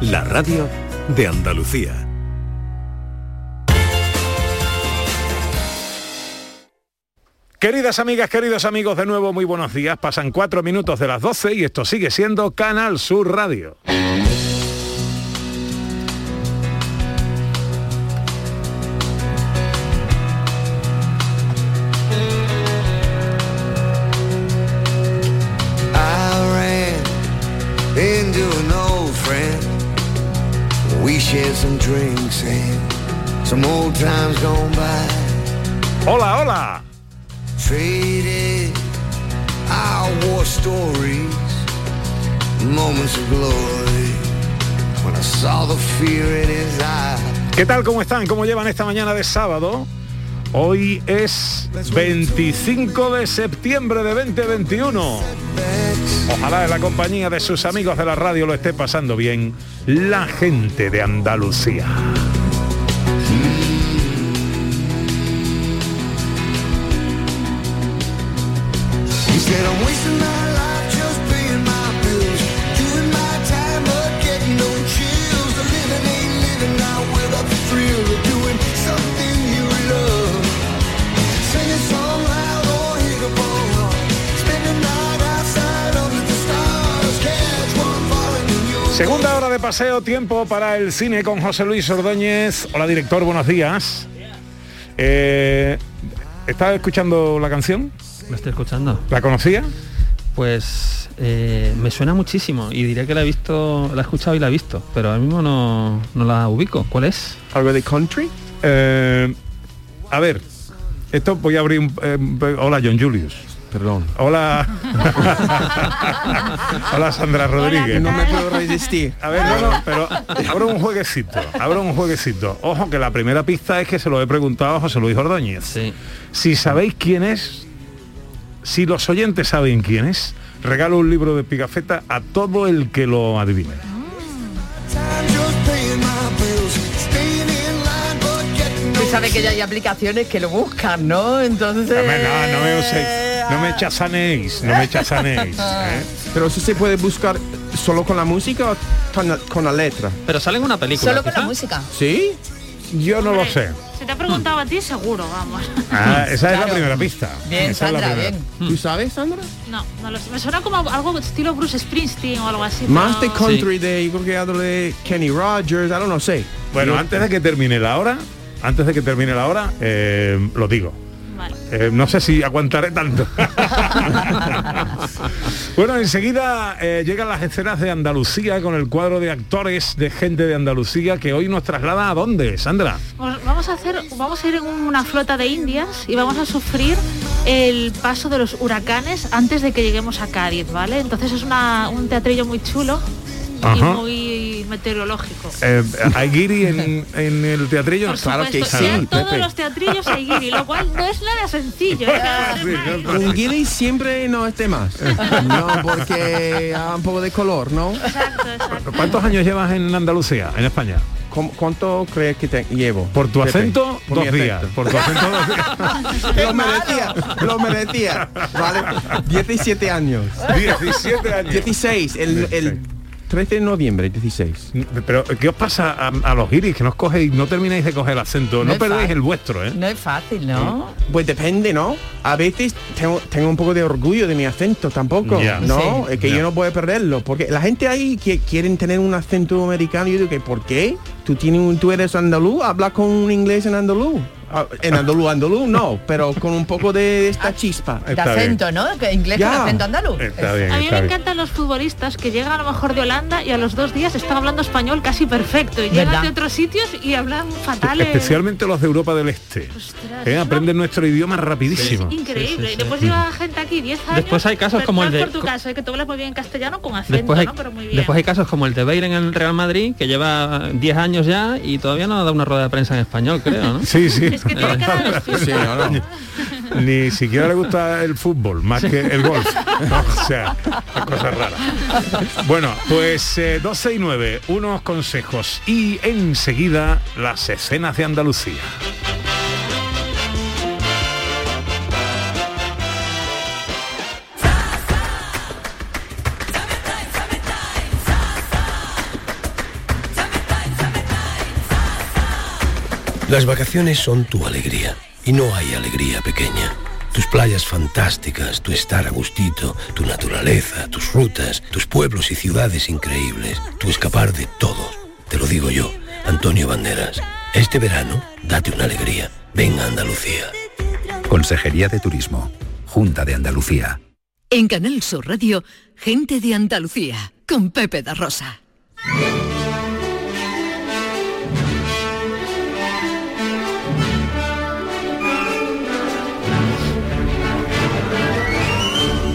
la 0.00 0.22
radio 0.22 0.68
de 1.16 1.26
Andalucía. 1.26 2.06
Queridas 7.58 7.98
amigas, 7.98 8.30
queridos 8.30 8.64
amigos, 8.64 8.96
de 8.96 9.06
nuevo 9.06 9.32
muy 9.32 9.44
buenos 9.44 9.74
días. 9.74 9.98
Pasan 9.98 10.30
cuatro 10.30 10.62
minutos 10.62 11.00
de 11.00 11.08
las 11.08 11.20
12 11.20 11.54
y 11.54 11.64
esto 11.64 11.84
sigue 11.84 12.12
siendo 12.12 12.52
Canal 12.52 13.00
Sur 13.00 13.34
Radio. 13.34 13.76
His 33.98 34.04
eyes. 46.80 47.20
¿Qué 47.54 47.66
tal? 47.66 47.82
¿Cómo 47.82 48.00
están? 48.00 48.26
¿Cómo 48.26 48.44
llevan 48.44 48.68
esta 48.68 48.84
mañana 48.84 49.14
de 49.14 49.24
sábado? 49.24 49.84
Hoy 50.52 51.02
es 51.08 51.68
25 51.92 53.16
de 53.16 53.26
septiembre 53.26 54.04
de 54.04 54.14
2021. 54.14 55.20
Ojalá 56.30 56.64
en 56.64 56.70
la 56.70 56.78
compañía 56.78 57.28
de 57.30 57.40
sus 57.40 57.64
amigos 57.64 57.98
de 57.98 58.04
la 58.04 58.14
radio 58.14 58.46
lo 58.46 58.54
esté 58.54 58.72
pasando 58.72 59.16
bien 59.16 59.54
la 59.86 60.26
gente 60.26 60.88
de 60.88 61.02
Andalucía. 61.02 61.84
Segunda 88.98 89.36
hora 89.36 89.48
de 89.48 89.60
paseo, 89.60 90.02
tiempo 90.02 90.44
para 90.44 90.76
el 90.76 90.92
cine 90.92 91.22
con 91.22 91.40
José 91.40 91.64
Luis 91.64 91.88
Ordóñez. 91.88 92.66
Hola 92.74 92.84
director, 92.84 93.22
buenos 93.22 93.46
días. 93.46 94.08
Eh, 94.96 95.78
¿Estás 96.48 96.74
escuchando 96.74 97.38
la 97.38 97.48
canción? 97.48 97.92
¿Me 98.30 98.36
estoy 98.36 98.50
escuchando? 98.50 99.00
¿La 99.10 99.20
conocía? 99.20 99.64
Pues 100.34 101.08
eh, 101.18 101.74
me 101.80 101.90
suena 101.90 102.14
muchísimo 102.14 102.68
y 102.70 102.84
diría 102.84 103.06
que 103.06 103.14
la 103.14 103.22
he 103.22 103.24
visto, 103.24 103.90
la 103.94 104.02
he 104.02 104.04
escuchado 104.04 104.36
y 104.36 104.38
la 104.38 104.48
he 104.48 104.50
visto, 104.50 104.82
pero 104.94 105.08
ahora 105.08 105.20
mismo 105.20 105.42
no, 105.42 106.00
no 106.14 106.24
la 106.24 106.48
ubico. 106.48 106.86
¿Cuál 106.88 107.04
es? 107.04 107.36
¿Algo 107.54 107.72
de 107.72 107.82
country? 107.82 108.28
Eh, 108.62 109.34
a 110.10 110.20
ver, 110.20 110.40
esto 111.12 111.36
voy 111.36 111.56
a 111.56 111.60
abrir 111.60 111.80
un... 111.80 111.92
eh, 112.02 112.56
hola 112.58 112.80
John 112.82 112.98
Julius. 112.98 113.34
Perdón. 113.72 114.06
Hola. 114.16 114.66
Hola 116.94 117.12
Sandra 117.12 117.46
Rodríguez. 117.46 118.00
No 118.00 118.12
me 118.12 118.24
puedo 118.24 118.48
resistir. 118.48 119.12
A 119.20 119.28
ver, 119.28 119.42
no, 119.44 119.60
no, 119.70 119.82
pero 119.84 120.08
abro 120.48 120.68
un 120.68 120.78
jueguecito, 120.80 121.38
abro 121.60 121.82
un 121.82 121.94
jueguecito. 121.94 122.58
Ojo 122.62 122.88
que 122.88 122.98
la 122.98 123.10
primera 123.10 123.42
pista 123.42 123.78
es 123.82 123.88
que 123.88 123.98
se 123.98 124.08
lo 124.08 124.22
he 124.22 124.26
preguntado 124.26 124.76
a 124.76 124.80
José 124.80 125.00
Luis 125.00 125.14
Ordóñez. 125.18 125.64
Sí. 125.64 125.92
Si 126.32 126.56
sabéis 126.56 126.94
quién 126.98 127.22
es, 127.22 127.66
si 128.68 128.84
los 128.84 129.08
oyentes 129.08 129.48
saben 129.48 129.80
quién 129.82 130.06
es, 130.06 130.34
regalo 130.62 130.98
un 130.98 131.08
libro 131.08 131.34
de 131.36 131.42
Pigafetta 131.44 132.02
a 132.08 132.20
todo 132.20 132.66
el 132.66 132.90
que 132.90 133.06
lo 133.06 133.40
adivine. 133.40 133.72
Tú 138.94 139.00
sabes 139.10 139.32
que 139.32 139.42
ya 139.42 139.50
hay 139.50 139.60
aplicaciones 139.60 140.26
que 140.26 140.40
lo 140.40 140.48
buscan, 140.50 141.06
¿no? 141.08 141.40
Entonces... 141.40 141.96
No, 141.96 142.02
me- 142.02 142.22
no, 142.22 142.58
no 142.58 142.64
me 142.64 142.78
uséis, 142.80 143.06
no 143.50 143.60
me 143.60 143.76
chasanéis, 143.76 144.62
no 144.62 144.76
me 144.76 144.88
chasanéis. 144.88 145.56
¿eh? 145.60 146.02
Pero 146.34 146.46
eso 146.48 146.60
se 146.60 146.74
puede 146.74 146.96
buscar 146.96 147.36
solo 147.76 148.04
con 148.04 148.16
la 148.16 148.24
música 148.24 148.72
o 148.72 148.76
con 149.14 149.28
la, 149.28 149.38
con 149.38 149.64
la 149.64 149.72
letra. 149.72 150.10
Pero 150.26 150.40
sale 150.40 150.58
en 150.58 150.64
una 150.64 150.76
película. 150.76 151.12
Solo 151.12 151.22
con 151.22 151.32
la 151.32 151.40
música. 151.42 151.82
¿Sí? 151.96 152.32
Yo 152.94 153.20
no 153.20 153.32
lo 153.34 153.44
sé. 153.44 153.68
Si 153.98 154.04
te 154.06 154.12
ha 154.12 154.16
preguntado 154.16 154.58
a 154.58 154.64
ti, 154.66 154.80
seguro, 154.80 155.28
vamos. 155.28 155.62
Ah, 155.90 156.24
esa 156.30 156.34
es 156.34 156.42
la 156.42 156.48
Claro. 156.58 156.72
primera 156.74 156.96
pista. 156.96 157.28
Bien, 157.48 157.70
Esa 157.70 157.86
es 157.88 157.92
la 157.92 158.00
Sandra, 158.00 158.14
primera. 158.14 158.38
bien. 158.60 158.70
¿Tú 158.70 158.76
sabes, 158.76 159.12
Sandra? 159.12 159.38
No, 159.70 159.84
no 160.02 160.10
lo 160.10 160.18
sé. 160.18 160.30
Me 160.30 160.38
suena 160.38 160.60
como 160.60 160.76
algo 160.76 161.18
estilo 161.18 161.54
Bruce 161.54 161.78
Springsteen 161.78 162.38
o 162.40 162.48
algo 162.48 162.62
así. 162.64 162.86
Más 162.86 163.20
de 163.20 163.28
pero- 163.28 163.38
country, 163.46 163.78
de, 163.78 164.04
yo 164.06 164.12
creo 164.12 164.24
que 164.24 164.36
algo 164.36 164.58
de 164.58 164.94
Kenny 165.04 165.30
Rogers, 165.30 165.88
I 165.88 165.94
don't 165.94 166.06
know, 166.06 166.20
sé. 166.20 166.44
Bueno, 166.72 166.96
antes 166.96 167.20
de 167.20 167.28
que 167.28 167.40
termine 167.40 167.78
la 167.78 167.98
hora, 167.98 168.18
antes 168.62 168.86
de 168.86 168.94
que 168.94 169.02
termine 169.02 169.34
la 169.34 169.46
hora, 169.48 169.72
eh, 169.80 170.38
lo 170.54 170.68
digo. 170.68 170.92
Vale. 171.38 171.54
Eh, 171.70 171.90
no 171.92 172.08
sé 172.08 172.20
si 172.20 172.42
aguantaré 172.42 172.90
tanto. 172.90 173.24
bueno, 175.76 175.96
enseguida 175.96 176.76
eh, 176.80 177.04
llegan 177.06 177.28
las 177.28 177.42
escenas 177.42 177.78
de 177.80 177.90
Andalucía 177.90 178.60
con 178.60 178.74
el 178.74 178.88
cuadro 178.88 179.20
de 179.20 179.30
actores 179.30 179.94
de 179.96 180.10
gente 180.10 180.46
de 180.46 180.54
Andalucía 180.54 181.18
que 181.18 181.32
hoy 181.32 181.48
nos 181.48 181.62
traslada 181.62 182.10
a 182.10 182.14
dónde, 182.14 182.58
Sandra. 182.58 182.98
Pues 183.16 183.36
Vamos 183.44 183.68
a 183.68 183.74
hacer, 183.74 184.00
vamos 184.16 184.44
a 184.44 184.48
ir 184.48 184.54
en 184.56 184.64
una 184.64 185.04
flota 185.04 185.36
de 185.36 185.46
indias 185.46 186.04
y 186.08 186.16
vamos 186.16 186.36
a 186.38 186.44
sufrir 186.44 186.96
el 187.46 187.92
paso 188.02 188.28
de 188.28 188.38
los 188.38 188.56
huracanes 188.60 189.32
antes 189.32 189.62
de 189.62 189.72
que 189.72 189.82
lleguemos 189.82 190.20
a 190.20 190.26
Cádiz, 190.26 190.70
¿vale? 190.72 190.98
Entonces 191.00 191.32
es 191.32 191.42
una- 191.44 191.88
un 191.88 192.08
teatrillo 192.08 192.44
muy 192.44 192.60
chulo 192.62 193.00
y 193.76 193.82
muy 193.82 194.47
meteorológico. 194.68 195.50
Eh, 195.62 195.82
¿Hay 196.14 196.30
guiri 196.30 196.66
en, 196.66 197.06
en 197.14 197.44
el 197.44 197.68
teatrillo? 197.68 198.08
Por 198.08 198.18
claro 198.20 198.44
que 198.50 198.64
sí, 198.64 198.84
en 198.86 199.06
todos 199.06 199.24
Pepe. 199.24 199.38
los 199.38 199.54
teatrillos 199.54 200.06
hay 200.06 200.26
guiri, 200.26 200.50
lo 200.50 200.64
cual 200.66 200.88
no 200.94 201.04
es 201.06 201.20
nada 201.22 201.48
sencillo. 201.48 202.08
¿eh? 202.08 202.20
Sí, 202.62 202.70
claro. 203.02 203.20
Un 203.20 203.32
guiri 203.32 203.64
siempre 203.64 204.28
no 204.28 204.46
esté 204.46 204.68
más. 204.68 204.94
No, 205.44 205.66
porque 205.82 206.70
da 206.72 206.94
un 206.96 207.02
poco 207.02 207.20
de 207.20 207.30
color, 207.30 207.72
¿no? 207.72 207.92
Exacto, 207.92 208.48
exacto. 208.52 208.92
¿Cuántos 208.96 209.24
años 209.24 209.44
llevas 209.44 209.72
en 209.72 209.94
Andalucía, 209.94 210.50
en 210.56 210.64
España? 210.64 210.96
¿Cómo- 211.30 211.50
¿Cuánto 211.52 212.06
crees 212.12 212.36
que 212.38 212.48
te 212.48 212.64
llevo? 212.70 213.04
Por 213.12 213.28
tu 213.28 213.40
Pepe? 213.44 213.58
acento, 213.58 214.00
Por 214.08 214.24
dos 214.24 214.32
días. 214.32 214.58
acento. 214.62 214.74
Por 214.74 214.90
tu 214.90 214.98
acento, 214.98 215.30
dos 215.30 215.46
días. 215.48 216.36
lo 216.46 216.54
merecía, 216.54 217.14
lo 217.42 217.58
merecía. 217.58 218.28
Vale, 218.54 218.80
17 219.28 219.90
años. 219.90 220.24
17 220.56 221.34
años. 221.34 221.52
16, 221.52 222.16
el, 222.16 222.48
el 222.50 222.80
13 223.28 223.56
de 223.56 223.60
noviembre, 223.60 224.08
16. 224.10 224.72
Pero, 225.06 225.22
¿qué 225.24 225.48
os 225.50 225.54
pasa 225.54 225.92
a, 225.92 226.08
a 226.08 226.34
los 226.34 226.50
guiris? 226.50 226.74
Que 226.74 226.82
no 226.82 226.90
os 226.90 226.96
cogéis, 226.96 227.32
no 227.32 227.46
termináis 227.46 227.84
de 227.84 227.92
coger 227.92 228.14
el 228.14 228.18
acento, 228.18 228.64
no, 228.64 228.72
No 228.72 228.78
perdéis 228.78 229.02
fácil. 229.02 229.16
el 229.16 229.20
vuestro, 229.20 229.66
¿eh? 229.66 229.72
No 229.76 229.86
es 229.86 229.98
fácil, 229.98 230.46
¿no? 230.46 230.86
Pues 231.12 231.26
depende, 231.26 231.72
¿no? 231.72 231.94
A 232.22 232.36
veces 232.36 232.74
tengo, 232.98 233.20
tengo 233.28 233.48
un 233.48 233.56
poco 233.56 233.74
de 233.74 233.82
orgullo 233.82 234.26
de 234.26 234.34
mi 234.34 234.44
acento 234.46 234.90
tampoco, 234.90 235.40
Ya. 235.40 235.60
¿no? 235.60 235.78
Sí. 236.08 236.14
Es 236.14 236.18
que 236.20 236.30
yo 236.30 236.42
no 236.42 236.52
puedo 236.52 236.72
perderlo, 236.72 237.20
porque 237.22 237.46
la 237.50 237.60
gente 237.60 237.86
ahí 237.86 238.16
que 238.16 238.38
quieren 238.38 238.76
tener 238.76 238.98
un 238.98 239.12
acento 239.14 239.62
americano, 239.64 240.06
yo 240.08 240.14
digo 240.18 240.28
que 240.28 240.40
¿por 240.40 240.64
qué? 240.64 240.96
Tú 241.28 241.34
tienes 241.36 241.60
un, 241.60 241.76
tú 241.76 241.92
eres 241.92 242.14
andaluz, 242.16 242.62
habla 242.64 242.88
con 242.88 243.04
un 243.04 243.30
inglés 243.30 243.66
en 243.66 243.74
andaluz. 243.74 244.18
Ah, 244.50 244.64
En 244.80 244.94
andaluz, 244.94 245.28
andaluz, 245.28 245.68
no, 245.68 246.00
pero 246.06 246.32
con 246.32 246.54
un 246.54 246.64
poco 246.64 246.90
de 246.90 247.28
esta 247.28 247.54
chispa. 247.54 248.00
De 248.06 248.12
Está 248.12 248.24
bien. 248.24 248.38
acento, 248.38 248.72
¿no? 248.72 248.86
Que 248.98 249.12
inglés 249.12 249.38
con 249.38 249.46
acento 249.48 249.84
andaluz. 249.84 250.18
Está 250.18 250.54
bien, 250.54 250.72
A 250.72 250.78
mí 250.78 250.84
me 250.84 250.90
bien. 250.92 251.04
encantan 251.04 251.36
los 251.36 251.50
futbolistas 251.50 252.16
que 252.16 252.30
llegan 252.30 252.52
a 252.52 252.56
lo 252.56 252.64
mejor 252.72 252.94
de 252.94 253.02
Holanda 253.02 253.44
y 253.44 253.50
a 253.50 253.58
los 253.58 253.74
dos 253.74 253.92
días 253.92 254.14
están 254.14 254.38
hablando 254.38 254.62
español 254.62 255.02
casi 255.02 255.26
perfecto 255.26 255.84
y 255.84 255.90
llegan 255.90 256.22
de 256.22 256.28
otros 256.28 256.50
sitios 256.54 256.88
y 257.02 257.12
hablan 257.12 257.52
fatal. 257.52 258.00
Especialmente 258.00 258.66
los 258.66 258.80
de 258.80 258.86
Europa 258.86 259.14
del 259.14 259.28
Este. 259.28 259.68
Ostras, 259.76 260.26
¿eh? 260.26 260.32
es 260.36 260.38
Aprenden 260.38 260.78
nuestro 260.78 261.06
idioma 261.06 261.36
rapidísimo. 261.36 262.08
Increíble. 262.10 262.46
Sí, 262.48 262.56
sí, 262.56 262.66
sí. 262.68 262.72
Y 262.72 262.76
después 262.76 263.02
lleva 263.02 263.30
gente 263.32 263.60
aquí 263.60 263.82
10 263.82 264.00
años. 264.06 264.16
Después 264.16 264.46
hay 264.46 264.56
casos 264.56 264.82
como 264.84 265.02
el 265.02 265.08
es 265.08 265.12
de- 265.12 265.20
por 265.26 265.28
tu 265.28 265.40
caso, 265.46 265.68
eh, 265.68 265.74
que 265.74 265.82
tú 265.82 265.90
hablas 265.92 266.06
muy 266.06 266.16
bien 266.16 266.32
castellano 266.32 266.80
con 266.80 266.96
acento, 266.96 267.12
Después 267.18 267.38
hay, 267.38 267.44
¿no? 267.48 267.54
Pero 267.54 267.70
muy 267.70 267.84
bien. 267.84 267.96
después 267.98 268.16
hay 268.16 268.24
casos 268.24 268.48
como 268.48 268.64
el 268.64 268.72
de 268.72 268.84
Beir 268.84 269.04
en 269.04 269.12
el 269.12 269.34
Real 269.34 269.52
Madrid, 269.52 269.94
que 269.98 270.06
lleva 270.08 270.70
10 270.72 270.96
años 270.96 271.17
ya 271.26 271.58
y 271.62 271.78
todavía 271.78 272.06
no 272.06 272.14
ha 272.14 272.18
dado 272.18 272.32
una 272.32 272.44
rueda 272.44 272.64
de 272.64 272.70
prensa 272.70 272.94
en 272.94 273.00
español, 273.00 273.40
creo, 273.42 273.62
¿no? 273.74 273.82
Sí, 273.84 274.10
sí. 274.10 274.26
Es 274.26 274.44
que 274.44 274.54
tiene 274.54 274.78
cara 274.78 275.02
de 275.02 275.10
despistado. 275.12 275.44
Sí, 275.44 275.52
no, 275.52 275.90
no. 275.90 276.80
Ni 276.80 277.10
siquiera 277.10 277.48
le 277.48 277.54
gusta 277.54 278.04
el 278.04 278.16
fútbol, 278.16 278.62
más 278.62 278.84
que 278.84 279.00
el 279.00 279.22
golf. 279.22 279.46
No, 279.88 280.00
o 280.22 280.26
sea, 280.26 280.56
una 280.94 281.06
cosa 281.06 281.30
rara. 281.30 281.56
Bueno, 282.46 282.72
pues 282.88 283.38
eh, 283.38 283.60
12 283.60 283.94
y 283.94 283.98
9, 283.98 284.40
unos 284.48 284.82
consejos 284.82 285.62
y 285.66 285.98
enseguida 286.02 287.00
las 287.16 287.48
escenas 287.48 287.96
de 287.96 288.04
Andalucía. 288.04 288.60
Las 303.28 303.44
vacaciones 303.44 303.98
son 303.98 304.24
tu 304.24 304.46
alegría 304.46 304.96
y 305.26 305.32
no 305.32 305.54
hay 305.54 305.74
alegría 305.74 306.22
pequeña. 306.22 306.72
Tus 307.12 307.26
playas 307.26 307.66
fantásticas, 307.66 308.62
tu 308.62 308.72
estar 308.72 309.06
a 309.06 309.10
gustito, 309.10 309.76
tu 309.94 310.06
naturaleza, 310.06 310.88
tus 310.88 311.12
rutas, 311.12 311.62
tus 311.70 311.86
pueblos 311.86 312.30
y 312.30 312.34
ciudades 312.34 312.88
increíbles, 312.88 313.60
tu 313.78 313.90
escapar 313.90 314.32
de 314.32 314.48
todo. 314.58 314.90
Te 315.28 315.36
lo 315.36 315.46
digo 315.46 315.70
yo, 315.70 315.92
Antonio 316.24 316.68
Banderas. 316.68 317.20
Este 317.52 317.78
verano, 317.78 318.22
date 318.44 318.70
una 318.70 318.84
alegría. 318.84 319.30
Ven 319.52 319.78
a 319.78 319.84
Andalucía. 319.84 320.46
Consejería 321.28 321.88
de 321.88 322.00
Turismo, 322.00 322.50
Junta 322.86 323.26
de 323.26 323.34
Andalucía. 323.34 324.00
En 324.48 324.68
Canal 324.68 325.02
Sur 325.02 325.28
Radio, 325.28 325.64
gente 325.96 326.40
de 326.40 326.54
Andalucía, 326.54 327.34
con 327.46 327.72
Pepe 327.72 328.02
da 328.02 328.14
Rosa. 328.14 328.60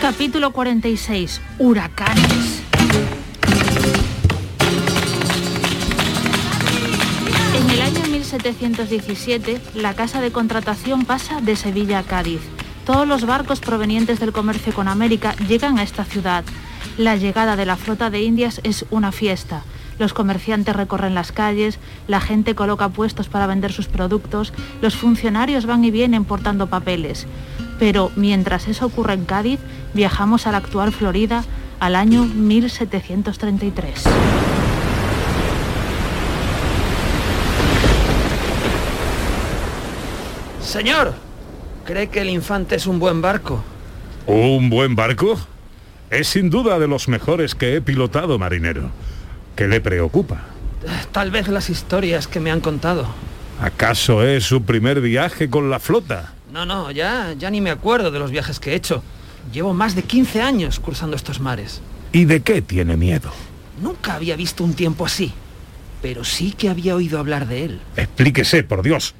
capítulo 0.00 0.52
46, 0.52 1.42
huracanes. 1.58 2.62
En 7.54 7.70
el 7.70 7.82
año 7.82 8.06
1717, 8.10 9.60
la 9.74 9.92
casa 9.92 10.22
de 10.22 10.32
contratación 10.32 11.04
pasa 11.04 11.42
de 11.42 11.54
Sevilla 11.54 11.98
a 11.98 12.02
Cádiz. 12.02 12.40
Todos 12.86 13.06
los 13.06 13.26
barcos 13.26 13.60
provenientes 13.60 14.20
del 14.20 14.32
comercio 14.32 14.72
con 14.72 14.88
América 14.88 15.34
llegan 15.46 15.78
a 15.78 15.82
esta 15.82 16.04
ciudad. 16.06 16.44
La 16.96 17.16
llegada 17.16 17.56
de 17.56 17.66
la 17.66 17.76
flota 17.76 18.08
de 18.08 18.22
Indias 18.22 18.62
es 18.64 18.86
una 18.90 19.12
fiesta. 19.12 19.64
Los 19.98 20.14
comerciantes 20.14 20.74
recorren 20.74 21.14
las 21.14 21.30
calles, 21.30 21.78
la 22.08 22.22
gente 22.22 22.54
coloca 22.54 22.88
puestos 22.88 23.28
para 23.28 23.46
vender 23.46 23.70
sus 23.70 23.86
productos, 23.86 24.54
los 24.80 24.96
funcionarios 24.96 25.66
van 25.66 25.84
y 25.84 25.90
vienen 25.90 26.24
portando 26.24 26.68
papeles. 26.68 27.26
Pero 27.80 28.12
mientras 28.14 28.68
eso 28.68 28.86
ocurre 28.86 29.14
en 29.14 29.24
Cádiz, 29.24 29.58
viajamos 29.94 30.46
a 30.46 30.52
la 30.52 30.58
actual 30.58 30.92
Florida 30.92 31.42
al 31.80 31.96
año 31.96 32.26
1733. 32.26 34.04
Señor, 40.62 41.14
¿cree 41.86 42.08
que 42.08 42.20
el 42.20 42.28
Infante 42.28 42.76
es 42.76 42.86
un 42.86 42.98
buen 43.00 43.22
barco? 43.22 43.64
¿Un 44.26 44.68
buen 44.68 44.94
barco? 44.94 45.40
Es 46.10 46.28
sin 46.28 46.50
duda 46.50 46.78
de 46.78 46.86
los 46.86 47.08
mejores 47.08 47.54
que 47.54 47.76
he 47.76 47.80
pilotado, 47.80 48.38
marinero. 48.38 48.90
¿Qué 49.56 49.66
le 49.66 49.80
preocupa? 49.80 50.42
Tal 51.12 51.30
vez 51.30 51.48
las 51.48 51.70
historias 51.70 52.28
que 52.28 52.40
me 52.40 52.50
han 52.50 52.60
contado. 52.60 53.06
¿Acaso 53.60 54.22
es 54.22 54.44
su 54.44 54.64
primer 54.64 55.00
viaje 55.00 55.48
con 55.48 55.70
la 55.70 55.80
flota? 55.80 56.34
No, 56.52 56.66
no, 56.66 56.90
ya, 56.90 57.34
ya 57.38 57.50
ni 57.50 57.60
me 57.60 57.70
acuerdo 57.70 58.10
de 58.10 58.18
los 58.18 58.30
viajes 58.30 58.58
que 58.60 58.72
he 58.72 58.74
hecho. 58.74 59.02
Llevo 59.52 59.72
más 59.72 59.94
de 59.94 60.02
15 60.02 60.42
años 60.42 60.80
cruzando 60.80 61.16
estos 61.16 61.40
mares. 61.40 61.80
¿Y 62.12 62.24
de 62.24 62.40
qué 62.40 62.60
tiene 62.62 62.96
miedo? 62.96 63.30
Nunca 63.80 64.14
había 64.14 64.36
visto 64.36 64.64
un 64.64 64.74
tiempo 64.74 65.06
así, 65.06 65.32
pero 66.02 66.24
sí 66.24 66.52
que 66.52 66.68
había 66.68 66.94
oído 66.96 67.18
hablar 67.18 67.46
de 67.46 67.64
él. 67.64 67.80
Explíquese, 67.96 68.62
por 68.64 68.82
Dios. 68.82 69.14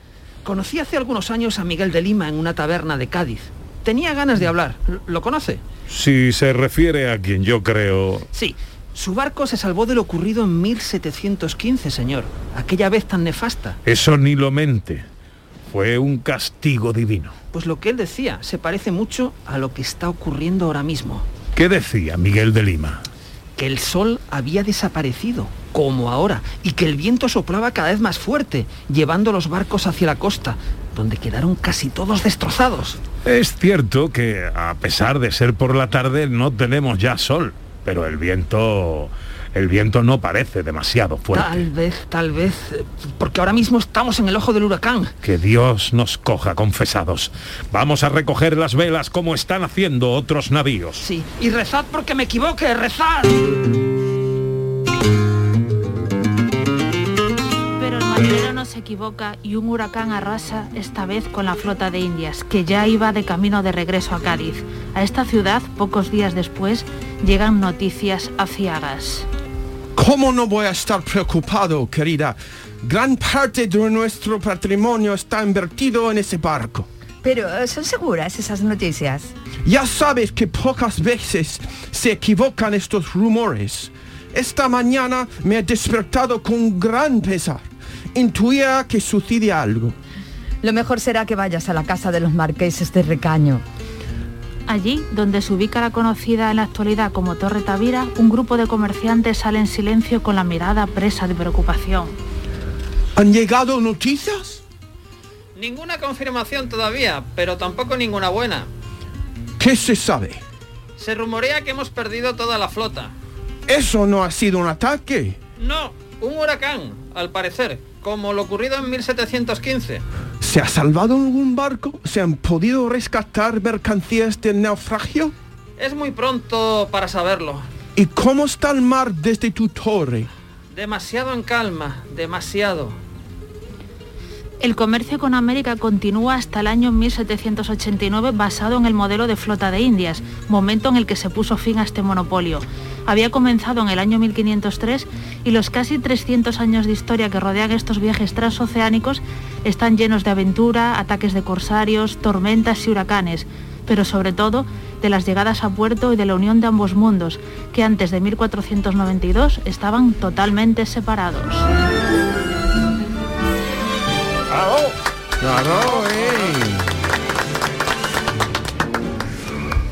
Conocí 0.44 0.78
hace 0.80 0.96
algunos 0.96 1.30
años 1.30 1.58
a 1.58 1.64
Miguel 1.64 1.92
de 1.92 2.02
Lima 2.02 2.28
en 2.28 2.34
una 2.34 2.54
taberna 2.54 2.96
de 2.96 3.06
Cádiz. 3.06 3.40
Tenía 3.84 4.12
ganas 4.12 4.40
de 4.40 4.46
hablar. 4.46 4.74
¿Lo- 4.88 5.00
¿Lo 5.06 5.22
conoce? 5.22 5.58
Si 5.88 6.32
se 6.32 6.52
refiere 6.52 7.10
a 7.10 7.18
quien 7.20 7.44
yo 7.44 7.62
creo... 7.62 8.20
Sí. 8.32 8.54
Su 8.92 9.14
barco 9.14 9.46
se 9.46 9.56
salvó 9.56 9.86
de 9.86 9.94
lo 9.94 10.02
ocurrido 10.02 10.44
en 10.44 10.60
1715, 10.60 11.90
señor. 11.90 12.24
Aquella 12.56 12.88
vez 12.88 13.06
tan 13.06 13.24
nefasta. 13.24 13.76
Eso 13.86 14.16
ni 14.18 14.34
lo 14.34 14.50
mente. 14.50 15.04
Fue 15.72 15.98
un 15.98 16.18
castigo 16.18 16.92
divino. 16.92 17.30
Pues 17.52 17.66
lo 17.66 17.78
que 17.80 17.90
él 17.90 17.96
decía 17.96 18.38
se 18.42 18.58
parece 18.58 18.90
mucho 18.90 19.32
a 19.46 19.58
lo 19.58 19.72
que 19.72 19.82
está 19.82 20.08
ocurriendo 20.08 20.66
ahora 20.66 20.82
mismo. 20.82 21.22
¿Qué 21.54 21.68
decía 21.68 22.16
Miguel 22.16 22.52
de 22.52 22.62
Lima? 22.62 23.00
Que 23.56 23.66
el 23.66 23.78
sol 23.78 24.20
había 24.30 24.62
desaparecido, 24.62 25.46
como 25.72 26.10
ahora, 26.10 26.42
y 26.62 26.72
que 26.72 26.86
el 26.86 26.96
viento 26.96 27.28
soplaba 27.28 27.72
cada 27.72 27.90
vez 27.90 28.00
más 28.00 28.18
fuerte, 28.18 28.66
llevando 28.92 29.32
los 29.32 29.48
barcos 29.48 29.86
hacia 29.86 30.06
la 30.06 30.16
costa, 30.16 30.56
donde 30.96 31.18
quedaron 31.18 31.54
casi 31.54 31.90
todos 31.90 32.24
destrozados. 32.24 32.98
Es 33.24 33.54
cierto 33.56 34.10
que, 34.10 34.42
a 34.54 34.74
pesar 34.80 35.18
de 35.18 35.30
ser 35.30 35.54
por 35.54 35.76
la 35.76 35.90
tarde, 35.90 36.26
no 36.26 36.50
tenemos 36.50 36.98
ya 36.98 37.18
sol, 37.18 37.52
pero 37.84 38.06
el 38.06 38.16
viento... 38.16 39.10
El 39.54 39.66
viento 39.66 40.02
no 40.02 40.20
parece 40.20 40.62
demasiado 40.62 41.16
fuerte. 41.16 41.44
Tal 41.48 41.70
vez, 41.70 42.06
tal 42.08 42.30
vez, 42.30 42.54
porque 43.18 43.40
ahora 43.40 43.52
mismo 43.52 43.78
estamos 43.78 44.20
en 44.20 44.28
el 44.28 44.36
ojo 44.36 44.52
del 44.52 44.62
huracán. 44.62 45.08
Que 45.22 45.38
Dios 45.38 45.92
nos 45.92 46.18
coja 46.18 46.54
confesados. 46.54 47.32
Vamos 47.72 48.04
a 48.04 48.08
recoger 48.08 48.56
las 48.56 48.74
velas 48.76 49.10
como 49.10 49.34
están 49.34 49.64
haciendo 49.64 50.12
otros 50.12 50.52
navíos. 50.52 50.96
Sí, 50.96 51.22
y 51.40 51.50
rezad 51.50 51.84
porque 51.90 52.14
me 52.14 52.24
equivoque, 52.24 52.72
rezad. 52.74 53.22
Pero 57.80 57.98
el 57.98 58.04
marinero 58.04 58.52
no 58.52 58.64
se 58.64 58.78
equivoca 58.78 59.36
y 59.42 59.56
un 59.56 59.68
huracán 59.68 60.12
arrasa 60.12 60.68
esta 60.74 61.06
vez 61.06 61.26
con 61.26 61.44
la 61.44 61.56
flota 61.56 61.90
de 61.90 61.98
Indias, 61.98 62.44
que 62.44 62.64
ya 62.64 62.86
iba 62.86 63.12
de 63.12 63.24
camino 63.24 63.64
de 63.64 63.72
regreso 63.72 64.14
a 64.14 64.20
Cádiz. 64.20 64.62
A 64.94 65.02
esta 65.02 65.24
ciudad, 65.24 65.60
pocos 65.76 66.12
días 66.12 66.36
después, 66.36 66.84
llegan 67.24 67.60
noticias 67.60 68.30
aciagas. 68.38 69.26
¿Cómo 70.06 70.32
no 70.32 70.46
voy 70.46 70.64
a 70.64 70.70
estar 70.70 71.02
preocupado, 71.02 71.88
querida? 71.90 72.34
Gran 72.84 73.18
parte 73.18 73.66
de 73.66 73.90
nuestro 73.90 74.40
patrimonio 74.40 75.12
está 75.12 75.42
invertido 75.42 76.10
en 76.10 76.16
ese 76.16 76.38
barco. 76.38 76.86
Pero 77.22 77.46
eh, 77.58 77.66
son 77.68 77.84
seguras 77.84 78.38
esas 78.38 78.62
noticias. 78.62 79.24
Ya 79.66 79.84
sabes 79.84 80.32
que 80.32 80.46
pocas 80.46 81.02
veces 81.02 81.60
se 81.90 82.12
equivocan 82.12 82.72
estos 82.72 83.12
rumores. 83.12 83.92
Esta 84.32 84.70
mañana 84.70 85.28
me 85.44 85.58
he 85.58 85.62
despertado 85.62 86.42
con 86.42 86.80
gran 86.80 87.20
pesar. 87.20 87.60
Intuía 88.14 88.86
que 88.88 89.02
sucede 89.02 89.52
algo. 89.52 89.92
Lo 90.62 90.72
mejor 90.72 90.98
será 90.98 91.26
que 91.26 91.34
vayas 91.34 91.68
a 91.68 91.74
la 91.74 91.84
casa 91.84 92.10
de 92.10 92.20
los 92.20 92.32
marqueses 92.32 92.90
de 92.94 93.02
Recaño. 93.02 93.60
Allí, 94.70 95.04
donde 95.10 95.42
se 95.42 95.52
ubica 95.52 95.80
la 95.80 95.90
conocida 95.90 96.48
en 96.50 96.58
la 96.58 96.62
actualidad 96.62 97.10
como 97.10 97.34
Torre 97.34 97.60
Tavira, 97.60 98.06
un 98.18 98.30
grupo 98.30 98.56
de 98.56 98.68
comerciantes 98.68 99.38
sale 99.38 99.58
en 99.58 99.66
silencio 99.66 100.22
con 100.22 100.36
la 100.36 100.44
mirada 100.44 100.86
presa 100.86 101.26
de 101.26 101.34
preocupación. 101.34 102.06
¿Han 103.16 103.32
llegado 103.32 103.80
noticias? 103.80 104.62
Ninguna 105.56 105.98
confirmación 105.98 106.68
todavía, 106.68 107.24
pero 107.34 107.56
tampoco 107.56 107.96
ninguna 107.96 108.28
buena. 108.28 108.64
¿Qué 109.58 109.74
se 109.74 109.96
sabe? 109.96 110.40
Se 110.96 111.16
rumorea 111.16 111.62
que 111.62 111.70
hemos 111.70 111.90
perdido 111.90 112.36
toda 112.36 112.56
la 112.56 112.68
flota. 112.68 113.10
Eso 113.66 114.06
no 114.06 114.22
ha 114.22 114.30
sido 114.30 114.60
un 114.60 114.68
ataque. 114.68 115.36
No, 115.58 115.92
un 116.20 116.38
huracán, 116.38 116.92
al 117.16 117.30
parecer, 117.30 117.80
como 118.02 118.32
lo 118.32 118.42
ocurrido 118.42 118.76
en 118.76 118.88
1715. 118.88 120.00
¿Se 120.40 120.60
ha 120.60 120.66
salvado 120.66 121.14
algún 121.14 121.54
barco? 121.54 122.00
¿Se 122.04 122.20
han 122.20 122.34
podido 122.34 122.88
rescatar 122.88 123.60
mercancías 123.60 124.40
del 124.40 124.60
naufragio? 124.60 125.30
Es 125.78 125.94
muy 125.94 126.10
pronto 126.10 126.88
para 126.90 127.06
saberlo. 127.06 127.60
¿Y 127.94 128.06
cómo 128.06 128.46
está 128.46 128.70
el 128.70 128.82
mar 128.82 129.14
desde 129.14 129.50
tu 129.50 129.68
torre? 129.68 130.26
Demasiado 130.74 131.32
en 131.34 131.42
calma, 131.42 132.02
demasiado. 132.16 132.90
El 134.60 134.76
comercio 134.76 135.18
con 135.18 135.32
América 135.32 135.76
continúa 135.76 136.34
hasta 136.34 136.60
el 136.60 136.66
año 136.66 136.92
1789 136.92 138.32
basado 138.32 138.76
en 138.76 138.84
el 138.84 138.92
modelo 138.92 139.26
de 139.26 139.34
flota 139.34 139.70
de 139.70 139.80
Indias, 139.80 140.22
momento 140.50 140.90
en 140.90 140.98
el 140.98 141.06
que 141.06 141.16
se 141.16 141.30
puso 141.30 141.56
fin 141.56 141.78
a 141.78 141.82
este 141.82 142.02
monopolio. 142.02 142.60
Había 143.06 143.30
comenzado 143.30 143.80
en 143.80 143.88
el 143.88 143.98
año 143.98 144.18
1503 144.18 145.06
y 145.44 145.50
los 145.52 145.70
casi 145.70 145.98
300 145.98 146.60
años 146.60 146.84
de 146.84 146.92
historia 146.92 147.30
que 147.30 147.40
rodean 147.40 147.70
estos 147.70 148.00
viajes 148.00 148.34
transoceánicos 148.34 149.22
están 149.64 149.96
llenos 149.96 150.24
de 150.24 150.30
aventura, 150.30 150.98
ataques 150.98 151.32
de 151.32 151.42
corsarios, 151.42 152.18
tormentas 152.18 152.86
y 152.86 152.90
huracanes, 152.90 153.46
pero 153.86 154.04
sobre 154.04 154.34
todo 154.34 154.66
de 155.00 155.08
las 155.08 155.24
llegadas 155.24 155.64
a 155.64 155.70
puerto 155.70 156.12
y 156.12 156.16
de 156.16 156.26
la 156.26 156.34
unión 156.34 156.60
de 156.60 156.66
ambos 156.66 156.94
mundos, 156.94 157.40
que 157.72 157.82
antes 157.82 158.10
de 158.10 158.20
1492 158.20 159.62
estaban 159.64 160.12
totalmente 160.12 160.84
separados. 160.84 161.56
¡Bravo! 164.50 164.78
¡Bravo, 165.40 166.04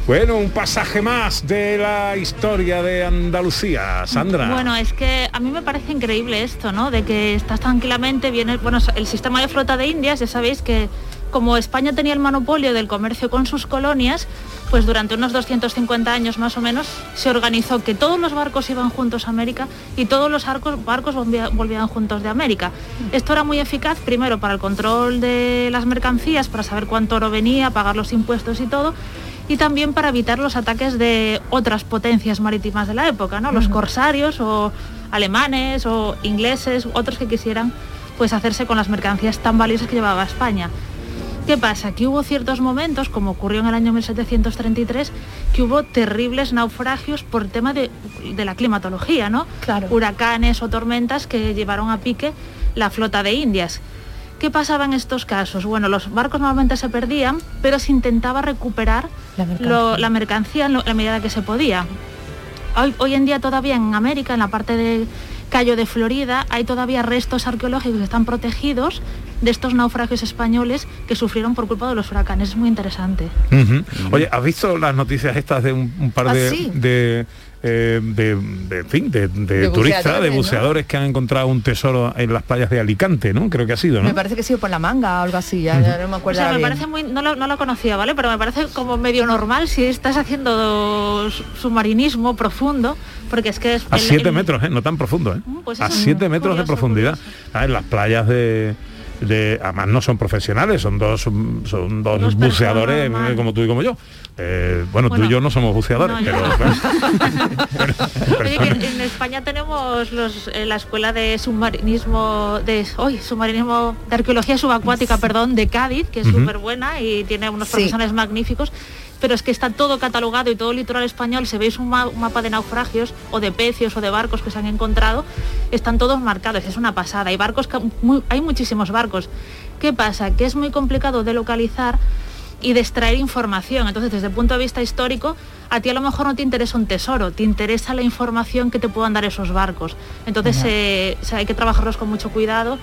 Bueno, 0.05 0.37
un 0.37 0.51
pasaje 0.51 1.01
más 1.01 1.47
de 1.47 1.79
la 1.79 2.17
historia 2.17 2.83
de 2.83 3.05
Andalucía, 3.05 4.05
Sandra. 4.07 4.53
Bueno, 4.53 4.75
es 4.75 4.93
que 4.93 5.29
a 5.33 5.39
mí 5.39 5.53
me 5.53 5.63
parece 5.63 5.93
increíble 5.93 6.43
esto, 6.43 6.73
¿no? 6.73 6.91
De 6.91 7.05
que 7.05 7.37
estás 7.37 7.61
tranquilamente, 7.61 8.33
viene, 8.33 8.57
bueno, 8.57 8.79
el 8.97 9.07
sistema 9.07 9.41
de 9.41 9.47
flota 9.47 9.77
de 9.77 9.87
Indias, 9.87 10.19
ya 10.19 10.27
sabéis 10.27 10.61
que 10.61 10.89
como 11.31 11.57
España 11.57 11.93
tenía 11.93 12.13
el 12.13 12.19
monopolio 12.19 12.73
del 12.73 12.89
comercio 12.89 13.31
con 13.31 13.47
sus 13.47 13.67
colonias, 13.67 14.27
pues 14.71 14.87
durante 14.87 15.15
unos 15.15 15.33
250 15.33 16.13
años 16.13 16.39
más 16.39 16.57
o 16.57 16.61
menos 16.61 16.87
se 17.15 17.31
organizó 17.31 17.83
que 17.83 17.95
todos 17.95 18.19
los 18.19 18.33
barcos 18.35 18.69
iban 18.71 18.91
juntos 18.91 19.27
a 19.27 19.31
América 19.31 19.67
y 19.97 20.07
todos 20.07 20.31
los 20.31 20.47
arcos- 20.47 20.85
barcos 20.85 21.15
volvía- 21.15 21.49
volvían 21.49 21.87
juntos 21.89 22.23
de 22.23 22.29
América. 22.29 22.71
Esto 23.13 23.33
era 23.33 23.45
muy 23.45 23.59
eficaz, 23.61 23.99
primero 23.99 24.39
para 24.39 24.55
el 24.55 24.61
control 24.61 25.21
de 25.21 25.69
las 25.73 25.87
mercancías, 25.87 26.49
para 26.49 26.63
saber 26.63 26.87
cuánto 26.87 27.17
oro 27.17 27.31
venía, 27.31 27.71
pagar 27.71 27.97
los 27.97 28.13
impuestos 28.13 28.61
y 28.61 28.67
todo, 28.67 28.95
y 29.49 29.57
también 29.57 29.95
para 29.95 30.11
evitar 30.11 30.39
los 30.39 30.57
ataques 30.57 30.99
de 30.99 31.41
otras 31.49 31.85
potencias 31.85 32.41
marítimas 32.41 32.87
de 32.89 32.95
la 32.95 33.09
época, 33.09 33.41
¿no? 33.41 33.53
Los 33.53 33.69
corsarios 33.69 34.41
o 34.41 34.71
alemanes 35.11 35.87
o 35.87 36.17
ingleses, 36.23 36.87
otros 36.93 37.17
que 37.19 37.27
quisieran 37.27 37.73
pues 38.19 38.33
hacerse 38.33 38.67
con 38.67 38.77
las 38.77 38.89
mercancías 38.89 39.39
tan 39.39 39.57
valiosas 39.57 39.87
que 39.89 39.95
llevaba 39.95 40.25
España. 40.25 40.69
¿Qué 41.49 41.57
pasa? 41.57 41.93
Que 41.93 42.07
hubo 42.07 42.23
ciertos 42.23 42.61
momentos, 42.61 43.09
como 43.09 43.31
ocurrió 43.31 43.61
en 43.61 43.67
el 43.69 43.75
año 43.75 43.91
1733, 43.95 45.11
que 45.55 45.63
hubo 45.63 45.83
terribles 45.83 46.53
naufragios 46.53 47.23
por 47.25 47.47
tema 47.49 47.73
de, 47.73 47.91
de 48.37 48.45
la 48.45 48.55
climatología, 48.55 49.31
¿no? 49.31 49.47
Claro. 49.63 49.87
Huracanes 49.91 50.63
o 50.63 50.69
tormentas 50.69 51.27
que 51.27 51.55
llevaron 51.55 51.89
a 51.91 52.01
pique 52.01 52.33
la 52.75 52.91
flota 52.91 53.23
de 53.23 53.33
Indias. 53.33 53.81
¿Qué 54.39 54.51
pasaba 54.51 54.85
en 54.85 54.93
estos 54.93 55.25
casos? 55.25 55.65
Bueno, 55.65 55.89
los 55.89 56.13
barcos 56.13 56.39
normalmente 56.39 56.77
se 56.77 56.91
perdían, 56.91 57.39
pero 57.63 57.79
se 57.79 57.93
intentaba 57.93 58.43
recuperar 58.43 59.09
La 59.39 59.47
mercancía. 59.47 59.69
lo- 59.71 59.97
la 59.97 60.11
mercancía 60.11 60.67
en 60.67 60.73
lo- 60.75 60.83
la 60.85 60.93
medida 60.95 61.21
que 61.23 61.31
se 61.31 61.41
podía. 61.41 61.87
Hoy, 62.77 62.95
hoy 62.99 63.15
en 63.15 63.25
día 63.25 63.41
todavía 63.41 63.75
en 63.75 63.95
América, 63.95 64.35
en 64.35 64.41
la 64.41 64.49
parte 64.49 64.77
de 64.77 65.07
Cayo 65.49 65.77
de 65.77 65.87
Florida, 65.87 66.45
hay 66.51 66.65
todavía 66.65 67.01
restos 67.03 67.47
arqueológicos 67.47 67.97
que 67.99 68.05
están 68.05 68.27
protegidos 68.27 69.01
de 69.41 69.51
estos 69.51 69.75
naufragios 69.75 70.23
españoles 70.23 70.87
que 71.07 71.15
sufrieron 71.15 71.55
por 71.55 71.67
culpa 71.69 71.89
de 71.89 71.95
los 71.95 72.11
huracanes. 72.11 72.51
Es 72.51 72.57
muy 72.57 72.69
interesante. 72.69 73.29
Oye, 74.11 74.29
¿has 74.31 74.43
visto 74.43 74.77
las 74.79 74.95
noticias 74.95 75.37
estas 75.37 75.63
de 75.63 75.73
un, 75.73 75.93
un 75.99 76.11
par 76.11 76.29
Ah, 76.29 76.35
de, 76.35 76.51
sí. 76.51 76.71
de, 76.75 77.27
eh, 77.63 78.01
de- 78.03 78.37
de- 78.37 78.79
en 78.81 78.87
fin, 78.89 79.11
de, 79.11 79.29
de 79.29 79.59
De 79.61 79.71
turistas, 79.71 80.21
de 80.23 80.31
buceadores, 80.31 80.87
que 80.87 80.97
han 80.97 81.05
encontrado 81.05 81.47
un 81.49 81.63
tesoro 81.63 82.13
en 82.17 82.33
las 82.33 82.43
playas 82.43 82.71
de 82.71 82.79
Alicante, 82.81 83.33
¿no? 83.33 83.49
Creo 83.51 83.67
que 83.67 83.73
ha 83.73 83.77
sido, 83.77 84.01
¿no? 84.01 84.09
Me 84.09 84.15
parece 84.15 84.35
que 84.35 84.43
ha 84.43 84.45
sido 84.45 84.59
por 84.59 84.71
la 84.71 84.79
manga 84.79 85.21
o 85.21 85.23
algo 85.25 85.37
así, 85.39 85.63
ya, 85.63 85.81
ya 85.81 85.99
no 85.99 86.09
me 86.09 86.15
O 86.15 86.17
acuerdo. 86.19 86.41
sea, 86.41 86.51
me 86.53 86.59
bien. 86.59 86.69
parece 86.69 86.87
muy, 86.87 87.03
no 87.05 87.23
lo, 87.23 87.35
no 87.37 87.47
lo 87.47 87.57
conocía, 87.59 87.97
¿vale? 87.97 88.15
Pero 88.15 88.31
me 88.31 88.39
parece 88.39 88.67
como 88.73 88.97
medio 88.97 89.27
normal 89.27 89.69
si 89.69 89.85
estás 89.85 90.17
haciendo 90.17 91.31
su- 91.31 91.45
submarinismo 91.61 92.37
profundo, 92.37 92.97
porque 93.31 93.49
es 93.51 93.59
que 93.59 93.75
es 93.75 93.87
A 93.91 93.97
el- 93.97 94.03
7 94.03 94.29
el- 94.29 94.35
metros, 94.35 94.63
¿eh? 94.63 94.69
No 94.71 94.83
tan 94.83 94.97
profundo, 94.97 95.35
¿eh? 95.35 95.41
Mm, 95.45 95.59
pues 95.65 95.81
a 95.81 95.87
eso 95.87 95.95
es 95.95 96.01
7 96.05 96.29
metros 96.29 96.57
de 96.57 96.65
profundidad. 96.65 97.19
Ah, 97.53 97.65
en 97.65 97.73
las 97.73 97.83
playas 97.85 98.27
de, 98.29 98.75
de- 99.21 99.59
Además 99.63 99.89
no 99.89 100.01
son 100.01 100.19
profesionales, 100.19 100.83
son 100.83 100.99
dos, 100.99 101.23
son 101.23 101.63
dos 102.03 102.21
Dos 102.21 102.35
buceadores 102.35 103.11
personas 103.11 103.33
eh, 103.33 103.37
como 103.37 103.53
tú 103.53 103.63
y 103.63 103.69
como 103.69 103.83
yo. 103.83 103.97
Eh, 104.41 104.85
bueno, 104.93 105.11
tú 105.11 105.25
y 105.25 105.29
yo 105.29 105.41
no 105.41 105.51
somos 105.51 105.75
buceadores, 105.75 106.17
no, 106.17 106.25
pero... 106.25 106.39
no. 106.41 108.39
Oye, 108.41 108.59
que 108.79 108.87
en, 108.87 109.01
España 109.01 109.43
tenemos 109.43 110.13
los, 110.13 110.49
eh, 110.55 110.65
la 110.67 110.77
escuela 110.77 111.13
de 111.13 111.39
submarinismo 111.39 112.61
de 112.65 112.87
hoy 112.97 113.19
submarinismo 113.19 113.97
de 114.09 114.15
arqueología 114.15 114.57
subacuática, 114.59 115.19
perdón, 115.19 115.55
de 115.55 115.67
Cádiz, 115.69 116.09
que 116.09 116.21
es 116.21 116.27
súper 116.29 116.59
buena 116.59 117.01
y 117.01 117.25
tiene 117.25 117.51
unos 117.51 117.69
Sí. 117.69 117.75
profesores 117.75 118.13
magníficos. 118.13 118.73
Pero 119.21 119.35
es 119.35 119.43
que 119.43 119.51
está 119.51 119.71
todo 119.71 119.99
catalogado 119.99 120.51
y 120.51 120.57
todo 120.57 120.71
el 120.71 120.77
litoral 120.77 121.03
español, 121.03 121.47
si 121.47 121.59
veis 121.59 121.79
un, 121.79 121.89
ma- 121.89 122.07
un 122.07 122.21
mapa 122.21 122.41
de 122.43 122.51
naufragios 122.51 123.15
o 123.33 123.41
de 123.41 123.51
pecios 123.51 123.97
o 123.97 124.01
de 124.01 124.11
barcos 124.11 124.43
que 124.43 124.51
se 124.51 124.59
han 124.59 124.67
encontrado, 124.67 125.25
están 125.73 125.99
todos 125.99 126.21
marcados, 126.21 126.65
es 126.65 126.77
una 126.77 126.95
pasada. 126.95 127.31
Hay 127.31 127.37
barcos, 127.37 127.67
que- 127.67 127.81
muy- 128.03 128.23
hay 128.29 128.41
muchísimos 128.41 128.91
barcos. 128.91 129.29
¿Qué 129.81 129.93
pasa? 129.93 130.31
Que 130.37 130.45
es 130.45 130.55
muy 130.55 130.71
complicado 130.71 131.25
de 131.25 131.33
localizar 131.35 131.99
y 132.61 132.73
de 132.73 132.81
extraer 132.81 133.17
información. 133.19 133.87
Entonces, 133.89 134.11
desde 134.11 134.27
el 134.29 134.33
punto 134.33 134.55
de 134.55 134.59
vista 134.61 134.83
histórico, 134.83 135.37
a 135.71 135.81
ti 135.81 135.91
a 135.91 135.95
lo 135.95 136.01
mejor 136.01 136.27
no 136.27 136.35
te 136.35 136.43
interesa 136.43 136.77
un 136.79 136.87
tesoro, 136.87 137.31
te 137.31 137.43
interesa 137.45 137.95
la 137.95 138.03
información 138.03 138.71
que 138.71 138.79
te 138.79 138.89
puedan 138.89 139.13
dar 139.13 139.25
esos 139.25 139.53
barcos. 139.53 139.97
Entonces, 140.27 140.57
eh, 140.65 141.17
o 141.23 141.25
sea, 141.25 141.39
hay 141.39 141.47
que 141.47 141.55
trabajarlos 141.55 141.97
con 141.97 142.09
mucho 142.09 142.31
cuidado. 142.31 142.79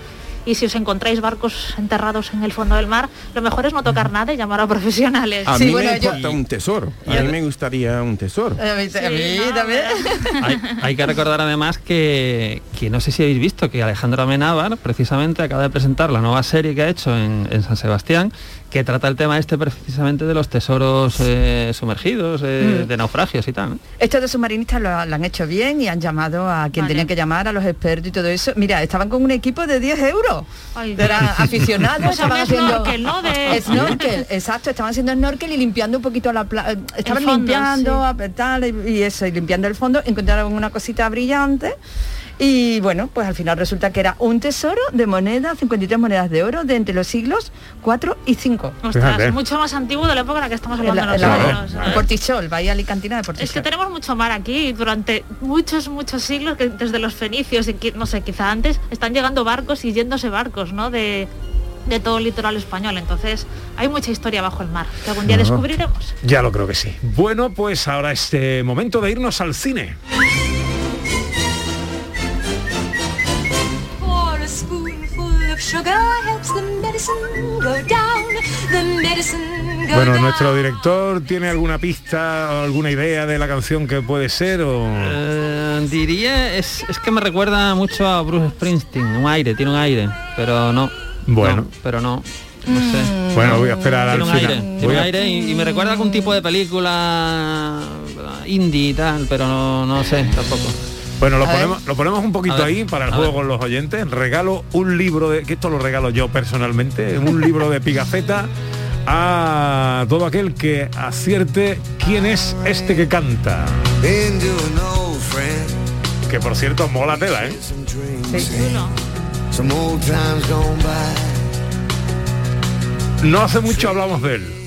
Y 0.46 0.56
si 0.56 0.66
os 0.68 0.76
encontráis 0.76 1.22
barcos 1.22 1.74
enterrados 1.78 2.32
en 2.34 2.44
el 2.44 2.52
fondo 2.52 2.76
del 2.76 2.88
mar, 2.88 3.10
lo 3.34 3.42
mejor 3.42 3.66
es 3.66 3.74
no 3.74 3.82
tocar 3.84 4.12
nada 4.12 4.32
y 4.34 4.38
llamar 4.38 4.62
a 4.62 4.68
profesionales. 4.68 5.48
A 5.48 5.58
Sí, 5.58 5.66
mí 5.66 5.72
bueno, 5.72 5.92
me 5.92 6.00
yo- 6.00 6.10
importa 6.10 6.30
un 6.30 6.46
tesoro. 6.46 6.94
A 7.08 7.22
mí 7.22 7.28
me 7.30 7.42
gustaría 7.42 8.02
un 8.04 8.16
tesoro. 8.18 8.56
A 8.62 8.76
mí, 8.76 8.84
a 8.84 8.90
Sí, 8.90 9.00
mí 9.10 9.38
no, 9.46 9.54
también. 9.56 9.82
Hay, 10.44 10.62
hay 10.82 10.96
que 10.96 11.06
recordar 11.06 11.42
además 11.42 11.78
que, 11.80 12.62
que 12.80 12.90
no 12.90 13.00
sé 13.00 13.12
si 13.12 13.24
habéis 13.24 13.40
visto 13.40 13.70
que 13.72 13.82
Alejandro 13.82 14.24
Amenábar 14.24 14.78
precisamente 14.78 15.42
acaba 15.42 15.64
de 15.64 15.70
presentar 15.70 16.12
la 16.12 16.22
nueva 16.22 16.44
serie 16.44 16.76
que 16.76 16.84
ha 16.84 16.90
hecho 16.90 17.16
en, 17.18 17.48
en 17.52 17.64
San 17.64 17.76
Sebastián 17.78 18.32
que 18.76 18.84
trata 18.84 19.08
el 19.08 19.16
tema 19.16 19.38
este 19.38 19.58
precisamente 19.58 20.26
de 20.26 20.34
los 20.34 20.50
tesoros 20.50 21.16
eh, 21.22 21.72
sumergidos, 21.74 22.42
eh, 22.44 22.82
Mm. 22.84 22.88
de 22.90 22.98
naufragios 22.98 23.48
y 23.48 23.54
tal. 23.54 23.80
Estos 24.00 24.20
dos 24.20 24.32
submarinistas 24.32 24.82
lo, 24.82 24.90
lo 25.06 25.16
han 25.16 25.24
hecho 25.24 25.48
bien 25.48 25.80
y 25.80 25.88
han 25.88 26.02
llamado 26.02 26.50
a 26.50 26.68
quien 26.70 26.84
Vale. 26.84 26.88
tenían 26.90 27.08
que 27.08 27.16
llamar, 27.16 27.48
a 27.48 27.54
los 27.54 27.64
expertos 27.64 28.08
y 28.08 28.12
todo 28.12 28.28
eso. 28.28 28.52
Mira, 28.58 28.84
estaban 28.84 29.08
con 29.08 29.24
un 29.24 29.32
equipo 29.32 29.66
de 29.66 29.80
10 29.80 29.98
euros. 30.00 30.44
Ay, 30.76 30.94
Eran 30.98 31.24
aficionados, 31.38 32.02
Pues 32.02 32.12
estaban 32.16 32.36
un 32.38 32.44
haciendo 32.44 32.68
snorkel, 32.74 33.04
¿no? 33.04 33.22
De- 33.22 33.62
snorkel, 33.62 34.26
exacto, 34.30 34.70
estaban 34.72 34.90
haciendo 34.90 35.14
snorkel 35.14 35.54
y 35.54 35.58
limpiando 35.58 35.98
un 36.00 36.04
poquito 36.04 36.34
la 36.34 36.44
playa. 36.44 36.78
Estaban 36.98 37.24
fondo, 37.24 37.38
limpiando, 37.38 38.14
sí. 38.18 38.24
a- 38.24 38.30
tal, 38.30 38.66
y, 38.66 38.92
y 38.92 39.04
eso, 39.04 39.26
y 39.26 39.32
limpiando 39.32 39.70
el 39.70 39.76
fondo, 39.76 40.02
encontraron 40.04 40.52
una 40.52 40.70
cosita 40.70 41.08
brillante. 41.08 41.76
Y 42.38 42.82
bueno, 42.82 43.08
pues 43.14 43.28
al 43.28 43.34
final 43.36 43.58
resulta 43.58 43.92
que 43.94 44.02
era 44.02 44.16
un 44.20 44.42
tesoro 44.42 44.82
de 44.92 45.08
monedas, 45.08 45.58
53 45.58 45.98
monedas 45.98 46.30
de 46.30 46.44
oro 46.44 46.66
de 46.66 46.76
entre 46.76 46.94
los 46.94 47.08
siglos 47.08 47.54
4 47.82 48.18
y 48.26 48.36
5. 48.36 48.74
Ostras, 48.84 49.32
mucho 49.32 49.58
más 49.58 49.74
antiguo 49.74 50.06
de 50.06 50.16
la 50.16 50.22
época 50.22 50.40
en 50.40 50.42
la 50.44 50.50
que 50.50 50.56
estamos 50.56 50.78
En 50.80 50.90
hablando 50.90 51.12
la- 51.12 51.16
en 51.16 51.22
la- 51.22 51.38
nosotros. 51.54 51.72
¿sabes? 51.72 51.94
Portichol, 51.94 52.48
Bahía 52.50 52.74
Alicantina 52.74 53.18
de 53.18 53.24
Portichol. 53.24 53.46
Es 53.46 53.52
que 53.54 53.62
tenemos 53.62 53.90
mucho 53.90 54.16
mar 54.18 54.32
aquí 54.34 54.74
durante 54.74 55.24
muchos, 55.40 55.88
muchos 55.88 56.24
siglos, 56.24 56.58
que 56.58 56.68
desde 56.68 57.00
los 57.00 57.14
fenicios, 57.16 57.68
y 57.70 57.76
no 57.96 58.06
sé, 58.06 58.20
quizá 58.22 58.52
antes, 58.52 58.82
están 58.92 59.14
llegando 59.14 59.46
barcos 59.46 59.86
y 59.86 59.94
yéndose 59.94 60.28
barcos, 60.30 60.74
¿no? 60.74 60.92
De, 60.92 61.30
de 61.88 62.00
todo 62.02 62.18
el 62.18 62.26
litoral 62.26 62.58
español. 62.58 62.98
Entonces, 62.98 63.48
hay 63.78 63.88
mucha 63.88 64.12
historia 64.12 64.42
bajo 64.42 64.62
el 64.62 64.70
mar, 64.70 64.88
que 65.06 65.12
algún 65.12 65.28
día 65.28 65.38
No. 65.38 65.44
descubriremos. 65.44 66.14
Ya 66.24 66.42
lo 66.42 66.52
creo 66.52 66.68
que 66.68 66.76
sí. 66.76 66.94
Bueno, 67.02 67.52
pues 67.52 67.88
ahora 67.88 68.12
es 68.12 68.28
eh, 68.34 68.62
momento 68.66 69.00
de 69.00 69.12
irnos 69.12 69.40
al 69.40 69.54
cine. 69.54 69.96
Bueno, 79.94 80.12
down. 80.14 80.22
nuestro 80.22 80.56
director 80.56 81.22
tiene 81.22 81.50
alguna 81.50 81.78
pista 81.78 82.50
o 82.52 82.64
alguna 82.64 82.92
idea 82.92 83.26
de 83.26 83.38
la 83.40 83.48
canción 83.48 83.88
que 83.88 84.02
puede 84.02 84.30
ser 84.30 84.62
o... 84.62 84.86
Eh, 84.88 85.88
diría, 85.90 86.56
es, 86.56 86.84
es 86.90 87.00
que 87.00 87.12
me 87.12 87.22
recuerda 87.22 87.74
mucho 87.76 88.08
a 88.08 88.22
Bruce 88.22 88.50
Springsteen, 88.50 89.06
un 89.06 89.28
aire, 89.28 89.56
tiene 89.56 89.72
un 89.72 89.78
aire, 89.78 90.10
pero 90.36 90.74
no. 90.74 90.90
Bueno. 91.28 91.64
No, 91.64 91.68
pero 91.84 92.02
no. 92.02 92.22
No 92.68 92.80
sé. 92.80 93.34
Bueno, 93.36 93.60
voy 93.60 93.70
a 93.70 93.74
esperar 93.74 94.10
al 94.10 94.18
Tiene 94.18 94.32
un 94.32 94.38
final. 94.38 94.52
aire, 94.52 94.62
tiene 94.62 94.86
Voy 94.86 94.96
un 94.96 95.00
a- 95.00 95.04
aire 95.04 95.28
y, 95.30 95.52
y 95.52 95.56
me 95.56 95.64
recuerda 95.64 95.92
a 95.92 95.94
algún 95.94 96.12
tipo 96.12 96.34
de 96.34 96.42
película 96.42 97.80
indie 98.48 98.90
y 98.90 98.94
tal, 98.94 99.26
pero 99.30 99.48
no, 99.48 99.86
no 99.86 100.04
sé 100.04 100.24
tampoco. 100.36 100.64
Bueno, 101.20 101.38
lo 101.38 101.46
ponemos, 101.46 101.86
lo 101.86 101.96
ponemos 101.96 102.24
un 102.24 102.32
poquito 102.32 102.64
ahí 102.64 102.84
para 102.84 103.06
el 103.06 103.14
a 103.14 103.16
juego 103.16 103.32
ver. 103.32 103.42
con 103.42 103.48
los 103.48 103.62
oyentes. 103.62 104.10
Regalo 104.10 104.66
un 104.74 104.98
libro 104.98 105.30
de, 105.30 105.44
que 105.44 105.54
esto 105.54 105.70
lo 105.70 105.80
regalo 105.80 106.10
yo 106.10 106.28
personalmente, 106.28 107.18
un 107.18 107.42
libro 107.42 107.70
de 107.70 107.82
Pigafetta 107.82 108.48
a 109.08 110.06
todo 110.10 110.26
aquel 110.26 110.54
que 110.54 110.90
acierte 110.98 111.80
quién 112.04 112.26
es 112.26 112.56
este 112.66 112.96
que 112.96 113.08
canta. 113.08 113.66
Que 116.30 116.40
por 116.40 116.56
cierto 116.56 116.88
mola 116.90 117.18
tela, 117.18 117.46
¿eh? 117.46 117.56
some 117.62 117.86
dreams, 117.86 118.50
Chulo. 118.50 118.88
some 119.52 119.72
old 119.74 120.02
times 120.02 120.48
gone 120.50 120.84
by. 120.84 121.16
No 123.30 123.42
hace 123.42 123.60
mucho 123.62 123.90
hablamos 123.90 124.22
de 124.22 124.36
él. 124.36 124.65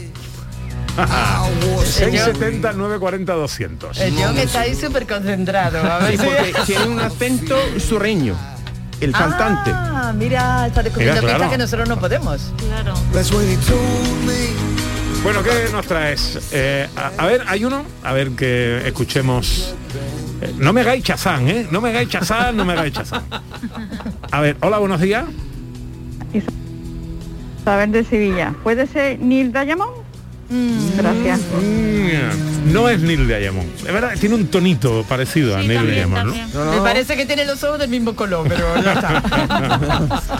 I 0.98 1.66
wore 1.66 1.86
670 1.86 2.72
940 2.72 3.32
200. 3.34 3.98
El 4.00 4.14
John 4.16 4.36
está 4.38 4.60
ahí 4.62 4.74
súper 4.74 5.06
concentrado. 5.06 5.78
A 5.80 5.98
ver 5.98 6.12
Sí, 6.12 6.18
si- 6.18 6.24
porque 6.24 6.52
tiene 6.66 6.84
un 6.86 7.00
acento 7.00 7.56
sureño. 7.78 8.34
El 9.00 9.12
cantante. 9.12 9.70
Ah, 9.72 10.12
mira, 10.16 10.66
está 10.66 10.82
descubriendo 10.82 11.20
claro. 11.20 11.36
pistas 11.36 11.50
que 11.52 11.58
nosotros 11.58 11.88
no 11.88 11.98
podemos. 12.00 12.52
Claro. 12.66 12.94
Bueno, 15.22 15.42
¿qué 15.42 15.50
nos 15.72 15.86
traes? 15.86 16.38
Eh, 16.52 16.88
a, 16.96 17.12
a 17.22 17.26
ver, 17.26 17.44
hay 17.46 17.64
uno, 17.64 17.84
a 18.02 18.12
ver 18.12 18.30
que 18.30 18.82
escuchemos. 18.86 19.74
Eh, 20.40 20.52
no 20.58 20.72
me 20.72 20.80
hagáis 20.80 21.04
chazán, 21.04 21.48
¿eh? 21.48 21.66
No 21.70 21.80
me 21.80 21.90
hagáis 21.90 22.08
chazán, 22.08 22.56
no 22.56 22.64
me 22.64 22.72
hagáis 22.72 22.92
chazán. 22.94 23.22
A 24.30 24.40
ver, 24.40 24.56
hola, 24.62 24.78
buenos 24.78 25.00
días. 25.00 25.24
Saber 27.64 27.88
de 27.90 28.04
Sevilla. 28.04 28.54
¿Puede 28.62 28.86
ser 28.86 29.18
Neil 29.18 29.52
Diamond? 29.52 29.92
Gracias. 30.96 31.40
Mm, 31.40 32.72
No 32.72 32.88
es 32.88 33.00
Neil 33.00 33.26
Diamond. 33.28 33.68
Es 33.86 33.92
verdad, 33.92 34.12
tiene 34.18 34.34
un 34.34 34.46
tonito 34.48 35.04
parecido 35.08 35.56
a 35.56 35.62
Neil 35.62 35.90
Diamond, 35.90 36.34
¿no? 36.54 36.70
Me 36.72 36.78
parece 36.80 37.16
que 37.16 37.26
tiene 37.26 37.44
los 37.44 37.62
ojos 37.64 37.78
del 37.78 37.90
mismo 37.90 38.14
color, 38.16 38.46
pero 38.48 38.82
ya 38.82 38.92
está. 38.94 40.22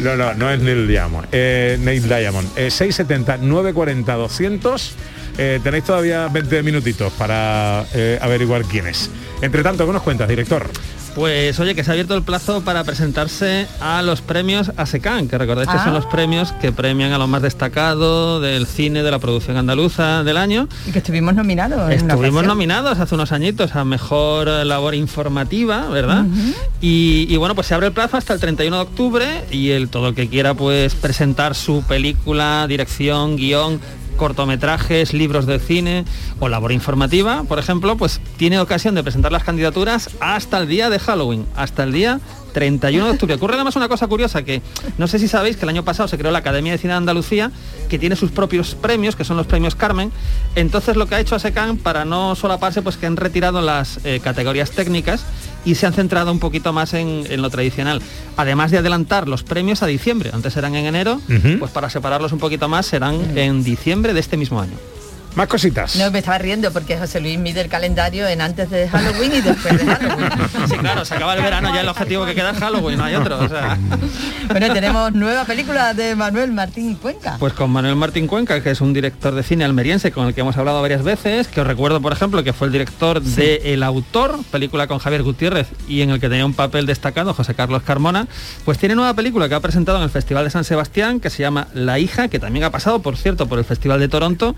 No, 0.00 0.16
no, 0.16 0.32
no 0.32 0.50
es 0.50 0.58
Neil 0.60 0.88
Diamond. 0.88 1.28
Eh, 1.30 1.76
Neil 1.78 2.08
Diamond. 2.08 2.48
Eh, 2.56 2.70
670 2.70 3.36
940 3.38 4.14
200. 4.14 4.92
Eh, 5.36 5.60
tenéis 5.62 5.84
todavía 5.84 6.26
20 6.28 6.62
minutitos 6.62 7.12
para 7.12 7.84
eh, 7.92 8.18
averiguar 8.22 8.62
quién 8.64 8.86
es. 8.86 9.10
Entre 9.42 9.62
tanto, 9.62 9.86
¿qué 9.86 9.92
nos 9.92 10.02
cuentas, 10.02 10.26
director? 10.28 10.70
Pues 11.14 11.58
oye, 11.58 11.74
que 11.74 11.82
se 11.82 11.90
ha 11.90 11.92
abierto 11.92 12.14
el 12.14 12.22
plazo 12.22 12.62
para 12.62 12.84
presentarse 12.84 13.66
a 13.80 14.00
los 14.02 14.20
premios 14.22 14.70
ASECAN, 14.76 15.26
que 15.28 15.36
recordáis 15.38 15.68
que 15.68 15.76
Ah. 15.76 15.84
son 15.84 15.92
los 15.92 16.06
premios 16.06 16.52
que 16.60 16.70
premian 16.72 17.12
a 17.12 17.18
lo 17.18 17.26
más 17.26 17.42
destacado 17.42 18.40
del 18.40 18.66
cine, 18.66 19.02
de 19.02 19.10
la 19.10 19.18
producción 19.18 19.56
andaluza 19.56 20.22
del 20.22 20.36
año. 20.36 20.68
Y 20.86 20.92
que 20.92 20.98
estuvimos 21.00 21.34
nominados. 21.34 21.90
Estuvimos 21.92 22.44
nominados 22.44 22.98
hace 23.00 23.14
unos 23.16 23.32
añitos 23.32 23.74
a 23.74 23.84
Mejor 23.84 24.48
eh, 24.48 24.64
Labor 24.64 24.94
Informativa, 24.94 25.88
¿verdad? 25.88 26.24
y, 26.80 27.26
y 27.28 27.36
bueno, 27.36 27.54
pues 27.56 27.66
se 27.66 27.74
abre 27.74 27.88
el 27.88 27.92
plazo 27.92 28.16
hasta 28.16 28.32
el 28.32 28.40
31 28.40 28.76
de 28.76 28.82
octubre 28.82 29.44
y 29.50 29.70
el 29.70 29.88
todo 29.88 30.08
el 30.08 30.14
que 30.14 30.28
quiera 30.28 30.54
pues 30.54 30.94
presentar 30.94 31.54
su 31.56 31.82
película, 31.82 32.66
dirección, 32.68 33.36
guion, 33.36 33.80
cortometrajes, 34.20 35.14
libros 35.14 35.46
de 35.46 35.58
cine 35.58 36.04
o 36.40 36.50
labor 36.50 36.72
informativa, 36.72 37.44
por 37.48 37.58
ejemplo, 37.58 37.96
pues 37.96 38.20
tiene 38.36 38.60
ocasión 38.60 38.94
de 38.94 39.02
presentar 39.02 39.32
las 39.32 39.44
candidaturas 39.44 40.10
hasta 40.20 40.58
el 40.58 40.68
día 40.68 40.90
de 40.90 40.98
Halloween, 40.98 41.46
hasta 41.56 41.84
el 41.84 41.92
día 41.92 42.20
31 42.52 43.06
de 43.06 43.12
octubre. 43.12 43.34
Ocurre 43.36 43.54
además 43.54 43.76
una 43.76 43.88
cosa 43.88 44.08
curiosa 44.08 44.42
que 44.42 44.60
no 44.98 45.08
sé 45.08 45.18
si 45.18 45.26
sabéis 45.26 45.56
que 45.56 45.64
el 45.64 45.70
año 45.70 45.84
pasado 45.84 46.06
se 46.06 46.18
creó 46.18 46.30
la 46.32 46.40
Academia 46.40 46.72
de 46.72 46.78
Cine 46.78 46.92
de 46.92 46.98
Andalucía, 46.98 47.50
que 47.88 47.98
tiene 47.98 48.14
sus 48.14 48.30
propios 48.30 48.74
premios, 48.74 49.16
que 49.16 49.24
son 49.24 49.38
los 49.38 49.46
premios 49.46 49.74
Carmen. 49.74 50.12
Entonces 50.54 50.96
lo 50.96 51.06
que 51.06 51.14
ha 51.14 51.20
hecho 51.20 51.34
ASECAN 51.34 51.78
para 51.78 52.04
no 52.04 52.34
solaparse, 52.34 52.82
pues 52.82 52.98
que 52.98 53.06
han 53.06 53.16
retirado 53.16 53.62
las 53.62 54.00
eh, 54.04 54.20
categorías 54.22 54.70
técnicas 54.72 55.24
y 55.64 55.74
se 55.74 55.86
han 55.86 55.92
centrado 55.92 56.32
un 56.32 56.38
poquito 56.38 56.72
más 56.72 56.94
en, 56.94 57.24
en 57.28 57.42
lo 57.42 57.50
tradicional. 57.50 58.00
Además 58.36 58.70
de 58.70 58.78
adelantar 58.78 59.28
los 59.28 59.42
premios 59.42 59.82
a 59.82 59.86
diciembre, 59.86 60.30
antes 60.32 60.56
eran 60.56 60.74
en 60.74 60.86
enero, 60.86 61.20
pues 61.58 61.70
para 61.70 61.90
separarlos 61.90 62.32
un 62.32 62.38
poquito 62.38 62.68
más 62.68 62.86
serán 62.86 63.36
en 63.36 63.62
diciembre 63.62 64.14
de 64.14 64.20
este 64.20 64.36
mismo 64.36 64.60
año. 64.60 64.74
Más 65.40 65.48
cositas. 65.48 65.96
No, 65.96 66.10
me 66.10 66.18
estaba 66.18 66.36
riendo 66.36 66.70
porque 66.70 66.98
José 66.98 67.18
Luis 67.18 67.38
mide 67.38 67.62
el 67.62 67.70
calendario 67.70 68.28
en 68.28 68.42
antes 68.42 68.68
de 68.68 68.86
Halloween 68.90 69.32
y 69.36 69.40
después 69.40 69.78
de 69.78 69.86
Halloween. 69.86 70.28
Sí, 70.68 70.76
claro, 70.76 71.04
se 71.06 71.14
acaba 71.14 71.34
el 71.34 71.42
verano 71.42 71.74
ya 71.74 71.80
el 71.80 71.88
objetivo 71.88 72.26
que 72.26 72.34
queda 72.34 72.50
es 72.50 72.58
Halloween, 72.58 72.98
no 72.98 73.04
hay 73.04 73.14
otro. 73.14 73.38
o 73.38 73.48
sea. 73.48 73.78
Bueno, 74.50 74.74
tenemos 74.74 75.12
nueva 75.12 75.44
película 75.44 75.94
de 75.94 76.16
Manuel 76.16 76.50
Martín 76.52 76.96
Cuenca. 76.96 77.36
Pues 77.38 77.52
con 77.52 77.70
Manuel 77.70 77.94
Martín 77.94 78.26
Cuenca, 78.26 78.60
que 78.62 78.72
es 78.72 78.80
un 78.80 78.92
director 78.92 79.32
de 79.32 79.44
cine 79.44 79.64
almeriense 79.64 80.10
con 80.10 80.26
el 80.26 80.34
que 80.34 80.40
hemos 80.40 80.56
hablado 80.56 80.82
varias 80.82 81.04
veces, 81.04 81.46
que 81.46 81.60
os 81.60 81.66
recuerdo, 81.66 82.02
por 82.02 82.12
ejemplo, 82.12 82.42
que 82.42 82.52
fue 82.52 82.66
el 82.66 82.72
director 82.72 83.22
de 83.22 83.72
El 83.72 83.84
Autor, 83.84 84.40
película 84.50 84.88
con 84.88 84.98
Javier 84.98 85.22
Gutiérrez 85.22 85.68
y 85.86 86.02
en 86.02 86.10
el 86.10 86.20
que 86.20 86.28
tenía 86.28 86.44
un 86.44 86.54
papel 86.54 86.84
destacado 86.84 87.32
José 87.32 87.54
Carlos 87.54 87.84
Carmona, 87.84 88.26
pues 88.64 88.76
tiene 88.76 88.96
nueva 88.96 89.14
película 89.14 89.48
que 89.48 89.54
ha 89.54 89.60
presentado 89.60 89.98
en 89.98 90.04
el 90.04 90.10
Festival 90.10 90.44
de 90.44 90.50
San 90.50 90.64
Sebastián, 90.64 91.20
que 91.20 91.30
se 91.30 91.42
llama 91.44 91.68
La 91.72 92.00
hija, 92.00 92.26
que 92.26 92.40
también 92.40 92.64
ha 92.64 92.70
pasado, 92.70 93.00
por 93.02 93.16
cierto, 93.16 93.46
por 93.46 93.58
el 93.60 93.64
Festival 93.64 94.00
de 94.00 94.08
Toronto, 94.08 94.56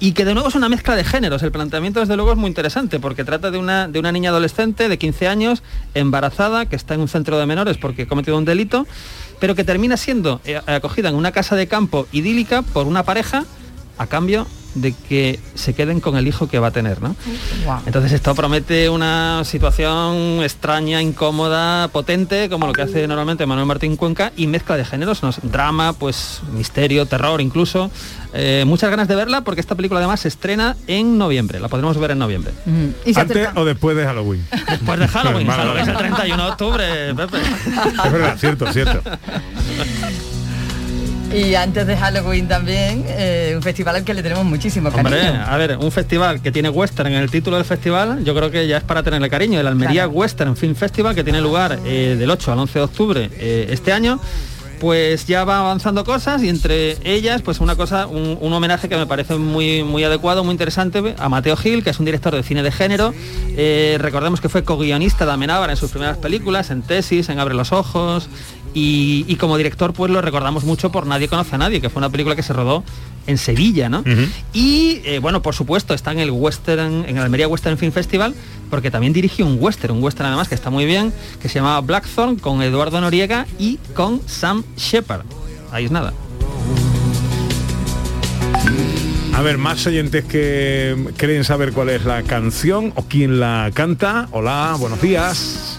y 0.00 0.12
que 0.12 0.23
de 0.24 0.34
nuevo 0.34 0.48
es 0.48 0.54
una 0.54 0.68
mezcla 0.68 0.96
de 0.96 1.04
géneros. 1.04 1.42
El 1.42 1.52
planteamiento, 1.52 2.00
desde 2.00 2.16
luego, 2.16 2.32
es 2.32 2.38
muy 2.38 2.48
interesante, 2.48 3.00
porque 3.00 3.24
trata 3.24 3.50
de 3.50 3.58
una, 3.58 3.88
de 3.88 3.98
una 3.98 4.12
niña 4.12 4.30
adolescente 4.30 4.88
de 4.88 4.98
15 4.98 5.28
años, 5.28 5.62
embarazada, 5.94 6.66
que 6.66 6.76
está 6.76 6.94
en 6.94 7.00
un 7.00 7.08
centro 7.08 7.38
de 7.38 7.46
menores 7.46 7.76
porque 7.76 8.02
ha 8.02 8.06
cometido 8.06 8.36
un 8.38 8.44
delito, 8.44 8.86
pero 9.40 9.54
que 9.54 9.64
termina 9.64 9.96
siendo 9.96 10.40
eh, 10.44 10.60
acogida 10.66 11.08
en 11.08 11.14
una 11.14 11.32
casa 11.32 11.56
de 11.56 11.66
campo 11.66 12.06
idílica 12.12 12.62
por 12.62 12.86
una 12.86 13.02
pareja 13.02 13.44
a 13.98 14.06
cambio 14.06 14.46
de 14.74 14.92
que 14.92 15.40
se 15.54 15.74
queden 15.74 16.00
con 16.00 16.16
el 16.16 16.26
hijo 16.26 16.48
que 16.48 16.58
va 16.58 16.68
a 16.68 16.70
tener, 16.70 17.00
¿no? 17.02 17.16
Entonces 17.86 18.12
esto 18.12 18.34
promete 18.34 18.88
una 18.88 19.42
situación 19.44 20.42
extraña, 20.42 21.00
incómoda, 21.02 21.88
potente, 21.88 22.48
como 22.48 22.66
lo 22.66 22.72
que 22.72 22.82
hace 22.82 23.06
normalmente 23.06 23.46
Manuel 23.46 23.66
Martín 23.66 23.96
Cuenca, 23.96 24.32
y 24.36 24.46
mezcla 24.46 24.76
de 24.76 24.84
géneros, 24.84 25.22
¿no? 25.22 25.30
drama, 25.42 25.92
pues 25.92 26.40
misterio, 26.52 27.06
terror 27.06 27.40
incluso. 27.40 27.90
Eh, 28.32 28.64
muchas 28.66 28.90
ganas 28.90 29.06
de 29.06 29.14
verla 29.14 29.42
porque 29.42 29.60
esta 29.60 29.76
película 29.76 30.00
además 30.00 30.20
se 30.20 30.28
estrena 30.28 30.76
en 30.88 31.18
noviembre, 31.18 31.60
la 31.60 31.68
podremos 31.68 31.96
ver 31.98 32.12
en 32.12 32.18
noviembre. 32.18 32.52
Y 33.04 33.14
se 33.14 33.20
¿Antes 33.20 33.48
o 33.54 33.64
después 33.64 33.96
de 33.96 34.04
Halloween? 34.04 34.44
Después 34.68 34.98
de 34.98 35.08
Halloween, 35.14 35.46
Halloween 35.46 35.82
es 35.82 35.88
el 35.88 35.94
vale. 35.94 36.08
31 36.08 36.44
de 36.44 36.50
octubre, 36.50 37.14
Pepe. 37.14 37.38
Es 37.38 38.12
verdad, 38.12 38.36
cierto, 38.38 38.72
cierto. 38.72 39.02
Y 41.34 41.54
antes 41.56 41.84
de 41.86 41.96
Halloween 41.96 42.46
también, 42.46 43.04
eh, 43.08 43.54
un 43.56 43.62
festival 43.62 43.96
al 43.96 44.04
que 44.04 44.14
le 44.14 44.22
tenemos 44.22 44.44
muchísimo 44.44 44.88
Hombre, 44.90 45.18
cariño. 45.20 45.44
a 45.44 45.56
ver, 45.56 45.76
un 45.78 45.90
festival 45.90 46.40
que 46.40 46.52
tiene 46.52 46.68
western 46.68 47.12
en 47.12 47.22
el 47.22 47.30
título 47.30 47.56
del 47.56 47.64
festival, 47.64 48.24
yo 48.24 48.34
creo 48.36 48.52
que 48.52 48.68
ya 48.68 48.76
es 48.76 48.84
para 48.84 49.02
tenerle 49.02 49.28
cariño. 49.28 49.58
El 49.58 49.66
Almería 49.66 50.06
Western 50.06 50.56
Film 50.56 50.76
Festival, 50.76 51.14
que 51.14 51.24
tiene 51.24 51.40
lugar 51.40 51.80
eh, 51.84 52.14
del 52.16 52.30
8 52.30 52.52
al 52.52 52.58
11 52.60 52.78
de 52.78 52.84
octubre 52.84 53.30
eh, 53.32 53.66
este 53.70 53.92
año, 53.92 54.20
pues 54.80 55.26
ya 55.26 55.44
va 55.44 55.58
avanzando 55.60 56.04
cosas 56.04 56.40
y 56.42 56.48
entre 56.48 56.98
ellas, 57.02 57.42
pues 57.42 57.58
una 57.58 57.74
cosa, 57.74 58.06
un, 58.06 58.38
un 58.40 58.52
homenaje 58.52 58.88
que 58.88 58.96
me 58.96 59.06
parece 59.06 59.34
muy, 59.34 59.82
muy 59.82 60.04
adecuado, 60.04 60.44
muy 60.44 60.52
interesante 60.52 61.16
a 61.18 61.28
Mateo 61.28 61.56
Gil, 61.56 61.82
que 61.82 61.90
es 61.90 61.98
un 61.98 62.04
director 62.04 62.34
de 62.34 62.44
cine 62.44 62.62
de 62.62 62.70
género. 62.70 63.12
Eh, 63.56 63.96
recordemos 64.00 64.40
que 64.40 64.48
fue 64.48 64.62
co-guionista 64.62 65.26
de 65.26 65.32
Amenábar 65.32 65.70
en 65.70 65.76
sus 65.76 65.90
primeras 65.90 66.18
películas, 66.18 66.70
en 66.70 66.82
Tesis, 66.82 67.28
en 67.28 67.40
Abre 67.40 67.54
los 67.54 67.72
Ojos. 67.72 68.28
Y, 68.74 69.24
y 69.28 69.36
como 69.36 69.56
director 69.56 69.92
pues 69.92 70.10
lo 70.10 70.20
recordamos 70.20 70.64
mucho 70.64 70.90
por 70.90 71.06
Nadie 71.06 71.28
conoce 71.28 71.54
a 71.54 71.58
nadie, 71.58 71.80
que 71.80 71.88
fue 71.88 72.00
una 72.00 72.10
película 72.10 72.34
que 72.34 72.42
se 72.42 72.52
rodó 72.52 72.82
en 73.26 73.38
Sevilla, 73.38 73.88
¿no? 73.88 74.04
Y 74.52 75.00
eh, 75.04 75.18
bueno, 75.18 75.42
por 75.42 75.54
supuesto, 75.54 75.94
está 75.94 76.12
en 76.12 76.18
el 76.18 76.30
Western, 76.30 77.04
en 77.06 77.16
el 77.16 77.22
Almería 77.22 77.48
Western 77.48 77.78
Film 77.78 77.92
Festival, 77.92 78.34
porque 78.70 78.90
también 78.90 79.12
dirigió 79.12 79.46
un 79.46 79.56
western, 79.60 79.94
un 79.94 80.02
western 80.02 80.26
además 80.26 80.48
que 80.48 80.54
está 80.54 80.70
muy 80.70 80.84
bien, 80.84 81.12
que 81.40 81.48
se 81.48 81.56
llamaba 81.56 81.80
Blackthorn 81.80 82.36
con 82.36 82.62
Eduardo 82.62 83.00
Noriega 83.00 83.46
y 83.58 83.78
con 83.94 84.20
Sam 84.26 84.64
Shepard. 84.76 85.24
Ahí 85.72 85.86
es 85.86 85.90
nada. 85.90 86.12
A 89.34 89.42
ver, 89.42 89.58
más 89.58 89.84
oyentes 89.86 90.24
que 90.24 91.12
quieren 91.16 91.42
saber 91.44 91.72
cuál 91.72 91.90
es 91.90 92.04
la 92.04 92.22
canción 92.22 92.92
o 92.94 93.04
quién 93.04 93.40
la 93.40 93.70
canta. 93.74 94.28
Hola, 94.30 94.76
buenos 94.78 95.00
días. 95.00 95.73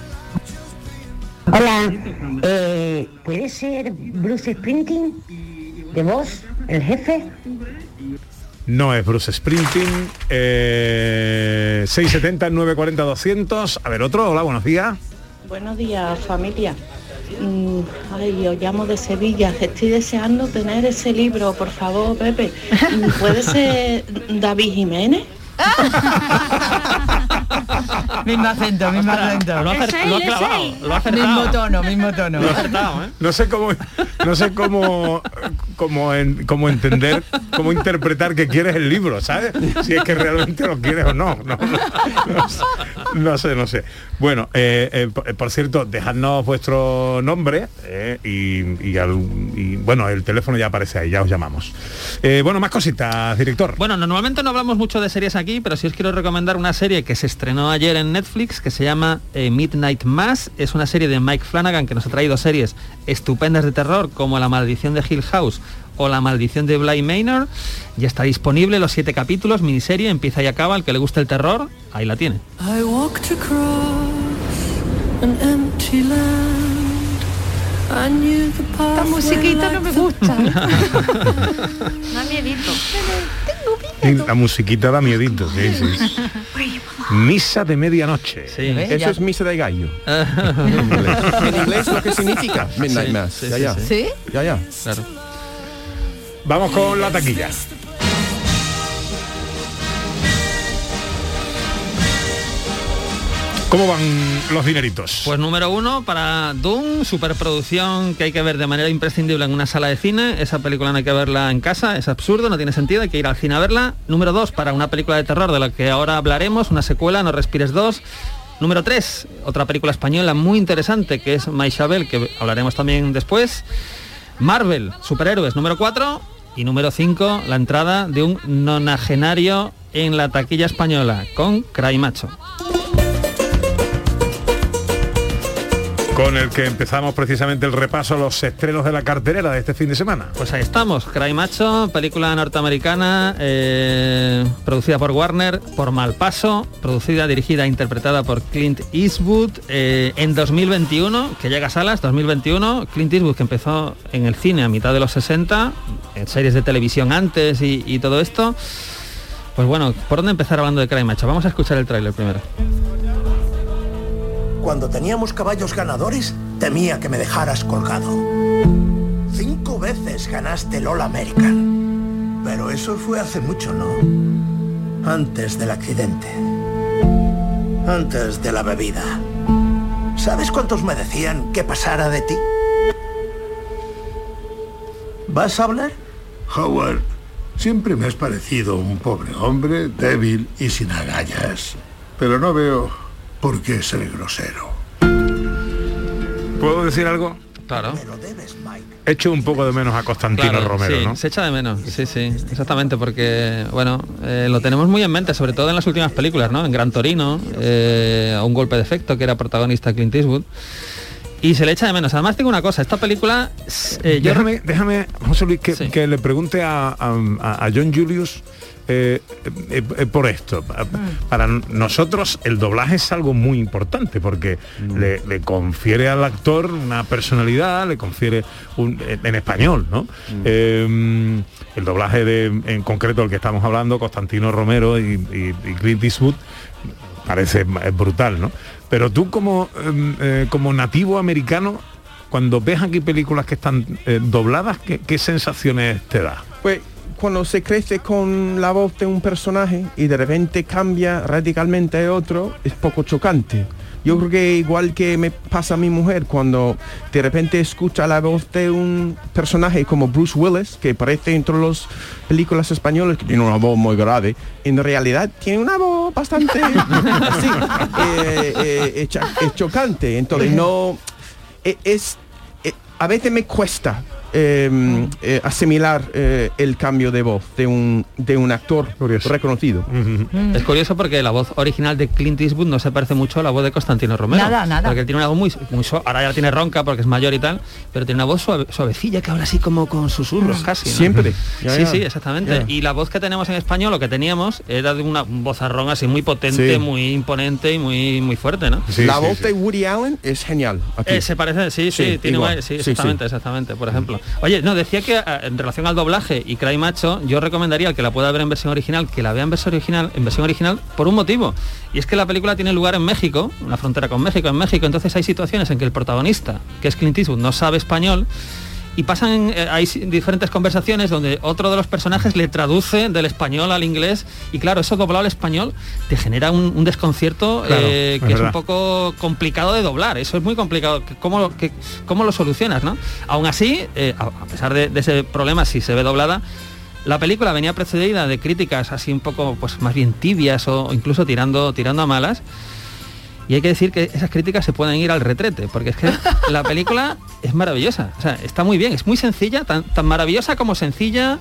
Hola, 1.51 1.93
eh, 2.41 3.07
¿puede 3.23 3.49
ser 3.49 3.91
Bruce 3.91 4.53
Sprinting? 4.53 5.13
¿De 5.93 6.03
voz? 6.03 6.43
¿El 6.67 6.81
jefe? 6.81 7.25
No 8.65 8.93
es 8.93 9.05
Bruce 9.05 9.31
Sprinting. 9.31 10.09
Eh, 10.29 11.85
670 11.87 12.49
940 12.49 13.03
200. 13.03 13.79
A 13.83 13.89
ver, 13.89 14.01
otro. 14.01 14.31
Hola, 14.31 14.41
buenos 14.41 14.63
días. 14.63 14.97
Buenos 15.47 15.77
días, 15.77 16.19
familia. 16.19 16.75
Mm, 17.39 17.81
ay, 18.13 18.47
os 18.47 18.59
llamo 18.59 18.85
de 18.85 18.97
Sevilla. 18.97 19.53
Estoy 19.59 19.89
deseando 19.89 20.47
tener 20.47 20.85
ese 20.85 21.13
libro, 21.13 21.53
por 21.53 21.69
favor, 21.69 22.17
Pepe. 22.17 22.51
¿Puede 23.19 23.43
ser 23.43 24.05
David 24.39 24.73
Jiménez? 24.73 25.23
mismo 28.25 28.47
acento, 28.47 28.91
mismo 28.91 29.11
acento. 29.11 29.63
lo 29.63 29.69
ha 29.71 29.73
acer- 29.75 29.89
Es 29.89 29.93
él, 29.95 30.09
lo 30.81 30.93
ha 30.93 30.97
acertado. 30.97 31.27
Mismo 31.27 31.51
tono, 31.51 31.83
mismo 31.83 32.13
tono. 32.13 32.41
Lo 32.41 32.47
ha 32.49 32.51
acertado, 32.51 33.03
¿eh? 33.03 33.09
No 33.19 33.31
sé 33.31 33.47
cómo, 33.49 33.69
no 34.25 34.35
sé 34.35 34.53
cómo, 34.53 35.21
cómo, 35.75 36.13
en- 36.13 36.45
cómo 36.45 36.69
entender, 36.69 37.23
cómo 37.55 37.71
interpretar 37.71 38.35
que 38.35 38.47
quieres 38.47 38.75
el 38.75 38.89
libro, 38.89 39.21
¿sabes? 39.21 39.53
Si 39.83 39.93
es 39.95 40.03
que 40.03 40.15
realmente 40.15 40.65
lo 40.67 40.79
quieres 40.79 41.05
o 41.05 41.13
no. 41.13 41.35
No, 41.45 41.57
no, 41.57 42.35
no 42.35 42.49
sé, 42.49 42.63
no 43.15 43.37
sé, 43.37 43.55
no 43.55 43.67
sé. 43.67 43.83
Bueno, 44.19 44.49
eh, 44.53 44.89
eh, 44.93 45.09
por, 45.13 45.33
por 45.35 45.51
cierto, 45.51 45.85
dejadnos 45.85 46.45
vuestro 46.45 47.21
nombre 47.23 47.67
eh, 47.83 48.19
y, 48.23 48.87
y 48.89 48.97
al- 48.97 49.15
y, 49.55 49.75
bueno, 49.77 50.07
el 50.09 50.23
teléfono 50.23 50.57
ya 50.57 50.67
aparece 50.67 50.99
ahí, 50.99 51.09
ya 51.09 51.21
os 51.21 51.29
llamamos. 51.29 51.73
Eh, 52.23 52.41
bueno, 52.43 52.59
más 52.59 52.69
cositas, 52.69 53.37
director. 53.37 53.75
Bueno, 53.77 53.97
normalmente 53.97 54.41
no 54.43 54.49
hablamos 54.51 54.77
mucho 54.77 55.01
de 55.01 55.09
series 55.09 55.35
aquí, 55.35 55.59
pero 55.61 55.75
sí 55.75 55.87
os 55.87 55.93
quiero 55.93 56.11
recomendar 56.11 56.57
una 56.57 56.73
serie 56.73 57.03
que 57.03 57.15
se 57.15 57.25
estrenó 57.35 57.69
ayer 57.69 57.97
en 57.97 58.13
Netflix, 58.13 58.61
que 58.61 58.71
se 58.71 58.85
llama 58.85 59.19
eh, 59.33 59.51
Midnight 59.51 60.05
Mass. 60.05 60.51
Es 60.57 60.73
una 60.73 60.87
serie 60.87 61.09
de 61.09 61.19
Mike 61.19 61.43
Flanagan 61.43 61.85
que 61.85 61.93
nos 61.93 62.05
ha 62.05 62.09
traído 62.09 62.37
series 62.37 62.77
estupendas 63.07 63.65
de 63.65 63.73
terror, 63.73 64.09
como 64.09 64.39
La 64.39 64.47
maldición 64.47 64.93
de 64.93 65.03
Hill 65.07 65.21
House 65.21 65.59
o 65.97 66.07
La 66.07 66.21
maldición 66.21 66.65
de 66.65 66.77
Bly 66.77 67.01
Manor. 67.01 67.49
Ya 67.97 68.07
está 68.07 68.23
disponible 68.23 68.79
los 68.79 68.93
siete 68.93 69.13
capítulos, 69.13 69.61
miniserie, 69.61 70.07
empieza 70.09 70.41
y 70.43 70.47
acaba. 70.47 70.77
El 70.77 70.85
que 70.85 70.93
le 70.93 70.99
guste 70.99 71.19
el 71.19 71.27
terror, 71.27 71.69
ahí 71.91 72.05
la 72.05 72.15
tiene. 72.15 72.39
I 72.61 72.83
walked 72.83 73.29
across 73.29 73.61
an 75.21 75.37
empty 75.41 76.03
land. 76.03 76.95
I 77.91 78.09
knew 78.09 78.49
the 78.51 78.63
Esta 78.63 79.03
musiquita 79.03 79.73
no 79.73 79.81
me 79.81 79.91
gusta. 79.91 80.37
Da 82.13 82.23
miedito. 82.29 82.71
Y 84.03 84.13
La 84.13 84.33
musiquita 84.33 84.91
da 84.91 85.01
miedito, 85.01 85.49
sí, 85.49 85.73
sí, 85.73 85.85
sí. 85.97 86.15
Misa 87.11 87.63
de 87.65 87.75
medianoche. 87.77 88.45
Eso 88.45 89.09
es 89.09 89.19
misa 89.19 89.43
de 89.43 89.57
gallo. 89.57 89.87
en 90.07 91.55
inglés 91.55 91.87
lo 91.87 92.01
que 92.01 92.11
significa 92.11 92.67
Midnight 92.77 93.07
Sí, 93.07 93.13
Mass. 93.13 93.33
sí, 93.33 93.49
ya, 93.49 93.55
sí, 93.57 93.61
ya. 93.61 93.73
sí. 93.75 93.81
¿Sí? 93.87 94.05
Ya, 94.33 94.43
ya. 94.43 94.59
Claro. 94.83 95.03
Vamos 96.45 96.71
con 96.71 96.99
la 97.01 97.11
taquilla. 97.11 97.49
¿Cómo 103.75 103.87
van 103.87 103.99
los 104.53 104.65
dineritos? 104.65 105.23
Pues 105.25 105.37
número 105.37 105.69
uno 105.69 106.05
para 106.05 106.53
Doom, 106.53 107.03
superproducción 107.03 108.15
que 108.15 108.23
hay 108.23 108.31
que 108.31 108.41
ver 108.41 108.57
de 108.57 108.67
manera 108.67 108.87
imprescindible 108.87 109.43
en 109.43 109.51
una 109.51 109.65
sala 109.65 109.87
de 109.87 109.97
cine. 109.97 110.41
Esa 110.41 110.59
película 110.59 110.93
no 110.93 110.97
hay 110.99 111.03
que 111.03 111.11
verla 111.11 111.51
en 111.51 111.59
casa, 111.59 111.97
es 111.97 112.07
absurdo, 112.07 112.49
no 112.49 112.55
tiene 112.55 112.71
sentido, 112.71 113.01
hay 113.01 113.09
que 113.09 113.17
ir 113.17 113.27
al 113.27 113.35
cine 113.35 113.53
a 113.53 113.59
verla. 113.59 113.95
Número 114.07 114.31
dos 114.31 114.53
para 114.53 114.71
una 114.71 114.87
película 114.87 115.17
de 115.17 115.25
terror 115.25 115.51
de 115.51 115.59
la 115.59 115.71
que 115.71 115.89
ahora 115.89 116.15
hablaremos, 116.15 116.71
una 116.71 116.83
secuela, 116.83 117.21
No 117.21 117.33
Respires 117.33 117.73
2. 117.73 118.01
Número 118.61 118.81
3, 118.81 119.27
otra 119.43 119.65
película 119.65 119.91
española 119.91 120.33
muy 120.33 120.57
interesante 120.57 121.19
que 121.19 121.33
es 121.33 121.49
Maishabel, 121.49 122.07
que 122.07 122.31
hablaremos 122.39 122.75
también 122.75 123.11
después. 123.11 123.65
Marvel, 124.39 124.93
superhéroes, 125.01 125.57
número 125.57 125.77
4. 125.77 126.21
Y 126.55 126.63
número 126.63 126.91
5, 126.91 127.41
la 127.49 127.57
entrada 127.57 128.07
de 128.07 128.23
un 128.23 128.39
nonagenario 128.47 129.73
en 129.91 130.15
la 130.15 130.29
taquilla 130.29 130.65
española 130.65 131.25
con 131.35 131.63
Cry 131.63 131.97
Macho. 131.97 132.29
Con 136.15 136.37
el 136.37 136.49
que 136.49 136.65
empezamos 136.65 137.13
precisamente 137.13 137.65
el 137.65 137.73
repaso 137.73 138.15
a 138.15 138.17
los 138.17 138.41
estrenos 138.41 138.85
de 138.85 138.93
la 138.93 139.01
cartelera 139.01 139.51
de 139.51 139.59
este 139.59 139.73
fin 139.73 139.89
de 139.89 139.95
semana. 139.95 140.29
Pues 140.37 140.53
ahí 140.53 140.61
estamos, 140.61 141.03
Cry 141.03 141.33
Macho, 141.33 141.89
película 141.91 142.33
norteamericana, 142.33 143.35
eh, 143.37 144.45
producida 144.63 144.97
por 144.97 145.11
Warner, 145.11 145.59
por 145.75 145.91
Malpaso, 145.91 146.65
producida, 146.81 147.27
dirigida 147.27 147.65
e 147.65 147.67
interpretada 147.67 148.23
por 148.23 148.41
Clint 148.41 148.79
Eastwood 148.93 149.51
eh, 149.67 150.13
en 150.15 150.35
2021, 150.35 151.35
que 151.41 151.49
llega 151.49 151.67
a 151.67 151.69
salas, 151.69 151.99
2021, 151.99 152.87
Clint 152.93 153.11
Eastwood 153.11 153.35
que 153.35 153.43
empezó 153.43 153.97
en 154.13 154.25
el 154.25 154.35
cine 154.35 154.63
a 154.63 154.69
mitad 154.69 154.93
de 154.93 155.01
los 155.01 155.11
60, 155.11 155.73
en 156.15 156.27
series 156.27 156.53
de 156.53 156.61
televisión 156.61 157.11
antes 157.11 157.61
y, 157.61 157.83
y 157.85 157.99
todo 157.99 158.21
esto. 158.21 158.55
Pues 159.57 159.67
bueno, 159.67 159.93
¿por 160.07 160.19
dónde 160.19 160.31
empezar 160.31 160.59
hablando 160.59 160.79
de 160.79 160.87
Cry 160.87 161.03
Macho? 161.03 161.27
Vamos 161.27 161.43
a 161.43 161.49
escuchar 161.49 161.77
el 161.77 161.85
tráiler 161.85 162.13
primero. 162.13 162.39
Cuando 164.65 164.89
teníamos 164.89 165.31
caballos 165.31 165.75
ganadores, 165.75 166.33
temía 166.59 166.99
que 166.99 167.07
me 167.07 167.19
dejaras 167.19 167.63
colgado. 167.63 168.09
Cinco 169.31 169.77
veces 169.77 170.27
ganaste 170.27 170.77
el 170.77 170.87
All 170.87 171.01
American. 171.01 172.41
Pero 172.43 172.71
eso 172.71 172.95
fue 172.95 173.19
hace 173.19 173.39
mucho, 173.41 173.71
¿no? 173.73 175.07
Antes 175.07 175.59
del 175.59 175.69
accidente. 175.69 176.27
Antes 177.87 178.41
de 178.41 178.51
la 178.51 178.63
bebida. 178.63 179.03
¿Sabes 180.17 180.49
cuántos 180.49 180.81
me 180.81 180.95
decían 180.95 181.53
que 181.53 181.63
pasara 181.63 182.09
de 182.09 182.21
ti? 182.21 182.35
¿Vas 185.27 185.59
a 185.59 185.65
hablar? 185.65 185.91
Howard, 186.55 187.01
siempre 187.55 187.95
me 187.95 188.07
has 188.07 188.15
parecido 188.15 188.77
un 188.77 188.97
pobre 188.97 189.31
hombre, 189.35 189.89
débil 189.89 190.49
y 190.57 190.71
sin 190.71 190.91
agallas. 190.91 191.75
Pero 192.17 192.39
no 192.39 192.51
veo 192.51 193.04
por 193.45 193.61
qué 193.61 193.79
ser 193.83 194.09
grosero. 194.09 194.69
¿Puedo 196.59 196.83
decir 196.83 197.05
algo? 197.05 197.37
Claro. 197.67 197.93
Echo 199.05 199.31
un 199.31 199.43
poco 199.43 199.63
de 199.67 199.71
menos 199.71 199.93
a 199.93 200.01
Constantino 200.01 200.49
Claro, 200.49 200.67
Romero, 200.67 200.97
sí, 200.97 201.05
¿no? 201.05 201.15
Se 201.15 201.27
echa 201.27 201.43
de 201.45 201.51
menos, 201.51 201.79
sí, 201.81 202.07
sí, 202.07 202.21
exactamente, 202.49 202.97
porque, 202.97 203.67
bueno, 203.71 204.03
eh, 204.23 204.47
lo 204.49 204.61
tenemos 204.61 204.87
muy 204.87 205.03
en 205.03 205.11
mente, 205.11 205.35
sobre 205.35 205.53
todo 205.53 205.69
en 205.69 205.75
las 205.75 205.85
últimas 205.85 206.11
películas, 206.11 206.51
¿no? 206.51 206.65
En 206.65 206.71
Gran 206.71 206.89
Torino, 206.89 207.39
eh, 207.59 208.33
a 208.35 208.43
un 208.43 208.55
golpe 208.55 208.77
de 208.77 208.81
efecto, 208.81 209.15
que 209.15 209.25
era 209.25 209.35
protagonista 209.35 209.93
Clint 209.93 210.15
Eastwood. 210.15 210.41
Y 211.43 211.53
se 211.53 211.67
le 211.67 211.73
echa 211.73 211.85
de 211.85 211.93
menos. 211.93 212.15
Además 212.15 212.35
tengo 212.35 212.49
una 212.49 212.63
cosa, 212.63 212.81
esta 212.81 212.97
película... 212.97 213.51
eh, 214.01 214.21
yo 214.23 214.31
déjame, 214.31 214.59
déjame, 214.65 215.05
José 215.27 215.45
Luis, 215.45 215.59
que, 215.59 215.75
que 215.91 216.07
le 216.07 216.17
pregunte 216.17 216.63
a, 216.63 216.87
a- 216.97 217.65
a 217.65 217.69
John 217.71 217.93
Julius 217.93 218.41
eh, 218.87 219.21
eh, 219.69 219.81
eh, 219.97 220.05
por 220.05 220.27
esto. 220.27 220.61
Pa- 220.63 220.85
Para 221.29 221.47
nosotros 221.47 222.39
el 222.43 222.59
doblaje 222.59 222.95
es 222.95 223.11
algo 223.11 223.33
muy 223.33 223.59
importante 223.59 224.19
porque 224.21 224.57
le, 224.97 225.21
le 225.27 225.41
confiere 225.41 226.07
al 226.09 226.23
actor 226.23 226.71
una 226.71 227.03
personalidad, 227.03 227.87
le 227.87 227.97
confiere 227.97 228.43
un, 228.77 228.99
en 229.07 229.25
en 229.25 229.35
español, 229.35 229.87
¿no? 229.89 230.07
Eh, 230.45 231.41
el 231.75 231.83
doblaje 231.85 232.23
de, 232.25 232.45
en 232.45 232.81
concreto 232.83 233.21
del 233.21 233.29
que 233.29 233.35
estamos 233.37 233.63
hablando, 233.63 233.99
Constantino 233.99 234.51
Romero 234.51 234.99
y, 234.99 235.13
y- 235.31 235.55
y 235.69 235.73
Clint 235.75 236.03
Eastwood, 236.03 236.35
parece 237.25 237.63
brutal, 237.63 238.39
¿no? 238.39 238.51
Pero 238.89 239.09
tú 239.11 239.29
como, 239.29 239.69
em, 239.83 240.15
eh, 240.21 240.45
como 240.49 240.71
nativo 240.73 241.17
americano, 241.17 241.79
cuando 242.29 242.61
ves 242.61 242.81
aquí 242.81 242.99
películas 243.01 243.45
que 243.45 243.55
están 243.55 243.85
eh, 244.05 244.19
dobladas, 244.21 244.77
¿qué, 244.79 244.99
qué 244.99 245.17
sensaciones 245.17 246.01
te 246.07 246.21
da? 246.21 246.43
Pues 246.61 246.79
cuando 247.25 247.43
se 247.43 247.63
crece 247.63 247.97
con 248.01 248.61
la 248.61 248.71
voz 248.71 248.95
de 248.99 249.07
un 249.07 249.19
personaje 249.19 249.83
y 249.97 250.05
de 250.05 250.15
repente 250.15 250.63
cambia 250.63 251.21
radicalmente 251.21 252.05
a 252.05 252.13
otro, 252.13 252.53
es 252.63 252.73
poco 252.73 253.01
chocante. 253.01 253.65
Yo 254.03 254.15
creo 254.19 254.29
que 254.29 254.57
igual 254.57 254.93
que 254.93 255.17
me 255.17 255.31
pasa 255.31 255.73
a 255.73 255.77
mi 255.77 255.89
mujer 255.89 256.25
cuando 256.25 256.77
de 257.11 257.21
repente 257.23 257.59
escucha 257.59 258.05
la 258.05 258.21
voz 258.21 258.51
de 258.51 258.69
un 258.69 259.17
personaje 259.33 259.85
como 259.85 260.07
Bruce 260.07 260.37
Willis, 260.37 260.77
que 260.79 260.93
parece 260.93 261.33
entre 261.33 261.59
las 261.59 261.87
películas 262.27 262.69
españolas 262.69 263.17
que 263.17 263.25
tiene 263.25 263.41
una 263.41 263.57
voz 263.57 263.75
muy 263.75 263.95
grave, 263.95 264.35
en 264.63 264.77
realidad 264.77 265.27
tiene 265.39 265.63
una 265.63 265.79
voz 265.79 266.13
bastante 266.13 266.61
así, 266.61 267.47
eh, 268.21 268.53
eh, 268.55 269.07
es 269.41 269.55
chocante. 269.55 270.19
Entonces 270.19 270.51
no 270.51 270.95
eh, 271.63 271.75
es 271.83 272.19
eh, 272.63 272.71
a 272.99 273.07
veces 273.07 273.31
me 273.31 273.45
cuesta 273.45 274.03
eh, 274.37 275.07
eh, 275.21 275.39
asimilar 275.43 276.03
eh, 276.13 276.49
el 276.57 276.75
cambio 276.75 277.11
de 277.11 277.21
voz 277.21 277.43
de 277.55 277.67
un 277.67 278.05
de 278.17 278.35
un 278.35 278.51
actor 278.51 278.89
reconocido. 278.99 279.85
Es 280.53 280.63
curioso 280.63 280.97
porque 280.97 281.23
la 281.23 281.31
voz 281.31 281.53
original 281.55 281.97
de 281.97 282.09
Clint 282.09 282.41
Eastwood 282.41 282.67
no 282.67 282.79
se 282.79 282.91
parece 282.91 283.13
mucho 283.13 283.39
a 283.39 283.43
la 283.43 283.49
voz 283.51 283.63
de 283.63 283.71
Constantino 283.71 284.17
Romero. 284.17 284.43
Nada, 284.43 284.65
nada. 284.65 284.89
Porque 284.89 284.99
él 285.01 285.05
tiene 285.05 285.17
una 285.19 285.27
voz 285.27 285.37
muy, 285.37 285.53
muy 285.71 285.83
suave. 285.85 286.03
Ahora 286.05 286.21
ya 286.21 286.27
la 286.27 286.33
tiene 286.33 286.51
ronca 286.51 286.83
porque 286.83 287.01
es 287.01 287.07
mayor 287.07 287.33
y 287.33 287.39
tal, 287.39 287.61
pero 287.93 288.05
tiene 288.05 288.17
una 288.17 288.25
voz 288.25 288.41
suave- 288.41 288.67
suavecilla 288.71 289.21
que 289.21 289.31
habla 289.31 289.43
así 289.43 289.59
como 289.59 289.85
con 289.87 290.09
susurros 290.09 290.63
casi. 290.63 290.89
¿no? 290.89 290.95
Siempre. 290.95 291.33
Ya, 291.63 291.69
sí, 291.75 291.81
ya. 291.81 291.85
sí, 291.87 291.97
exactamente. 292.01 292.51
Ya. 292.59 292.65
Y 292.67 292.81
la 292.81 292.91
voz 292.91 293.09
que 293.09 293.19
tenemos 293.21 293.47
en 293.47 293.55
español, 293.55 293.91
lo 293.91 293.99
que 293.99 294.09
teníamos, 294.09 294.61
era 294.67 294.93
de 294.93 295.01
una 295.01 295.23
vozarrón 295.25 295.89
así 295.89 296.07
muy 296.07 296.21
potente, 296.21 296.73
Sí. 296.73 296.79
muy 296.79 297.13
imponente 297.13 297.71
y 297.73 297.79
muy, 297.79 298.19
muy 298.21 298.35
fuerte, 298.35 298.69
¿no? 298.69 298.81
la 298.97 299.19
voz 299.19 299.39
de 299.39 299.53
Woody 299.53 299.85
Allen 299.85 300.19
es 300.23 300.43
genial. 300.43 300.81
aquí. 300.97 301.13
Eh, 301.15 301.21
se 301.21 301.35
parece, 301.35 301.71
sí, 301.71 301.91
sí, 301.91 302.03
Sí, 302.13 302.17
tiene 302.17 302.37
exactamente, 302.37 303.23
sí. 303.23 303.25
exactamente, 303.25 303.75
por 303.75 303.87
ejemplo. 303.89 304.19
Oye, 304.41 304.61
no, 304.61 304.75
decía 304.75 305.01
que 305.01 305.17
eh, 305.17 305.23
en 305.43 305.57
relación 305.57 305.87
al 305.87 305.95
doblaje 305.95 306.43
y 306.45 306.55
Cry 306.55 306.77
Macho, 306.77 307.21
yo 307.25 307.39
recomendaría 307.39 307.93
que 307.93 308.01
la 308.01 308.11
pueda 308.11 308.31
ver 308.31 308.41
en 308.41 308.49
versión 308.49 308.71
original, 308.71 309.07
que 309.07 309.23
la 309.23 309.33
vea 309.33 309.43
en 309.43 309.49
versión 309.49 309.73
original, 309.73 310.11
en 310.15 310.23
versión 310.23 310.43
original, 310.43 310.79
por 310.97 311.07
un 311.07 311.15
motivo. 311.15 311.53
Y 311.93 311.99
es 311.99 312.05
que 312.05 312.15
la 312.15 312.25
película 312.25 312.55
tiene 312.55 312.73
lugar 312.73 312.95
en 312.95 313.03
México, 313.03 313.51
una 313.65 313.77
frontera 313.77 314.09
con 314.09 314.21
México, 314.21 314.47
en 314.47 314.55
México, 314.55 314.85
entonces 314.85 315.15
hay 315.15 315.23
situaciones 315.23 315.69
en 315.69 315.77
que 315.77 315.85
el 315.85 315.91
protagonista, 315.91 316.59
que 316.81 316.87
es 316.87 316.95
Clint 316.95 317.17
Eastwood, 317.17 317.39
no 317.39 317.51
sabe 317.51 317.77
español. 317.77 318.27
Y 318.97 319.03
pasan, 319.03 319.51
eh, 319.53 319.67
hay 319.69 319.85
diferentes 319.85 320.49
conversaciones 320.49 321.09
donde 321.09 321.37
otro 321.41 321.69
de 321.69 321.75
los 321.75 321.85
personajes 321.87 322.35
le 322.37 322.47
traduce 322.47 323.09
del 323.09 323.25
español 323.25 323.71
al 323.73 323.83
inglés 323.83 324.25
y 324.53 324.59
claro, 324.59 324.79
eso 324.81 324.95
doblado 324.95 325.19
al 325.19 325.25
español 325.25 325.73
te 326.07 326.15
genera 326.15 326.51
un, 326.51 326.71
un 326.75 326.83
desconcierto 326.85 327.63
Claro, 327.67 327.81
eh, 327.85 328.21
que 328.25 328.33
es 328.33 328.39
un 328.39 328.51
poco 328.53 329.13
complicado 329.17 329.73
de 329.73 329.81
doblar, 329.81 330.17
eso 330.17 330.37
es 330.37 330.43
muy 330.43 330.55
complicado. 330.55 331.03
¿Cómo, 331.19 331.39
lo- 331.39 331.57
que- 331.57 331.71
cómo 332.05 332.23
lo 332.23 332.31
solucionas? 332.31 332.83
¿no? 332.85 332.97
Aún 333.27 333.45
así, 333.47 333.81
eh, 333.95 334.15
a, 334.17 334.25
a 334.27 334.45
pesar 334.45 334.73
de, 334.73 334.87
de 334.87 334.99
ese 335.01 335.23
problema, 335.25 335.65
si 335.65 335.81
se 335.81 335.93
ve 335.93 336.03
doblada, 336.03 336.41
la 337.03 337.19
película 337.19 337.51
venía 337.53 337.73
precedida 337.73 338.27
de 338.27 338.39
críticas 338.39 338.91
así 338.91 339.11
un 339.11 339.19
poco, 339.19 339.57
pues 339.59 339.81
más 339.81 339.93
bien 339.93 340.13
tibias 340.13 340.67
o 340.67 340.89
incluso 340.93 341.25
tirando, 341.25 341.73
tirando 341.73 342.01
a 342.01 342.07
malas. 342.07 342.41
Y 343.47 343.55
hay 343.55 343.61
que 343.61 343.67
decir 343.67 343.91
que 343.91 344.09
esas 344.13 344.29
críticas 344.29 344.65
se 344.65 344.73
pueden 344.73 344.95
ir 344.95 345.11
al 345.11 345.21
retrete, 345.21 345.67
porque 345.67 345.91
es 345.91 345.95
que 345.95 346.11
la 346.49 346.63
película 346.63 347.17
es 347.43 347.53
maravillosa. 347.53 348.11
O 348.17 348.21
sea, 348.21 348.37
está 348.43 348.63
muy 348.63 348.77
bien, 348.77 348.93
es 348.93 349.05
muy 349.05 349.17
sencilla, 349.17 349.63
tan, 349.63 349.83
tan 349.83 350.05
maravillosa 350.05 350.55
como 350.55 350.75
sencilla. 350.75 351.39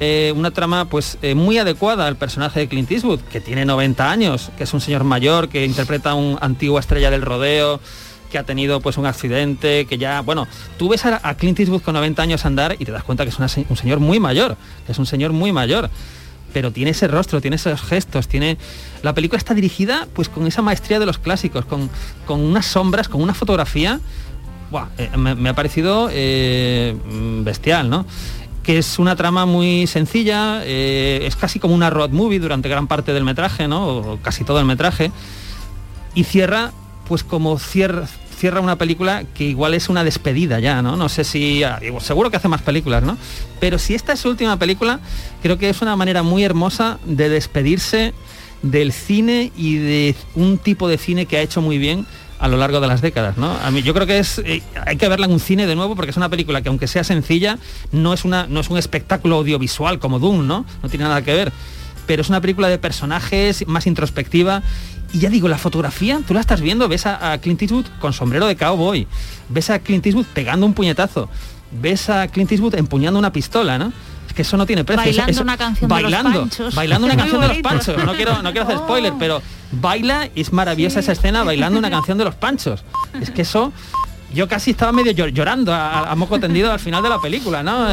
eh, 0.00 0.32
una 0.34 0.50
trama 0.50 0.86
pues 0.86 1.18
eh, 1.22 1.34
muy 1.36 1.58
adecuada 1.58 2.08
al 2.08 2.16
personaje 2.16 2.60
de 2.60 2.68
Clint 2.68 2.90
Eastwood, 2.90 3.20
que 3.20 3.40
tiene 3.40 3.64
90 3.64 4.10
años, 4.10 4.50
que 4.56 4.64
es 4.64 4.74
un 4.74 4.80
señor 4.80 5.04
mayor, 5.04 5.48
que 5.48 5.64
interpreta 5.64 6.10
a 6.10 6.14
un 6.14 6.36
antigua 6.40 6.80
estrella 6.80 7.10
del 7.10 7.22
rodeo, 7.22 7.80
que 8.32 8.38
ha 8.38 8.42
tenido 8.42 8.80
pues 8.80 8.96
un 8.96 9.06
accidente, 9.06 9.86
que 9.86 9.96
ya, 9.96 10.20
bueno, 10.20 10.48
tú 10.76 10.88
ves 10.88 11.06
a, 11.06 11.20
a 11.22 11.36
Clint 11.36 11.60
Eastwood 11.60 11.82
con 11.82 11.94
90 11.94 12.20
años 12.20 12.44
andar 12.44 12.74
y 12.80 12.84
te 12.84 12.90
das 12.90 13.04
cuenta 13.04 13.22
que 13.22 13.30
es 13.30 13.38
una 13.38 13.46
un 13.68 13.76
señor 13.76 14.00
muy 14.00 14.18
mayor, 14.18 14.56
que 14.84 14.90
es 14.90 14.98
un 14.98 15.06
señor 15.06 15.32
muy 15.32 15.52
mayor 15.52 15.88
pero 16.54 16.70
tiene 16.70 16.92
ese 16.92 17.08
rostro, 17.08 17.42
tiene 17.42 17.56
esos 17.56 17.82
gestos, 17.82 18.28
tiene. 18.28 18.56
La 19.02 19.12
película 19.12 19.36
está 19.36 19.52
dirigida 19.52 20.06
pues 20.14 20.30
con 20.30 20.46
esa 20.46 20.62
maestría 20.62 20.98
de 20.98 21.04
los 21.04 21.18
clásicos, 21.18 21.66
con, 21.66 21.90
con 22.24 22.40
unas 22.40 22.64
sombras, 22.64 23.08
con 23.08 23.20
una 23.20 23.34
fotografía. 23.34 24.00
Eh, 24.96 25.16
me, 25.16 25.48
ha 25.48 25.54
parecido 25.54 26.08
eh, 26.10 26.96
bestial, 27.42 27.90
¿no? 27.90 28.06
Que 28.62 28.78
es 28.78 28.98
una 28.98 29.14
trama 29.14 29.46
muy 29.46 29.86
sencilla, 29.86 30.62
eh, 30.64 31.20
es 31.26 31.36
casi 31.36 31.58
como 31.58 31.74
una 31.74 31.90
road 31.90 32.10
movie 32.10 32.40
durante 32.40 32.68
gran 32.68 32.86
parte 32.86 33.12
del 33.12 33.24
metraje, 33.24 33.68
¿no? 33.68 33.86
O 33.86 34.18
casi 34.22 34.44
todo 34.44 34.60
el 34.60 34.64
metraje. 34.64 35.10
Y 36.14 36.24
cierra, 36.24 36.72
pues 37.08 37.24
como 37.24 37.58
cierra, 37.58 38.06
cierra 38.44 38.60
una 38.60 38.76
película 38.76 39.24
que 39.32 39.44
igual 39.44 39.72
es 39.72 39.88
una 39.88 40.04
despedida 40.04 40.60
ya, 40.60 40.82
¿no? 40.82 40.98
No 40.98 41.08
sé 41.08 41.24
si, 41.24 41.62
ah, 41.64 41.80
seguro 42.00 42.30
que 42.30 42.36
hace 42.36 42.46
más 42.46 42.60
películas, 42.60 43.02
¿no? 43.02 43.16
Pero 43.58 43.78
si 43.78 43.94
esta 43.94 44.12
es 44.12 44.20
su 44.20 44.28
última 44.28 44.58
película, 44.58 45.00
creo 45.42 45.56
que 45.56 45.70
es 45.70 45.80
una 45.80 45.96
manera 45.96 46.22
muy 46.22 46.44
hermosa 46.44 46.98
de 47.06 47.30
despedirse 47.30 48.12
del 48.60 48.92
cine 48.92 49.50
y 49.56 49.76
de 49.76 50.14
un 50.34 50.58
tipo 50.58 50.88
de 50.88 50.98
cine 50.98 51.24
que 51.24 51.38
ha 51.38 51.40
hecho 51.40 51.62
muy 51.62 51.78
bien 51.78 52.04
a 52.38 52.46
lo 52.48 52.58
largo 52.58 52.80
de 52.80 52.86
las 52.86 53.00
décadas, 53.00 53.38
¿no? 53.38 53.50
A 53.50 53.70
mí 53.70 53.80
yo 53.80 53.94
creo 53.94 54.06
que 54.06 54.18
es 54.18 54.42
eh, 54.44 54.62
hay 54.84 54.98
que 54.98 55.08
verla 55.08 55.24
en 55.24 55.32
un 55.32 55.40
cine 55.40 55.66
de 55.66 55.74
nuevo 55.74 55.96
porque 55.96 56.10
es 56.10 56.18
una 56.18 56.28
película 56.28 56.60
que 56.60 56.68
aunque 56.68 56.86
sea 56.86 57.02
sencilla 57.02 57.56
no 57.92 58.12
es 58.12 58.26
una 58.26 58.46
no 58.46 58.60
es 58.60 58.68
un 58.68 58.76
espectáculo 58.76 59.36
audiovisual 59.36 59.98
como 60.00 60.18
Doom, 60.18 60.46
¿no? 60.46 60.66
No 60.82 60.90
tiene 60.90 61.06
nada 61.06 61.22
que 61.22 61.32
ver, 61.32 61.50
pero 62.06 62.20
es 62.20 62.28
una 62.28 62.42
película 62.42 62.68
de 62.68 62.76
personajes 62.76 63.66
más 63.66 63.86
introspectiva 63.86 64.62
y 65.14 65.20
ya 65.20 65.30
digo, 65.30 65.48
la 65.48 65.56
fotografía, 65.58 66.20
tú 66.26 66.34
la 66.34 66.40
estás 66.40 66.60
viendo, 66.60 66.88
ves 66.88 67.06
a, 67.06 67.32
a 67.32 67.38
Clint 67.38 67.62
Eastwood 67.62 67.86
con 68.00 68.12
sombrero 68.12 68.46
de 68.46 68.56
cowboy, 68.56 69.06
ves 69.48 69.70
a 69.70 69.78
Clint 69.78 70.04
Eastwood 70.06 70.26
pegando 70.34 70.66
un 70.66 70.74
puñetazo, 70.74 71.28
ves 71.70 72.10
a 72.10 72.28
Clint 72.28 72.50
Eastwood 72.52 72.74
empuñando 72.74 73.18
una 73.18 73.32
pistola, 73.32 73.78
¿no? 73.78 73.92
Es 74.26 74.32
que 74.34 74.42
eso 74.42 74.56
no 74.56 74.66
tiene 74.66 74.84
precio. 74.84 75.04
Bailando 75.04 75.30
eso- 75.32 75.42
una 75.42 75.56
canción 75.56 75.88
de 75.88 75.94
los 75.94 76.02
bailando, 76.02 76.40
Panchos. 76.40 76.74
Bailando 76.74 77.06
una 77.06 77.16
canción 77.22 77.40
de 77.40 77.48
los 77.48 77.58
panchos. 77.58 78.04
No 78.04 78.14
quiero, 78.14 78.42
no 78.42 78.50
quiero 78.52 78.66
hacer 78.66 78.78
spoiler, 78.78 79.12
pero 79.18 79.40
baila, 79.70 80.28
es 80.34 80.52
maravillosa 80.52 81.00
esa 81.00 81.12
escena 81.12 81.44
bailando 81.44 81.78
una 81.78 81.90
canción 81.96 82.18
de 82.18 82.24
los 82.24 82.34
panchos. 82.34 82.82
Es 83.20 83.30
que 83.30 83.42
eso, 83.42 83.72
yo 84.34 84.48
casi 84.48 84.72
estaba 84.72 84.90
medio 84.92 85.12
llor- 85.12 85.32
llorando 85.32 85.72
a, 85.72 86.10
a 86.10 86.14
moco 86.16 86.40
tendido 86.40 86.72
al 86.72 86.80
final 86.80 87.02
de 87.02 87.08
la 87.10 87.20
película, 87.20 87.62
¿no? 87.62 87.86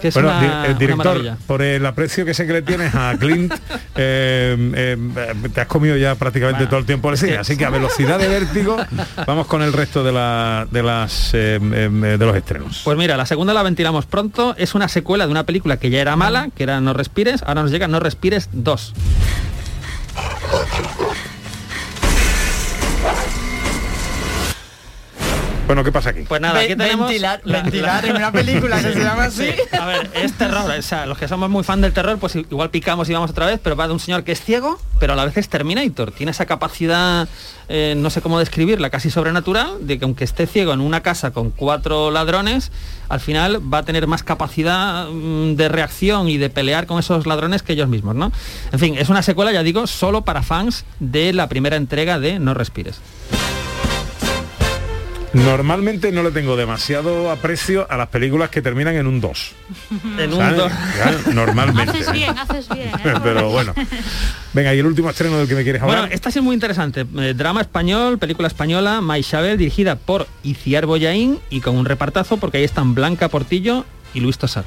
Que 0.00 0.08
es 0.08 0.14
bueno, 0.14 0.30
una, 0.30 0.66
el 0.66 0.78
director, 0.78 1.36
por 1.46 1.62
el 1.62 1.84
aprecio 1.84 2.24
que 2.24 2.34
sé 2.34 2.46
que 2.46 2.54
le 2.54 2.62
tienes 2.62 2.94
a 2.94 3.14
Clint, 3.18 3.52
eh, 3.96 4.56
eh, 4.74 4.96
te 5.52 5.60
has 5.60 5.66
comido 5.66 5.96
ya 5.96 6.14
prácticamente 6.14 6.66
todo 6.66 6.78
el 6.78 6.86
tiempo 6.86 7.08
del 7.10 7.18
cine. 7.18 7.36
Así 7.36 7.56
que 7.56 7.64
a 7.64 7.70
velocidad 7.70 8.18
de 8.18 8.28
vértigo, 8.28 8.76
vamos 9.26 9.46
con 9.46 9.62
el 9.62 9.72
resto 9.72 10.02
de, 10.02 10.12
la, 10.12 10.66
de, 10.70 10.82
las, 10.82 11.30
eh, 11.34 11.58
de 11.60 12.26
los 12.26 12.36
estrenos. 12.36 12.80
Pues 12.84 12.96
mira, 12.96 13.16
la 13.16 13.26
segunda 13.26 13.52
la 13.52 13.62
ventilamos 13.62 14.06
pronto. 14.06 14.54
Es 14.56 14.74
una 14.74 14.88
secuela 14.88 15.26
de 15.26 15.30
una 15.30 15.44
película 15.44 15.76
que 15.76 15.90
ya 15.90 16.00
era 16.00 16.16
mala, 16.16 16.48
que 16.56 16.62
era 16.62 16.80
No 16.80 16.92
Respires. 16.92 17.42
Ahora 17.42 17.62
nos 17.62 17.70
llega 17.70 17.88
No 17.88 18.00
Respires 18.00 18.48
2. 18.52 18.94
Bueno, 25.70 25.84
¿qué 25.84 25.92
pasa 25.92 26.10
aquí? 26.10 26.22
Pues 26.26 26.40
nada, 26.40 26.58
aquí 26.58 26.74
tenemos... 26.74 27.08
ventilar- 27.08 27.42
ventilar 27.44 28.04
en 28.04 28.16
una 28.16 28.32
película 28.32 28.82
que 28.82 28.92
se 28.92 28.98
llama 29.04 29.24
así. 29.26 29.46
Sí, 29.52 29.76
A 29.78 29.86
ver, 29.86 30.10
es 30.14 30.32
terror. 30.32 30.68
O 30.76 30.82
sea, 30.82 31.06
los 31.06 31.16
que 31.16 31.28
somos 31.28 31.48
muy 31.48 31.62
fan 31.62 31.80
del 31.80 31.92
terror, 31.92 32.18
pues 32.18 32.34
igual 32.34 32.70
picamos 32.70 33.08
y 33.08 33.12
vamos 33.12 33.30
otra 33.30 33.46
vez, 33.46 33.60
pero 33.62 33.76
va 33.76 33.86
de 33.86 33.92
un 33.92 34.00
señor 34.00 34.24
que 34.24 34.32
es 34.32 34.40
ciego, 34.42 34.80
pero 34.98 35.12
a 35.12 35.16
la 35.16 35.24
vez 35.24 35.36
es 35.36 35.48
Terminator. 35.48 36.10
Tiene 36.10 36.32
esa 36.32 36.44
capacidad, 36.46 37.28
eh, 37.68 37.94
no 37.96 38.10
sé 38.10 38.20
cómo 38.20 38.40
describirla, 38.40 38.90
casi 38.90 39.10
sobrenatural, 39.10 39.86
de 39.86 39.96
que 40.00 40.04
aunque 40.06 40.24
esté 40.24 40.48
ciego 40.48 40.72
en 40.72 40.80
una 40.80 41.02
casa 41.02 41.30
con 41.30 41.50
cuatro 41.52 42.10
ladrones, 42.10 42.72
al 43.08 43.20
final 43.20 43.60
va 43.72 43.78
a 43.78 43.82
tener 43.84 44.08
más 44.08 44.24
capacidad 44.24 45.06
mm, 45.08 45.54
de 45.54 45.68
reacción 45.68 46.28
y 46.28 46.36
de 46.36 46.50
pelear 46.50 46.86
con 46.86 46.98
esos 46.98 47.28
ladrones 47.28 47.62
que 47.62 47.74
ellos 47.74 47.88
mismos, 47.88 48.16
¿no? 48.16 48.32
En 48.72 48.78
fin, 48.80 48.96
es 48.98 49.08
una 49.08 49.22
secuela, 49.22 49.52
ya 49.52 49.62
digo, 49.62 49.86
solo 49.86 50.22
para 50.22 50.42
fans 50.42 50.84
de 50.98 51.32
la 51.32 51.48
primera 51.48 51.76
entrega 51.76 52.18
de 52.18 52.40
No 52.40 52.54
Respires. 52.54 52.98
Normalmente 55.32 56.10
no 56.10 56.22
le 56.22 56.32
tengo 56.32 56.56
demasiado 56.56 57.30
aprecio 57.30 57.86
a 57.88 57.96
las 57.96 58.08
películas 58.08 58.50
que 58.50 58.62
terminan 58.62 58.96
en 58.96 59.06
un 59.06 59.20
2. 59.20 59.52
En 60.18 60.32
un 60.32 60.38
¿sabes? 60.38 60.56
dos. 60.56 60.72
Ya, 60.98 61.32
Normalmente. 61.32 61.90
Haces 61.92 62.12
bien, 62.12 62.36
haces 62.36 62.68
bien. 62.68 62.88
¿eh? 62.88 63.14
Pero 63.22 63.50
bueno. 63.50 63.72
Venga, 64.52 64.74
y 64.74 64.80
el 64.80 64.86
último 64.86 65.08
estreno 65.08 65.38
del 65.38 65.46
que 65.46 65.54
me 65.54 65.62
quieres 65.62 65.82
hablar. 65.82 65.98
Bueno, 66.00 66.14
esta 66.14 66.30
sí 66.32 66.40
es 66.40 66.44
muy 66.44 66.54
interesante. 66.54 67.06
Eh, 67.18 67.34
drama 67.36 67.60
español, 67.60 68.18
película 68.18 68.48
española, 68.48 69.00
Maishabel, 69.00 69.56
dirigida 69.56 69.94
por 69.96 70.26
Iciar 70.42 70.86
Boyaín 70.86 71.38
y 71.48 71.60
con 71.60 71.76
un 71.76 71.84
repartazo 71.84 72.36
porque 72.38 72.58
ahí 72.58 72.64
están 72.64 72.94
Blanca 72.94 73.28
Portillo 73.28 73.84
y 74.12 74.20
Luis 74.20 74.36
Tosar. 74.36 74.64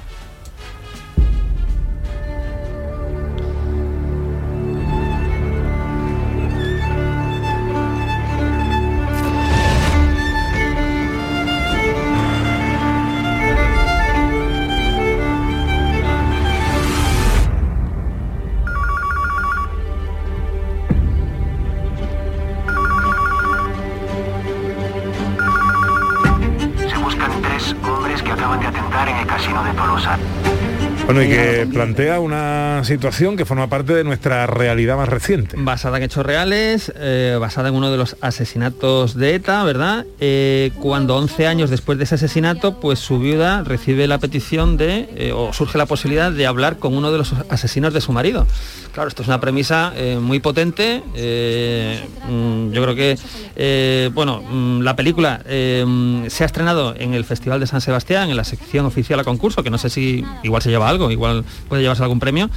Que 31.68 31.74
plantea 31.74 32.20
una 32.20 32.82
situación 32.84 33.38
que 33.38 33.46
forma 33.46 33.68
parte 33.68 33.94
de 33.94 34.04
nuestra 34.04 34.48
realidad 34.48 34.98
más 34.98 35.10
reciente. 35.10 35.56
Basada 35.58 35.98
en 35.98 36.04
hechos 36.04 36.26
reales, 36.26 36.92
eh, 36.96 37.38
basada 37.40 37.70
en 37.70 37.76
uno 37.76 37.92
de 37.92 37.98
los 37.98 38.16
asesinatos 38.22 39.16
de 39.16 39.36
ETA, 39.36 39.64
¿verdad? 39.64 40.06
Eh, 40.20 40.72
cuando 40.80 41.16
11 41.18 41.48
años 41.48 41.70
después 41.70 41.98
de 41.98 42.06
ese 42.06 42.16
asesinato, 42.16 42.80
pues 42.80 43.00
su 43.00 43.20
viuda 43.20 43.64
recibe 43.64 44.08
la 44.08 44.18
petición 44.18 44.78
de, 44.78 45.10
eh, 45.16 45.32
o 45.34 45.54
surge 45.54 45.78
la 45.78 45.86
posibilidad 45.86 46.32
de 46.32 46.46
hablar 46.46 46.78
con 46.78 46.96
uno 46.96 47.12
de 47.12 47.18
los 47.18 47.34
asesinos 47.50 47.94
de 47.94 48.02
su 48.02 48.12
marido. 48.12 48.48
Claro, 48.94 49.10
esto 49.10 49.24
es 49.24 49.28
una 49.28 49.42
premisa 49.42 49.92
eh, 49.96 50.20
muy 50.22 50.40
potente. 50.40 51.02
eh, 51.16 52.00
mm, 52.30 52.72
yo 52.72 52.84
creo 52.84 52.96
que, 52.96 53.18
eh, 53.56 54.12
bueno, 54.14 54.44
mm, 54.44 54.82
la 54.82 54.96
película 54.96 55.42
se 55.44 56.44
ha 56.44 56.46
estrenado 56.46 56.94
en 56.96 57.16
el 57.16 57.26
Festival 57.26 57.60
de 57.60 57.66
San 57.66 57.82
Sebastián, 57.82 58.30
en 58.30 58.38
la 58.38 58.44
sección 58.44 58.86
oficial 58.86 59.20
a 59.20 59.24
concurso, 59.24 59.64
que 59.64 59.72
no 59.72 59.80
sé 59.80 59.90
si 59.90 60.24
igual 60.44 60.62
se 60.62 60.70
lleva 60.70 60.88
algo, 60.88 61.10
igual 61.10 61.44
puede 61.68 61.82
llevarse 61.82 62.04
algún 62.04 62.20
premio. 62.20 62.52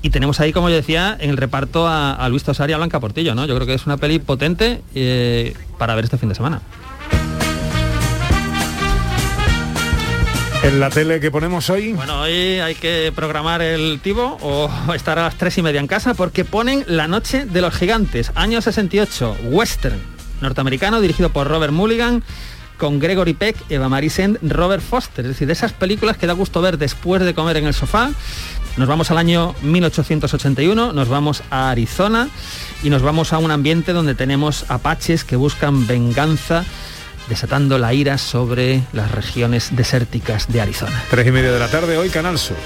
Y 0.00 0.08
tenemos 0.08 0.40
ahí, 0.40 0.52
como 0.52 0.70
yo 0.70 0.76
decía, 0.76 1.14
en 1.20 1.28
el 1.28 1.36
reparto 1.36 1.86
a, 1.86 2.14
a 2.14 2.28
Luis 2.30 2.42
Tosar 2.42 2.70
y 2.70 2.72
a 2.72 2.78
Blanca 2.78 2.98
Portillo, 2.98 3.34
¿no? 3.34 3.44
Yo 3.44 3.54
creo 3.54 3.66
que 3.66 3.74
es 3.74 3.84
una 3.84 3.98
peli 3.98 4.18
potente 4.18 4.80
para 5.78 5.94
ver 5.94 6.04
este 6.04 6.16
fin 6.16 6.30
de 6.30 6.34
semana. 6.34 6.62
En 10.66 10.80
la 10.80 10.90
tele 10.90 11.20
que 11.20 11.30
ponemos 11.30 11.70
hoy, 11.70 11.92
Bueno, 11.92 12.22
hoy 12.22 12.58
hay 12.58 12.74
que 12.74 13.12
programar 13.14 13.62
el 13.62 14.00
tibo 14.02 14.36
o 14.42 14.68
estar 14.94 15.16
a 15.16 15.22
las 15.22 15.36
tres 15.36 15.56
y 15.58 15.62
media 15.62 15.78
en 15.78 15.86
casa 15.86 16.12
porque 16.14 16.44
ponen 16.44 16.82
La 16.88 17.06
Noche 17.06 17.46
de 17.46 17.60
los 17.60 17.72
Gigantes, 17.72 18.32
año 18.34 18.60
68, 18.60 19.36
western 19.44 19.96
norteamericano 20.40 21.00
dirigido 21.00 21.30
por 21.30 21.46
Robert 21.46 21.72
Mulligan 21.72 22.24
con 22.78 22.98
Gregory 22.98 23.34
Peck, 23.34 23.56
Eva 23.68 23.88
Marie 23.88 24.10
Send, 24.10 24.38
Robert 24.42 24.82
Foster, 24.82 25.24
es 25.24 25.28
decir, 25.30 25.46
de 25.46 25.52
esas 25.52 25.72
películas 25.72 26.16
que 26.16 26.26
da 26.26 26.32
gusto 26.32 26.60
ver 26.60 26.78
después 26.78 27.22
de 27.22 27.32
comer 27.32 27.58
en 27.58 27.68
el 27.68 27.72
sofá. 27.72 28.10
Nos 28.76 28.88
vamos 28.88 29.12
al 29.12 29.18
año 29.18 29.54
1881, 29.62 30.92
nos 30.92 31.08
vamos 31.08 31.44
a 31.48 31.70
Arizona 31.70 32.28
y 32.82 32.90
nos 32.90 33.02
vamos 33.02 33.32
a 33.32 33.38
un 33.38 33.52
ambiente 33.52 33.92
donde 33.92 34.16
tenemos 34.16 34.68
apaches 34.68 35.22
que 35.22 35.36
buscan 35.36 35.86
venganza 35.86 36.64
desatando 37.28 37.78
la 37.78 37.92
ira 37.94 38.18
sobre 38.18 38.82
las 38.92 39.10
regiones 39.10 39.74
desérticas 39.76 40.48
de 40.48 40.60
Arizona. 40.60 41.02
tres 41.10 41.26
y 41.26 41.32
media 41.32 41.52
de 41.52 41.58
la 41.58 41.68
tarde, 41.68 41.96
hoy 41.96 42.08
Canal 42.10 42.38
Sur. 42.38 42.56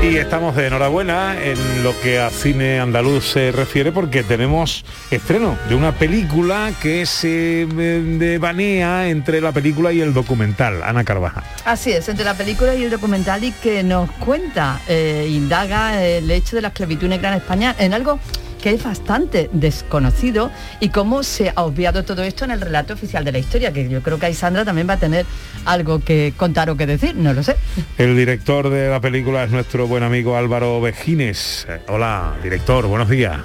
Y 0.00 0.16
estamos 0.16 0.54
de 0.54 0.68
enhorabuena 0.68 1.42
en 1.42 1.82
lo 1.82 1.92
que 2.00 2.20
a 2.20 2.30
cine 2.30 2.78
andaluz 2.78 3.24
se 3.32 3.50
refiere 3.50 3.90
porque 3.90 4.22
tenemos 4.22 4.84
estreno 5.10 5.58
de 5.68 5.74
una 5.74 5.90
película 5.90 6.70
que 6.80 7.04
se 7.04 7.62
eh, 7.62 7.66
devanea 7.66 9.08
entre 9.08 9.40
la 9.40 9.50
película 9.50 9.92
y 9.92 10.00
el 10.00 10.14
documental, 10.14 10.84
Ana 10.84 11.02
Carvajal. 11.02 11.42
Así 11.64 11.90
es, 11.90 12.08
entre 12.08 12.24
la 12.24 12.34
película 12.34 12.76
y 12.76 12.84
el 12.84 12.90
documental 12.90 13.42
y 13.42 13.50
que 13.50 13.82
nos 13.82 14.08
cuenta, 14.12 14.80
eh, 14.86 15.26
indaga 15.28 16.00
el 16.00 16.30
hecho 16.30 16.54
de 16.54 16.62
la 16.62 16.68
esclavitud 16.68 17.08
negra 17.08 17.30
en 17.30 17.38
España 17.38 17.74
en 17.76 17.92
algo 17.92 18.20
que 18.58 18.70
es 18.70 18.84
bastante 18.84 19.48
desconocido 19.52 20.50
y 20.80 20.90
cómo 20.90 21.22
se 21.22 21.52
ha 21.54 21.62
obviado 21.62 22.04
todo 22.04 22.22
esto 22.22 22.44
en 22.44 22.50
el 22.50 22.60
relato 22.60 22.94
oficial 22.94 23.24
de 23.24 23.32
la 23.32 23.38
historia, 23.38 23.72
que 23.72 23.88
yo 23.88 24.02
creo 24.02 24.18
que 24.18 24.26
ahí 24.26 24.34
Sandra 24.34 24.64
también 24.64 24.88
va 24.88 24.94
a 24.94 24.98
tener 24.98 25.26
algo 25.64 26.00
que 26.00 26.32
contar 26.36 26.70
o 26.70 26.76
que 26.76 26.86
decir, 26.86 27.14
no 27.16 27.32
lo 27.32 27.42
sé. 27.42 27.56
El 27.96 28.16
director 28.16 28.70
de 28.70 28.88
la 28.88 29.00
película 29.00 29.44
es 29.44 29.50
nuestro 29.50 29.86
buen 29.86 30.02
amigo 30.02 30.36
Álvaro 30.36 30.80
Vejines. 30.80 31.66
Eh, 31.68 31.80
Hola, 31.88 32.36
director, 32.42 32.86
buenos 32.86 33.08
días. 33.08 33.38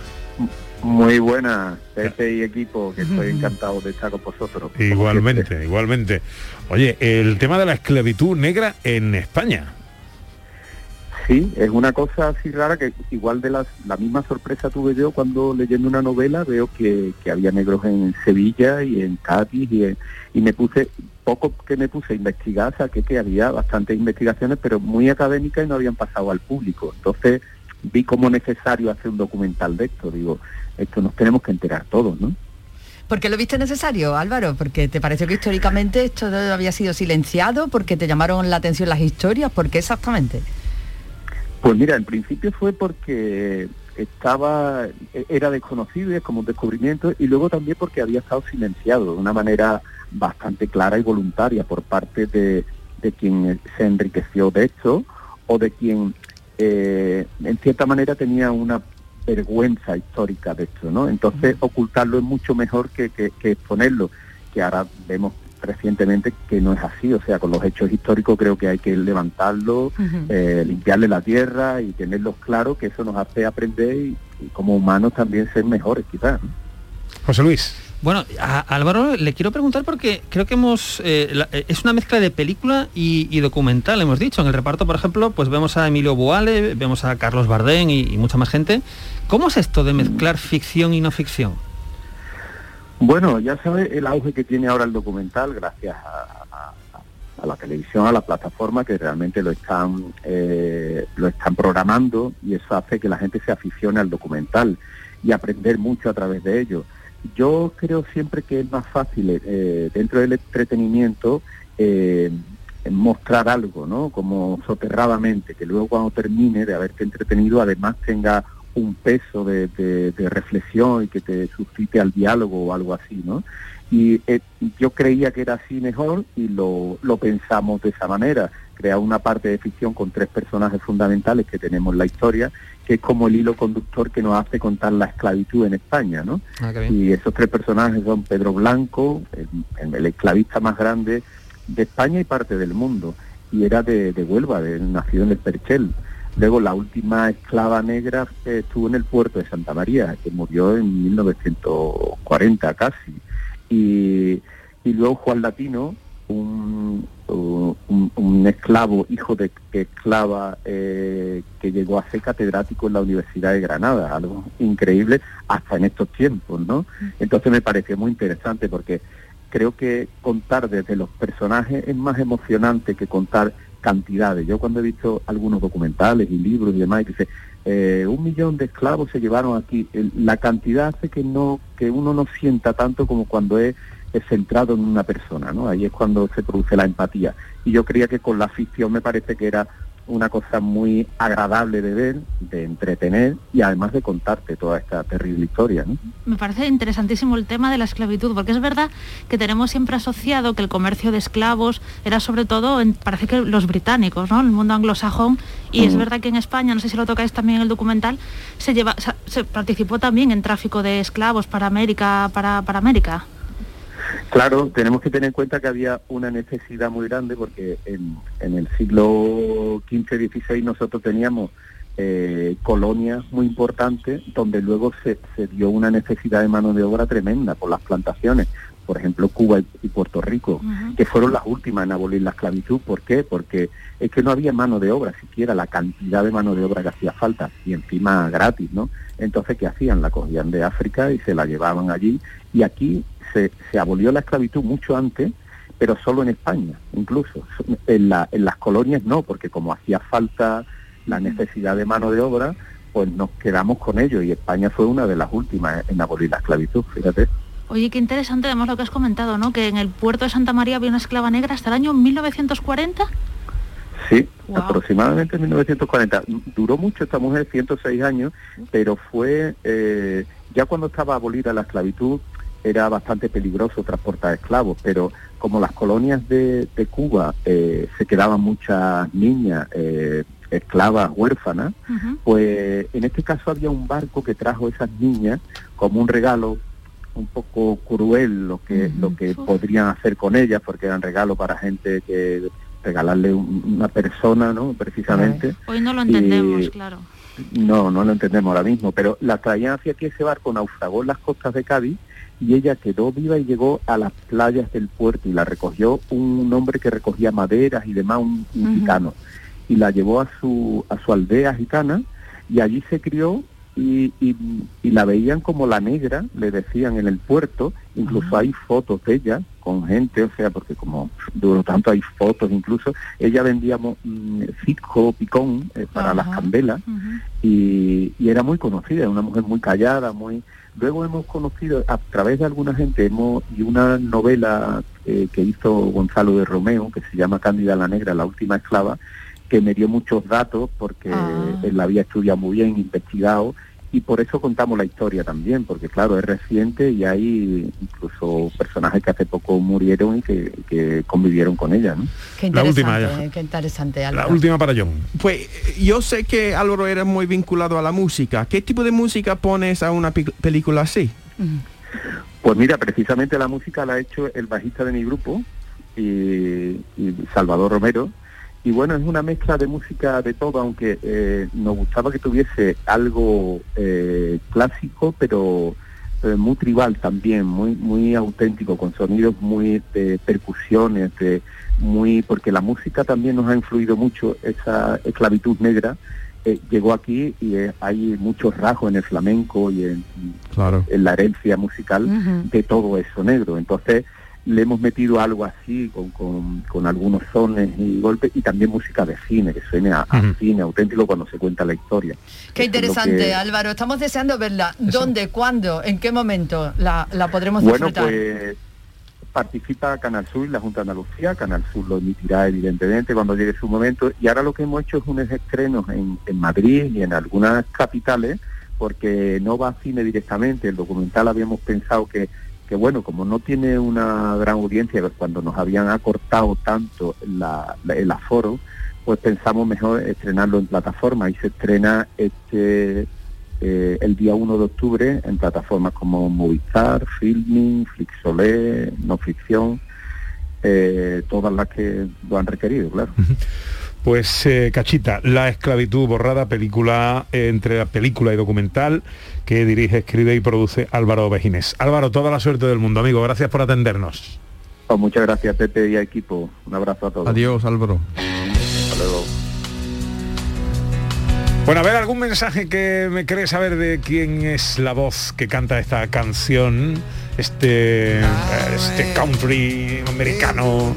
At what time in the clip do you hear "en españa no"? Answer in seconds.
135.68-136.42, 206.30-206.82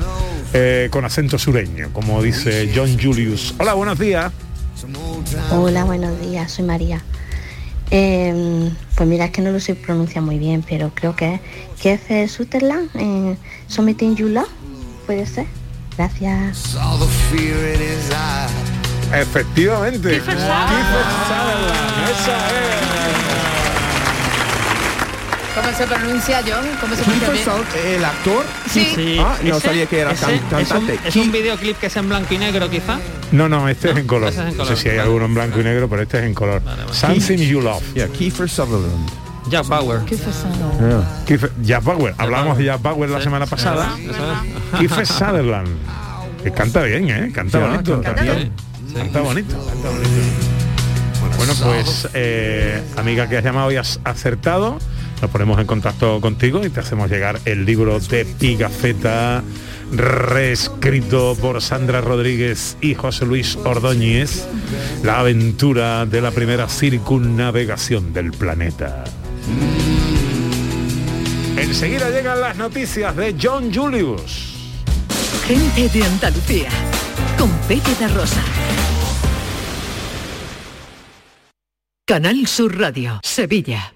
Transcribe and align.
eh, 0.58 0.88
con 0.90 1.04
acento 1.04 1.38
sureño, 1.38 1.90
como 1.92 2.22
dice 2.22 2.72
John 2.74 2.98
Julius. 2.98 3.54
Hola, 3.58 3.74
buenos 3.74 3.98
días. 3.98 4.32
Hola, 5.50 5.84
buenos 5.84 6.18
días, 6.22 6.50
soy 6.50 6.64
María. 6.64 7.02
Eh, 7.90 8.70
pues 8.94 9.06
mira, 9.06 9.26
es 9.26 9.32
que 9.32 9.42
no 9.42 9.52
lo 9.52 9.60
sé 9.60 9.74
pronunciar 9.74 10.24
muy 10.24 10.38
bien, 10.38 10.64
pero 10.66 10.92
creo 10.94 11.14
que 11.14 11.34
es 11.34 11.40
Keith 12.00 12.28
Sutherland, 12.30 12.88
eh, 12.94 13.36
Something 13.68 14.16
You 14.16 14.28
Love, 14.28 14.48
puede 15.04 15.26
ser. 15.26 15.44
Gracias. 15.98 16.74
Efectivamente. 19.12 20.08
Kiefer 20.08 20.38
Sutherland. 20.38 21.66
Esa 22.10 22.95
¿Cómo 25.56 25.72
se 25.76 25.86
pronuncia, 25.86 26.40
John? 26.46 26.66
¿Cómo 26.80 26.94
se 26.94 27.02
pronuncia 27.02 27.32
bien? 27.32 27.94
¿El 27.96 28.04
actor? 28.04 28.44
Sí. 28.70 29.16
Ah, 29.18 29.36
no 29.42 29.56
Ese- 29.56 29.66
sabía 29.66 29.86
que 29.86 30.00
era 30.00 30.12
ese 30.12 30.24
can- 30.26 30.34
es 30.34 30.40
un- 30.42 30.48
cantante. 30.50 30.98
Es 31.08 31.16
un, 31.16 31.32
videoclip 31.32 31.78
que 31.78 31.86
es 31.86 31.96
en 31.96 32.08
blanco 32.08 32.34
y 32.34 32.38
negro 32.38 32.68
quizá. 32.68 32.98
No, 33.32 33.48
no, 33.48 33.66
este 33.68 33.90
es 33.90 33.96
en 33.96 34.06
color. 34.06 34.28
es 34.28 34.36
en 34.38 34.48
No 34.48 34.52
color, 34.64 34.76
sé 34.76 34.82
si 34.82 34.88
hay 34.90 34.96
vale. 34.98 35.06
alguno 35.08 35.24
en 35.24 35.34
blanco 35.34 35.60
y 35.60 35.64
negro, 35.64 35.88
pero 35.88 36.02
este 36.02 36.18
es 36.18 36.24
en 36.24 36.34
color. 36.34 36.60
Something 36.92 37.38
You 37.38 37.62
Love. 37.62 37.82
Yeah, 37.94 38.08
Kiefer 38.08 38.48
Sutherland. 38.50 39.10
Jack 39.48 39.66
Bauer. 39.68 40.00
Kiefer- 40.04 41.50
Jack 41.62 41.84
Bauer. 41.84 42.14
Hablábamos 42.18 42.58
de 42.58 42.64
Jack 42.64 42.82
Bauer 42.82 43.08
la 43.08 43.22
semana 43.22 43.46
pasada. 43.46 43.96
Kiefer 44.78 45.06
Sutherland. 45.06 45.68
Que 46.42 46.52
canta 46.52 46.82
bien, 46.82 47.08
¿eh? 47.08 47.32
Canta 47.34 47.58
Sí, 47.58 47.64
ah, 47.64 47.70
bonito. 47.70 48.02
canta 48.02 48.22
bien. 48.22 48.52
Canta 48.94 49.20
bonito, 49.20 49.66
canta 49.66 49.88
bonito. 49.88 50.10
Bueno, 51.38 51.52
pues, 51.62 52.08
eh, 52.14 52.82
amiga 52.96 53.28
que 53.28 53.36
has 53.38 53.44
llamado 53.44 53.70
y 53.72 53.76
has 53.76 54.00
acertado, 54.04 54.78
nos 55.20 55.30
ponemos 55.30 55.58
en 55.58 55.66
contacto 55.66 56.20
contigo 56.20 56.64
y 56.64 56.70
te 56.70 56.80
hacemos 56.80 57.10
llegar 57.10 57.40
el 57.44 57.64
libro 57.64 57.98
de 58.00 58.24
Pigafetta, 58.24 59.42
reescrito 59.92 61.36
por 61.40 61.62
Sandra 61.62 62.00
Rodríguez 62.00 62.76
y 62.80 62.94
José 62.94 63.24
Luis 63.24 63.56
Ordóñez, 63.64 64.46
la 65.02 65.20
aventura 65.20 66.06
de 66.06 66.20
la 66.20 66.30
primera 66.30 66.68
circunnavegación 66.68 68.12
del 68.12 68.32
planeta. 68.32 69.04
Enseguida 71.56 72.10
llegan 72.10 72.40
las 72.40 72.56
noticias 72.56 73.16
de 73.16 73.34
John 73.40 73.72
Julius. 73.72 74.54
Gente 75.46 75.88
de 75.88 76.04
Andalucía. 76.04 76.68
Con 77.38 77.50
Pepe 77.68 77.94
da 77.98 78.08
Rosa. 78.08 78.42
Canal 82.06 82.46
Sur 82.46 82.78
Radio, 82.78 83.20
Sevilla. 83.22 83.95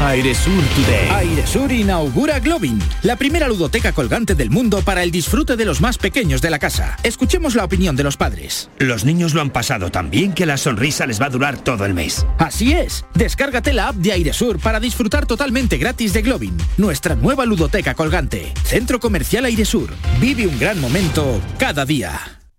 Airesur 0.00 0.62
Today. 0.74 1.08
Airesur 1.10 1.72
inaugura 1.72 2.38
Globin, 2.38 2.78
la 3.02 3.16
primera 3.16 3.48
ludoteca 3.48 3.92
colgante 3.92 4.34
del 4.34 4.50
mundo 4.50 4.82
para 4.82 5.02
el 5.02 5.10
disfrute 5.10 5.56
de 5.56 5.64
los 5.64 5.80
más 5.80 5.98
pequeños 5.98 6.40
de 6.40 6.50
la 6.50 6.58
casa. 6.58 6.96
Escuchemos 7.02 7.54
la 7.54 7.64
opinión 7.64 7.96
de 7.96 8.04
los 8.04 8.16
padres. 8.16 8.70
Los 8.78 9.04
niños 9.04 9.34
lo 9.34 9.40
han 9.40 9.50
pasado 9.50 9.90
tan 9.90 10.10
bien 10.10 10.32
que 10.32 10.46
la 10.46 10.56
sonrisa 10.58 11.06
les 11.06 11.20
va 11.20 11.26
a 11.26 11.30
durar 11.30 11.58
todo 11.58 11.86
el 11.86 11.94
mes. 11.94 12.26
Así 12.38 12.72
es, 12.72 13.04
descárgate 13.14 13.72
la 13.72 13.88
app 13.88 13.96
de 13.96 14.12
Airesur 14.12 14.58
para 14.58 14.80
disfrutar 14.80 15.26
totalmente 15.26 15.78
gratis 15.78 16.12
de 16.12 16.22
Globin, 16.22 16.56
nuestra 16.76 17.14
nueva 17.14 17.44
ludoteca 17.46 17.94
colgante. 17.94 18.52
Centro 18.64 19.00
Comercial 19.00 19.44
Airesur. 19.44 19.90
Vive 20.20 20.46
un 20.46 20.58
gran 20.58 20.80
momento 20.80 21.40
cada 21.58 21.84
día. 21.84 22.36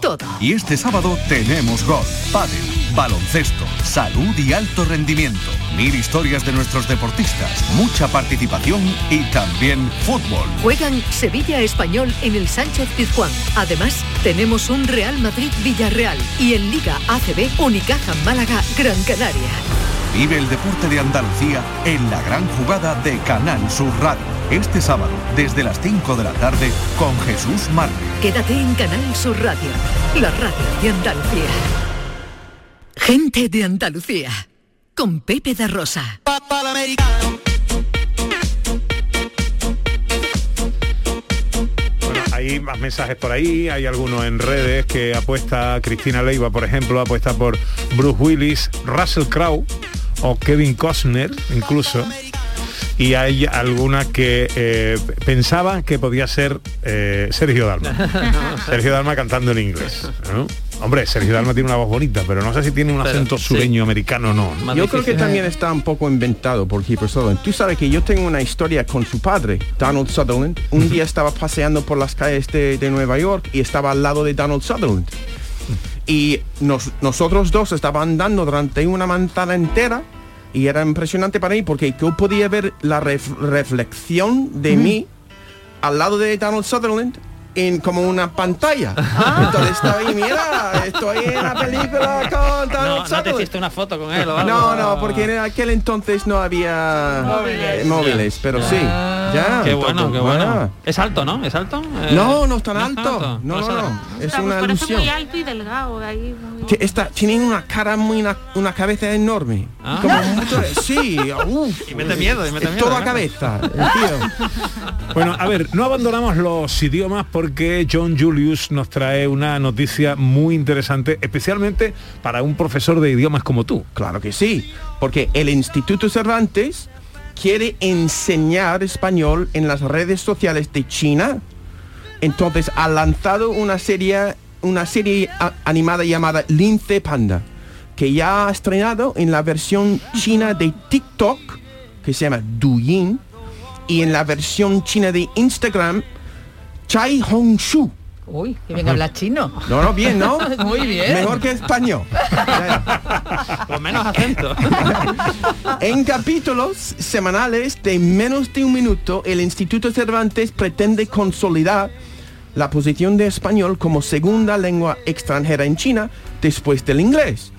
todo. 0.00 0.26
Y 0.40 0.52
este 0.52 0.76
sábado 0.76 1.18
tenemos 1.28 1.84
gol, 1.84 2.04
pádel, 2.32 2.62
baloncesto, 2.94 3.64
salud 3.84 4.36
y 4.36 4.52
alto 4.52 4.84
rendimiento. 4.84 5.50
Mil 5.76 5.94
historias 5.94 6.44
de 6.44 6.52
nuestros 6.52 6.88
deportistas, 6.88 7.64
mucha 7.74 8.08
participación 8.08 8.82
y 9.10 9.22
también 9.30 9.90
fútbol. 10.04 10.46
Juegan 10.62 11.02
Sevilla 11.10 11.60
Español 11.60 12.12
en 12.22 12.34
el 12.34 12.48
Sánchez 12.48 12.88
Pizjuán. 12.96 13.30
Además, 13.56 14.04
tenemos 14.22 14.70
un 14.70 14.86
Real 14.86 15.18
Madrid 15.18 15.50
Villarreal 15.62 16.18
y 16.38 16.54
en 16.54 16.70
Liga 16.70 16.96
ACB 17.08 17.60
Unicaja 17.60 18.14
Málaga 18.24 18.62
Gran 18.76 19.02
Canaria. 19.04 19.50
Vive 20.14 20.38
el 20.38 20.48
deporte 20.48 20.88
de 20.88 21.00
Andalucía 21.00 21.62
en 21.84 22.10
la 22.10 22.22
gran 22.22 22.46
jugada 22.56 22.94
de 23.02 23.18
Canal 23.20 23.70
Sur 23.70 23.92
Radio. 24.00 24.37
Este 24.50 24.80
sábado, 24.80 25.12
desde 25.36 25.62
las 25.62 25.78
5 25.78 26.16
de 26.16 26.24
la 26.24 26.32
tarde, 26.32 26.70
con 26.98 27.14
Jesús 27.20 27.68
Márquez. 27.74 27.98
Quédate 28.22 28.54
en 28.54 28.74
Canal 28.76 29.14
Sur 29.14 29.38
Radio, 29.42 29.68
la 30.18 30.30
radio 30.30 30.56
de 30.80 30.88
Andalucía. 30.88 31.44
Gente 32.96 33.50
de 33.50 33.64
Andalucía, 33.64 34.30
con 34.94 35.20
Pepe 35.20 35.54
da 35.54 35.68
Rosa. 35.68 36.22
Bueno, 42.00 42.20
hay 42.32 42.58
más 42.58 42.78
mensajes 42.78 43.16
por 43.16 43.32
ahí, 43.32 43.68
hay 43.68 43.84
algunos 43.84 44.24
en 44.24 44.38
redes 44.38 44.86
que 44.86 45.14
apuesta 45.14 45.78
Cristina 45.82 46.22
Leiva, 46.22 46.48
por 46.48 46.64
ejemplo, 46.64 46.98
apuesta 47.02 47.34
por 47.34 47.58
Bruce 47.98 48.16
Willis, 48.18 48.70
Russell 48.86 49.24
Crowe 49.24 49.66
o 50.22 50.38
Kevin 50.38 50.72
Costner 50.72 51.30
incluso. 51.54 52.02
Y 52.98 53.14
hay 53.14 53.46
algunas 53.46 54.06
que 54.06 54.48
eh, 54.56 54.98
pensaban 55.24 55.84
que 55.84 55.98
podía 56.00 56.26
ser 56.26 56.60
eh, 56.82 57.28
Sergio 57.30 57.66
Dalma. 57.66 57.94
Sergio 58.66 58.90
Dalma 58.92 59.14
cantando 59.14 59.52
en 59.52 59.58
inglés. 59.58 60.08
¿no? 60.34 60.48
Hombre, 60.80 61.06
Sergio 61.06 61.32
Dalma 61.32 61.54
tiene 61.54 61.68
una 61.68 61.76
voz 61.76 61.88
bonita, 61.88 62.22
pero 62.26 62.42
no 62.42 62.52
sé 62.52 62.62
si 62.64 62.70
tiene 62.72 62.92
un 62.92 62.98
Pero, 62.98 63.10
acento 63.10 63.38
sí. 63.38 63.44
sureño 63.44 63.84
americano 63.84 64.30
o 64.30 64.34
no. 64.34 64.74
Yo 64.74 64.88
creo 64.88 65.04
que 65.04 65.14
también 65.14 65.44
está 65.44 65.72
un 65.72 65.82
poco 65.82 66.08
inventado 66.08 66.66
por 66.66 66.82
Kiefer 66.82 67.08
Sutherland. 67.08 67.40
Tú 67.42 67.52
sabes 67.52 67.78
que 67.78 67.88
yo 67.88 68.02
tengo 68.02 68.26
una 68.26 68.40
historia 68.42 68.84
con 68.84 69.06
su 69.06 69.20
padre, 69.20 69.58
Donald 69.78 70.08
Sutherland. 70.08 70.58
Un 70.70 70.90
día 70.90 71.04
estaba 71.04 71.30
paseando 71.30 71.82
por 71.82 71.98
las 71.98 72.16
calles 72.16 72.48
de, 72.48 72.78
de 72.78 72.90
Nueva 72.90 73.16
York 73.18 73.48
y 73.52 73.60
estaba 73.60 73.92
al 73.92 74.02
lado 74.02 74.24
de 74.24 74.34
Donald 74.34 74.62
Sutherland. 74.62 75.06
Y 76.06 76.40
nos- 76.60 76.90
nosotros 77.00 77.50
dos 77.52 77.70
estaban 77.72 78.10
andando 78.10 78.44
durante 78.44 78.86
una 78.86 79.06
manzana 79.06 79.54
entera 79.54 80.02
y 80.52 80.66
era 80.66 80.82
impresionante 80.82 81.40
para 81.40 81.54
mí 81.54 81.62
porque 81.62 81.94
yo 82.00 82.16
podía 82.16 82.48
ver 82.48 82.72
la 82.82 83.00
ref- 83.00 83.36
reflexión 83.38 84.62
de 84.62 84.76
mí 84.76 85.06
al 85.82 85.98
lado 85.98 86.18
de 86.18 86.36
Donald 86.38 86.64
Sutherland 86.64 87.16
en 87.66 87.80
como 87.80 88.02
una 88.02 88.30
pantalla. 88.32 88.94
Entonces 89.40 89.72
estaba 89.72 89.98
ahí, 89.98 90.14
mira, 90.14 90.72
estoy 90.86 91.18
en 91.24 91.42
la 91.42 91.54
película 91.54 92.20
con 92.30 92.68
Donald 92.68 93.08
No, 93.10 93.16
no 93.16 93.22
te 93.22 93.30
hiciste 93.30 93.58
una 93.58 93.70
foto 93.70 93.98
con 93.98 94.12
él 94.12 94.28
o 94.28 94.36
algo. 94.38 94.48
No, 94.50 94.74
no, 94.76 95.00
porque 95.00 95.24
en 95.24 95.38
aquel 95.38 95.70
entonces 95.70 96.26
no 96.26 96.40
había 96.40 97.22
Móviles. 97.24 97.86
móviles, 97.86 98.38
pero 98.42 98.62
sí, 98.62 98.76
ya. 98.80 99.62
Qué 99.64 99.74
bueno, 99.74 100.12
qué 100.12 100.18
bueno. 100.20 100.44
ah. 100.46 100.68
Es 100.84 100.98
alto, 100.98 101.24
¿no? 101.24 101.44
¿Es 101.44 101.54
alto? 101.54 101.82
Eh, 102.02 102.10
No, 102.12 102.46
no 102.46 102.56
es 102.56 102.62
tan 102.62 102.76
es 102.76 102.82
alto. 102.84 103.40
No, 103.42 103.60
no, 103.60 103.68
no. 103.68 104.00
Es 104.20 104.32
una 104.34 104.42
pues 104.42 104.54
parece 104.60 104.64
ilusión. 104.84 105.00
muy 105.00 105.08
alto 105.08 105.36
y 105.36 105.42
delgado. 105.42 105.98
Ahí, 105.98 106.34
muy- 106.40 106.66
está, 106.80 107.06
tiene 107.08 107.36
una 107.44 107.62
cara 107.64 107.96
muy, 107.96 108.20
una, 108.20 108.36
una 108.54 108.72
cabeza 108.72 109.10
enorme. 109.12 109.66
Ah. 109.84 109.98
Como 110.00 110.22
mucho, 110.34 110.62
sí, 110.82 111.18
uf. 111.46 111.90
Y 111.90 111.94
mete 111.94 112.16
miedo, 112.16 112.46
y 112.46 112.52
mete 112.52 112.68
miedo, 112.68 112.86
Toda 112.86 113.00
¿no? 113.00 113.04
cabeza, 113.04 113.58
el 113.62 113.70
tío. 113.70 114.48
Bueno, 115.14 115.34
a 115.38 115.46
ver, 115.48 115.68
no 115.74 115.84
abandonamos 115.84 116.36
los 116.36 116.82
idiomas 116.82 117.24
porque 117.32 117.47
John 117.90 118.18
Julius 118.18 118.70
nos 118.70 118.90
trae 118.90 119.26
una 119.26 119.58
noticia 119.58 120.16
muy 120.16 120.54
interesante, 120.54 121.18
especialmente 121.20 121.94
para 122.22 122.42
un 122.42 122.54
profesor 122.54 123.00
de 123.00 123.10
idiomas 123.10 123.42
como 123.42 123.64
tú. 123.64 123.84
Claro 123.94 124.20
que 124.20 124.32
sí, 124.32 124.70
porque 125.00 125.28
el 125.34 125.48
Instituto 125.48 126.08
Cervantes 126.08 126.88
quiere 127.40 127.76
enseñar 127.80 128.82
español 128.82 129.48
en 129.52 129.68
las 129.68 129.80
redes 129.80 130.20
sociales 130.20 130.72
de 130.72 130.86
China. 130.86 131.38
Entonces 132.20 132.70
ha 132.74 132.88
lanzado 132.88 133.50
una 133.50 133.78
serie, 133.78 134.34
una 134.60 134.86
serie 134.86 135.30
animada 135.64 136.04
llamada 136.04 136.44
Lince 136.48 137.00
Panda, 137.00 137.42
que 137.94 138.12
ya 138.12 138.48
ha 138.48 138.50
estrenado 138.50 139.12
en 139.16 139.30
la 139.30 139.42
versión 139.42 140.00
china 140.16 140.54
de 140.54 140.72
TikTok, 140.88 141.38
que 142.04 142.12
se 142.12 142.24
llama 142.24 142.42
Douyin, 142.42 143.20
y 143.86 144.02
en 144.02 144.12
la 144.12 144.24
versión 144.24 144.84
china 144.84 145.12
de 145.12 145.28
Instagram, 145.34 146.02
Chai 146.88 147.20
Hongshu. 147.20 147.90
Uy, 148.26 148.56
que 148.66 148.74
bien 148.74 148.88
habla 148.88 149.12
chino. 149.12 149.52
No, 149.68 149.82
no, 149.82 149.94
bien, 149.94 150.18
¿no? 150.18 150.38
Muy 150.64 150.86
bien. 150.86 151.14
Mejor 151.14 151.40
que 151.40 151.50
español. 151.52 152.02
Con 153.66 153.82
menos 153.82 154.06
acento. 154.06 154.54
En 155.80 156.02
capítulos 156.04 156.76
semanales 156.98 157.80
de 157.82 157.98
menos 157.98 158.52
de 158.52 158.64
un 158.64 158.72
minuto, 158.72 159.22
el 159.24 159.40
Instituto 159.40 159.92
Cervantes 159.92 160.50
pretende 160.50 161.06
consolidar 161.06 161.90
la 162.54 162.70
posición 162.70 163.16
de 163.16 163.26
español 163.26 163.78
como 163.78 164.02
segunda 164.02 164.58
lengua 164.58 164.98
extranjera 165.06 165.64
en 165.64 165.76
China 165.76 166.10
después 166.42 166.84
del 166.84 167.00
inglés. 167.00 167.52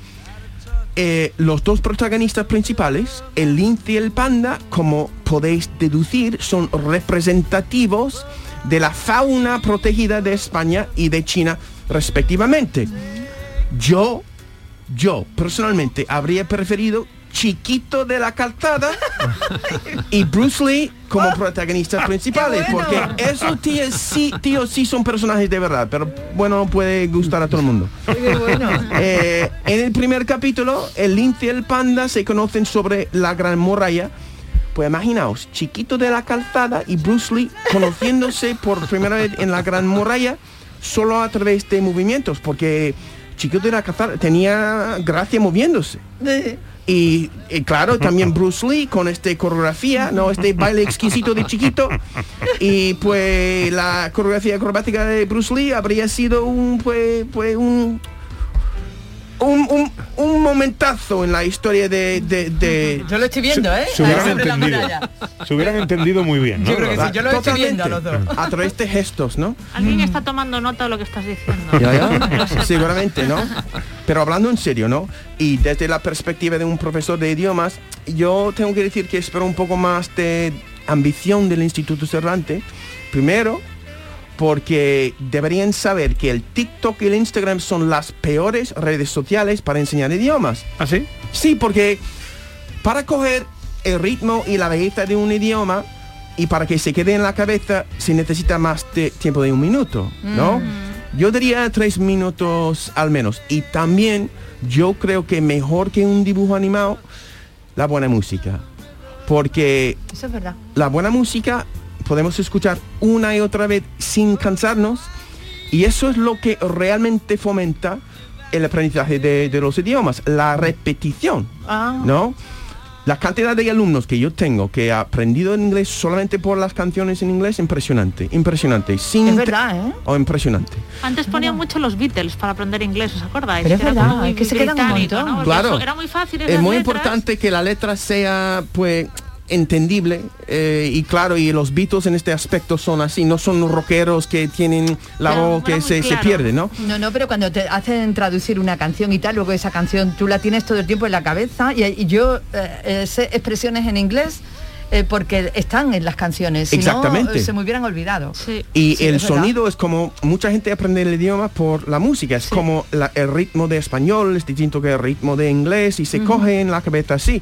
Eh, 0.96 1.34
los 1.38 1.64
dos 1.64 1.82
protagonistas 1.82 2.46
principales, 2.46 3.24
el 3.36 3.56
lince 3.56 3.94
y 3.94 3.98
el 3.98 4.12
panda, 4.12 4.60
como 4.70 5.10
podéis 5.24 5.70
deducir, 5.80 6.42
son 6.42 6.70
representativos 6.72 8.26
de 8.66 8.80
la 8.80 8.92
fauna 8.92 9.62
protegida 9.62 10.22
de 10.22 10.34
España 10.34 10.88
y 10.96 11.10
de 11.10 11.24
China 11.24 11.58
respectivamente. 11.90 12.88
Yo, 13.78 14.24
yo 14.96 15.26
personalmente 15.36 16.06
habría 16.08 16.48
preferido 16.48 17.06
Chiquito 17.32 18.06
de 18.06 18.20
la 18.20 18.34
Calzada 18.34 18.92
y 20.12 20.24
Bruce 20.24 20.64
Lee 20.64 20.92
como 21.08 21.32
protagonistas 21.34 22.06
principales, 22.06 22.66
porque 22.72 23.00
esos 23.18 23.60
tíos 23.62 23.94
sí, 23.94 24.34
tíos 24.42 24.70
sí 24.70 24.86
son 24.86 25.04
personajes 25.04 25.50
de 25.50 25.60
verdad, 25.60 25.88
pero 25.90 26.12
bueno, 26.36 26.58
no 26.58 26.68
puede 26.68 27.08
gustar 27.08 27.42
a 27.42 27.48
todo 27.48 27.62
el 27.62 27.68
mundo. 27.68 27.90
Eh, 29.02 29.50
en 29.66 29.80
el 29.80 29.92
primer 29.92 30.26
capítulo, 30.26 30.88
el 30.96 31.16
lince 31.16 31.48
y 31.48 31.50
el 31.50 31.64
panda 31.64 32.08
se 32.08 32.26
conocen 32.26 32.66
sobre 32.66 33.08
la 33.12 33.34
gran 33.34 33.58
muralla. 33.58 34.10
Pues 34.80 34.88
imaginaos, 34.88 35.50
Chiquito 35.52 35.98
de 35.98 36.10
la 36.10 36.24
Calzada 36.24 36.86
y 36.88 36.96
Bruce 36.96 37.36
Lee 37.36 37.52
conociéndose 37.70 38.56
por 38.56 38.80
primera 38.88 39.18
vez 39.18 39.34
en 39.38 39.52
la 39.52 39.62
gran 39.62 39.86
muralla 39.86 40.38
solo 40.80 41.22
a 41.22 41.28
través 41.28 41.70
de 41.70 41.82
movimientos, 41.82 42.40
porque 42.40 42.96
Chiquito 43.36 43.66
de 43.66 43.72
la 43.72 43.82
Calzada 43.82 44.16
tenía 44.16 44.96
gracia 45.00 45.38
moviéndose. 45.42 46.00
Y, 46.88 47.28
claro, 47.66 48.00
también 48.00 48.34
Bruce 48.34 48.66
Lee 48.66 48.88
con 48.88 49.10
este 49.10 49.36
coreografía, 49.36 50.12
¿no? 50.14 50.32
Este 50.32 50.54
baile 50.54 50.84
exquisito 50.84 51.34
de 51.34 51.44
chiquito. 51.44 51.90
Y 52.62 52.94
pues 52.94 53.74
la 53.74 54.12
coreografía 54.14 54.56
acrobática 54.56 55.04
de 55.04 55.26
Bruce 55.26 55.54
Lee 55.54 55.74
habría 55.74 56.08
sido 56.08 56.46
un, 56.46 56.78
pues, 56.78 57.26
pues 57.34 57.58
un, 57.58 58.00
un, 59.40 59.68
un, 59.70 59.92
un 60.18 60.42
momentazo 60.42 61.24
en 61.24 61.32
la 61.32 61.44
historia 61.44 61.88
de... 61.90 62.22
de, 62.22 62.50
de- 62.50 63.06
Yo 63.10 63.18
lo 63.18 63.26
estoy 63.26 63.42
viendo, 63.42 63.74
¿eh? 63.76 63.86
Se 63.94 64.04
hubieran 64.04 64.30
entendido. 64.30 64.58
muralla. 64.78 65.10
Se 65.48 65.54
hubieran 65.54 65.76
entendido 65.78 66.24
muy 66.24 66.40
bien, 66.40 66.64
¿no? 66.64 66.70
Yo 66.72 66.76
creo 66.78 66.90
que 66.90 66.96
sí, 66.98 67.12
yo 67.14 67.22
lo 67.22 67.32
estoy 67.32 67.54
viendo 67.54 67.84
a 67.84 67.88
los 67.90 68.04
dos. 68.04 68.18
A 68.38 68.50
través 68.50 68.78
de 68.78 68.88
gestos, 68.88 69.38
¿no? 69.38 69.56
Alguien 69.74 70.02
está 70.02 70.22
tomando 70.22 70.60
nota 70.62 70.84
de 70.86 70.90
lo 70.90 70.98
que 70.98 71.04
estás 71.04 71.26
diciendo. 71.26 71.80
Ya, 71.80 71.94
ya. 71.94 72.64
Seguramente, 72.66 73.24
¿no? 73.28 73.38
Pero 74.06 74.22
hablando 74.22 74.50
en 74.50 74.58
serio, 74.58 74.88
¿no? 74.90 75.08
Y 75.38 75.58
desde 75.58 75.88
la 75.88 76.00
perspectiva 76.00 76.58
de 76.58 76.66
un 76.66 76.78
profesor 76.78 77.18
de 77.20 77.32
idiomas, 77.32 77.76
yo 78.06 78.52
tengo 78.56 78.74
que 78.74 78.84
decir 78.84 79.08
que 79.08 79.18
espero 79.18 79.46
un 79.46 79.54
poco 79.54 79.78
más 79.78 80.14
de 80.16 80.52
ambición 80.88 81.48
del 81.50 81.64
Instituto 81.64 82.06
Cervantes. 82.08 82.64
Primero, 83.12 83.62
porque 84.40 85.14
deberían 85.20 85.74
saber 85.74 86.16
que 86.16 86.32
el 86.32 86.42
TikTok 86.42 87.02
y 87.02 87.08
el 87.08 87.16
Instagram 87.16 87.60
son 87.60 87.90
las 87.90 88.14
peores 88.14 88.72
redes 88.72 89.10
sociales 89.10 89.62
para 89.62 89.80
enseñar 89.82 90.14
idiomas. 90.14 90.64
¿Ah, 90.80 90.88
sí? 90.88 91.06
Sí, 91.34 91.56
porque 91.56 92.00
para 92.82 93.06
coger 93.06 93.46
el 93.84 94.00
ritmo 94.00 94.46
y 94.48 94.56
la 94.56 94.70
belleza 94.70 95.06
de 95.06 95.18
un 95.18 95.30
idioma 95.30 95.84
y 96.38 96.48
para 96.48 96.66
que 96.66 96.80
se 96.80 96.94
quede 96.94 97.16
en 97.16 97.22
la 97.22 97.36
cabeza 97.36 97.84
se 97.98 98.14
necesita 98.14 98.58
más 98.58 98.86
de 98.96 99.12
tiempo 99.12 99.42
de 99.42 99.52
un 99.52 99.60
minuto, 99.60 100.10
¿no? 100.24 100.62
Yo 101.18 101.32
diría 101.32 101.70
tres 101.70 101.98
minutos 102.00 102.94
al 102.96 103.12
menos. 103.12 103.42
Y 103.50 103.60
también 103.60 104.30
yo 104.70 104.94
creo 104.94 105.28
que 105.28 105.42
mejor 105.42 105.92
que 105.92 106.06
un 106.06 106.24
dibujo 106.24 106.56
animado, 106.56 106.98
la 107.76 107.88
buena 107.88 108.08
música. 108.08 108.62
Porque 109.28 109.98
Eso 110.14 110.28
es 110.28 110.32
verdad. 110.32 110.56
la 110.76 110.88
buena 110.88 111.10
música 111.10 111.66
podemos 112.10 112.38
escuchar 112.40 112.78
una 113.00 113.36
y 113.36 113.40
otra 113.40 113.68
vez 113.68 113.84
sin 114.00 114.36
cansarnos 114.36 115.00
y 115.72 115.86
eso 115.86 116.10
es 116.10 116.18
lo 116.18 116.40
que 116.42 116.58
realmente 116.60 117.38
fomenta 117.38 118.00
el 118.52 118.66
aprendizaje 118.66 119.20
de, 119.20 119.48
de 119.48 119.62
los 119.62 119.78
idiomas, 119.78 120.24
la 120.26 120.58
repetición, 120.58 121.48
Ah. 121.68 122.02
¿no? 122.04 122.34
La 123.06 123.18
cantidad 123.18 123.56
de 123.56 123.70
alumnos 123.72 124.06
que 124.08 124.20
yo 124.20 124.32
tengo 124.34 124.70
que 124.70 124.92
ha 124.92 125.00
aprendido 125.00 125.54
en 125.54 125.62
inglés 125.62 125.88
solamente 125.88 126.38
por 126.38 126.58
las 126.58 126.74
canciones 126.74 127.22
en 127.22 127.30
inglés, 127.30 127.58
impresionante, 127.60 128.28
impresionante. 128.32 128.98
Sin 128.98 129.28
Es 129.30 129.36
verdad, 129.36 129.88
¿eh? 129.88 129.94
Oh, 130.06 130.16
impresionante. 130.16 130.74
Antes 131.02 131.26
ponían 131.28 131.56
mucho 131.56 131.80
los 131.80 131.98
Beatles 131.98 132.36
para 132.36 132.52
aprender 132.54 132.82
inglés, 132.84 133.16
¿os 133.16 133.22
acordáis? 133.24 133.64
Pero 133.64 133.76
es 133.76 133.82
Era 133.82 133.92
verdad, 133.94 134.10
como 134.10 134.22
muy 134.24 134.34
que 134.34 134.46
se 134.46 134.56
quedan 134.58 134.80
un 134.80 134.88
montón. 134.90 135.26
¿no? 135.26 135.44
Claro. 135.44 135.70
eso 135.70 135.80
Era 135.80 135.96
muy 135.96 136.08
fácil. 136.08 136.42
Es 136.42 136.60
muy 136.60 136.78
letras. 136.78 136.96
importante 136.98 137.38
que 137.38 137.50
la 137.52 137.64
letra 137.64 137.96
sea, 137.96 138.64
pues, 138.74 139.08
entendible 139.50 140.22
eh, 140.48 140.90
y 140.94 141.04
claro, 141.04 141.38
y 141.38 141.52
los 141.52 141.74
Beatles 141.74 142.06
en 142.06 142.16
este 142.16 142.32
aspecto 142.32 142.78
son 142.78 143.02
así, 143.02 143.26
no 143.26 143.38
son 143.38 143.60
los 143.60 143.72
rockeros 143.72 144.28
que 144.28 144.48
tienen 144.48 144.98
la 145.20 145.32
Claro, 145.32 145.50
voz 145.50 145.64
que 145.64 145.82
se, 145.82 146.02
se 146.04 146.18
pierde, 146.18 146.54
¿no? 146.54 146.70
No, 146.88 146.98
no, 147.00 147.12
pero 147.12 147.28
cuando 147.28 147.52
te 147.52 147.62
hacen 147.68 148.14
traducir 148.14 148.60
una 148.60 148.78
canción 148.78 149.12
y 149.14 149.20
tal, 149.20 149.36
luego 149.36 149.52
esa 149.52 149.72
canción 149.72 150.16
tú 150.18 150.28
la 150.28 150.40
tienes 150.40 150.66
todo 150.66 150.80
el 150.80 150.88
tiempo 150.88 151.06
en 151.06 151.12
la 151.12 151.24
cabeza 151.24 151.74
y, 151.74 151.84
y 151.84 152.06
yo 152.06 152.40
eh, 152.54 153.06
sé 153.08 153.24
expresiones 153.34 153.86
en 153.88 153.98
inglés 153.98 154.40
eh, 154.92 155.04
porque 155.08 155.52
están 155.54 155.94
en 155.94 156.04
las 156.04 156.16
canciones. 156.16 156.70
Si 156.70 156.78
Exactamente. 156.78 157.40
se 157.40 157.54
me 157.54 157.62
hubieran 157.62 157.84
olvidado. 157.84 158.32
Y 158.74 158.96
Sí, 158.96 159.06
el 159.06 159.16
es 159.16 159.22
sonido 159.22 159.68
es 159.68 159.76
como 159.76 160.12
mucha 160.24 160.50
gente 160.50 160.72
aprende 160.72 161.04
el 161.04 161.14
idioma 161.14 161.48
por 161.48 161.88
la 161.88 162.00
música, 162.00 162.38
es 162.38 162.48
como 162.50 162.88
la- 162.92 163.12
el 163.14 163.32
ritmo 163.32 163.68
de 163.68 163.78
español 163.78 164.36
es 164.36 164.48
distinto 164.48 164.82
que 164.82 164.94
el 164.94 164.98
ritmo 165.00 165.36
de 165.36 165.52
inglés 165.52 166.00
y 166.00 166.06
se 166.06 166.24
coge 166.24 166.60
en 166.62 166.72
la 166.72 166.82
cabeza 166.82 167.14
así. 167.14 167.40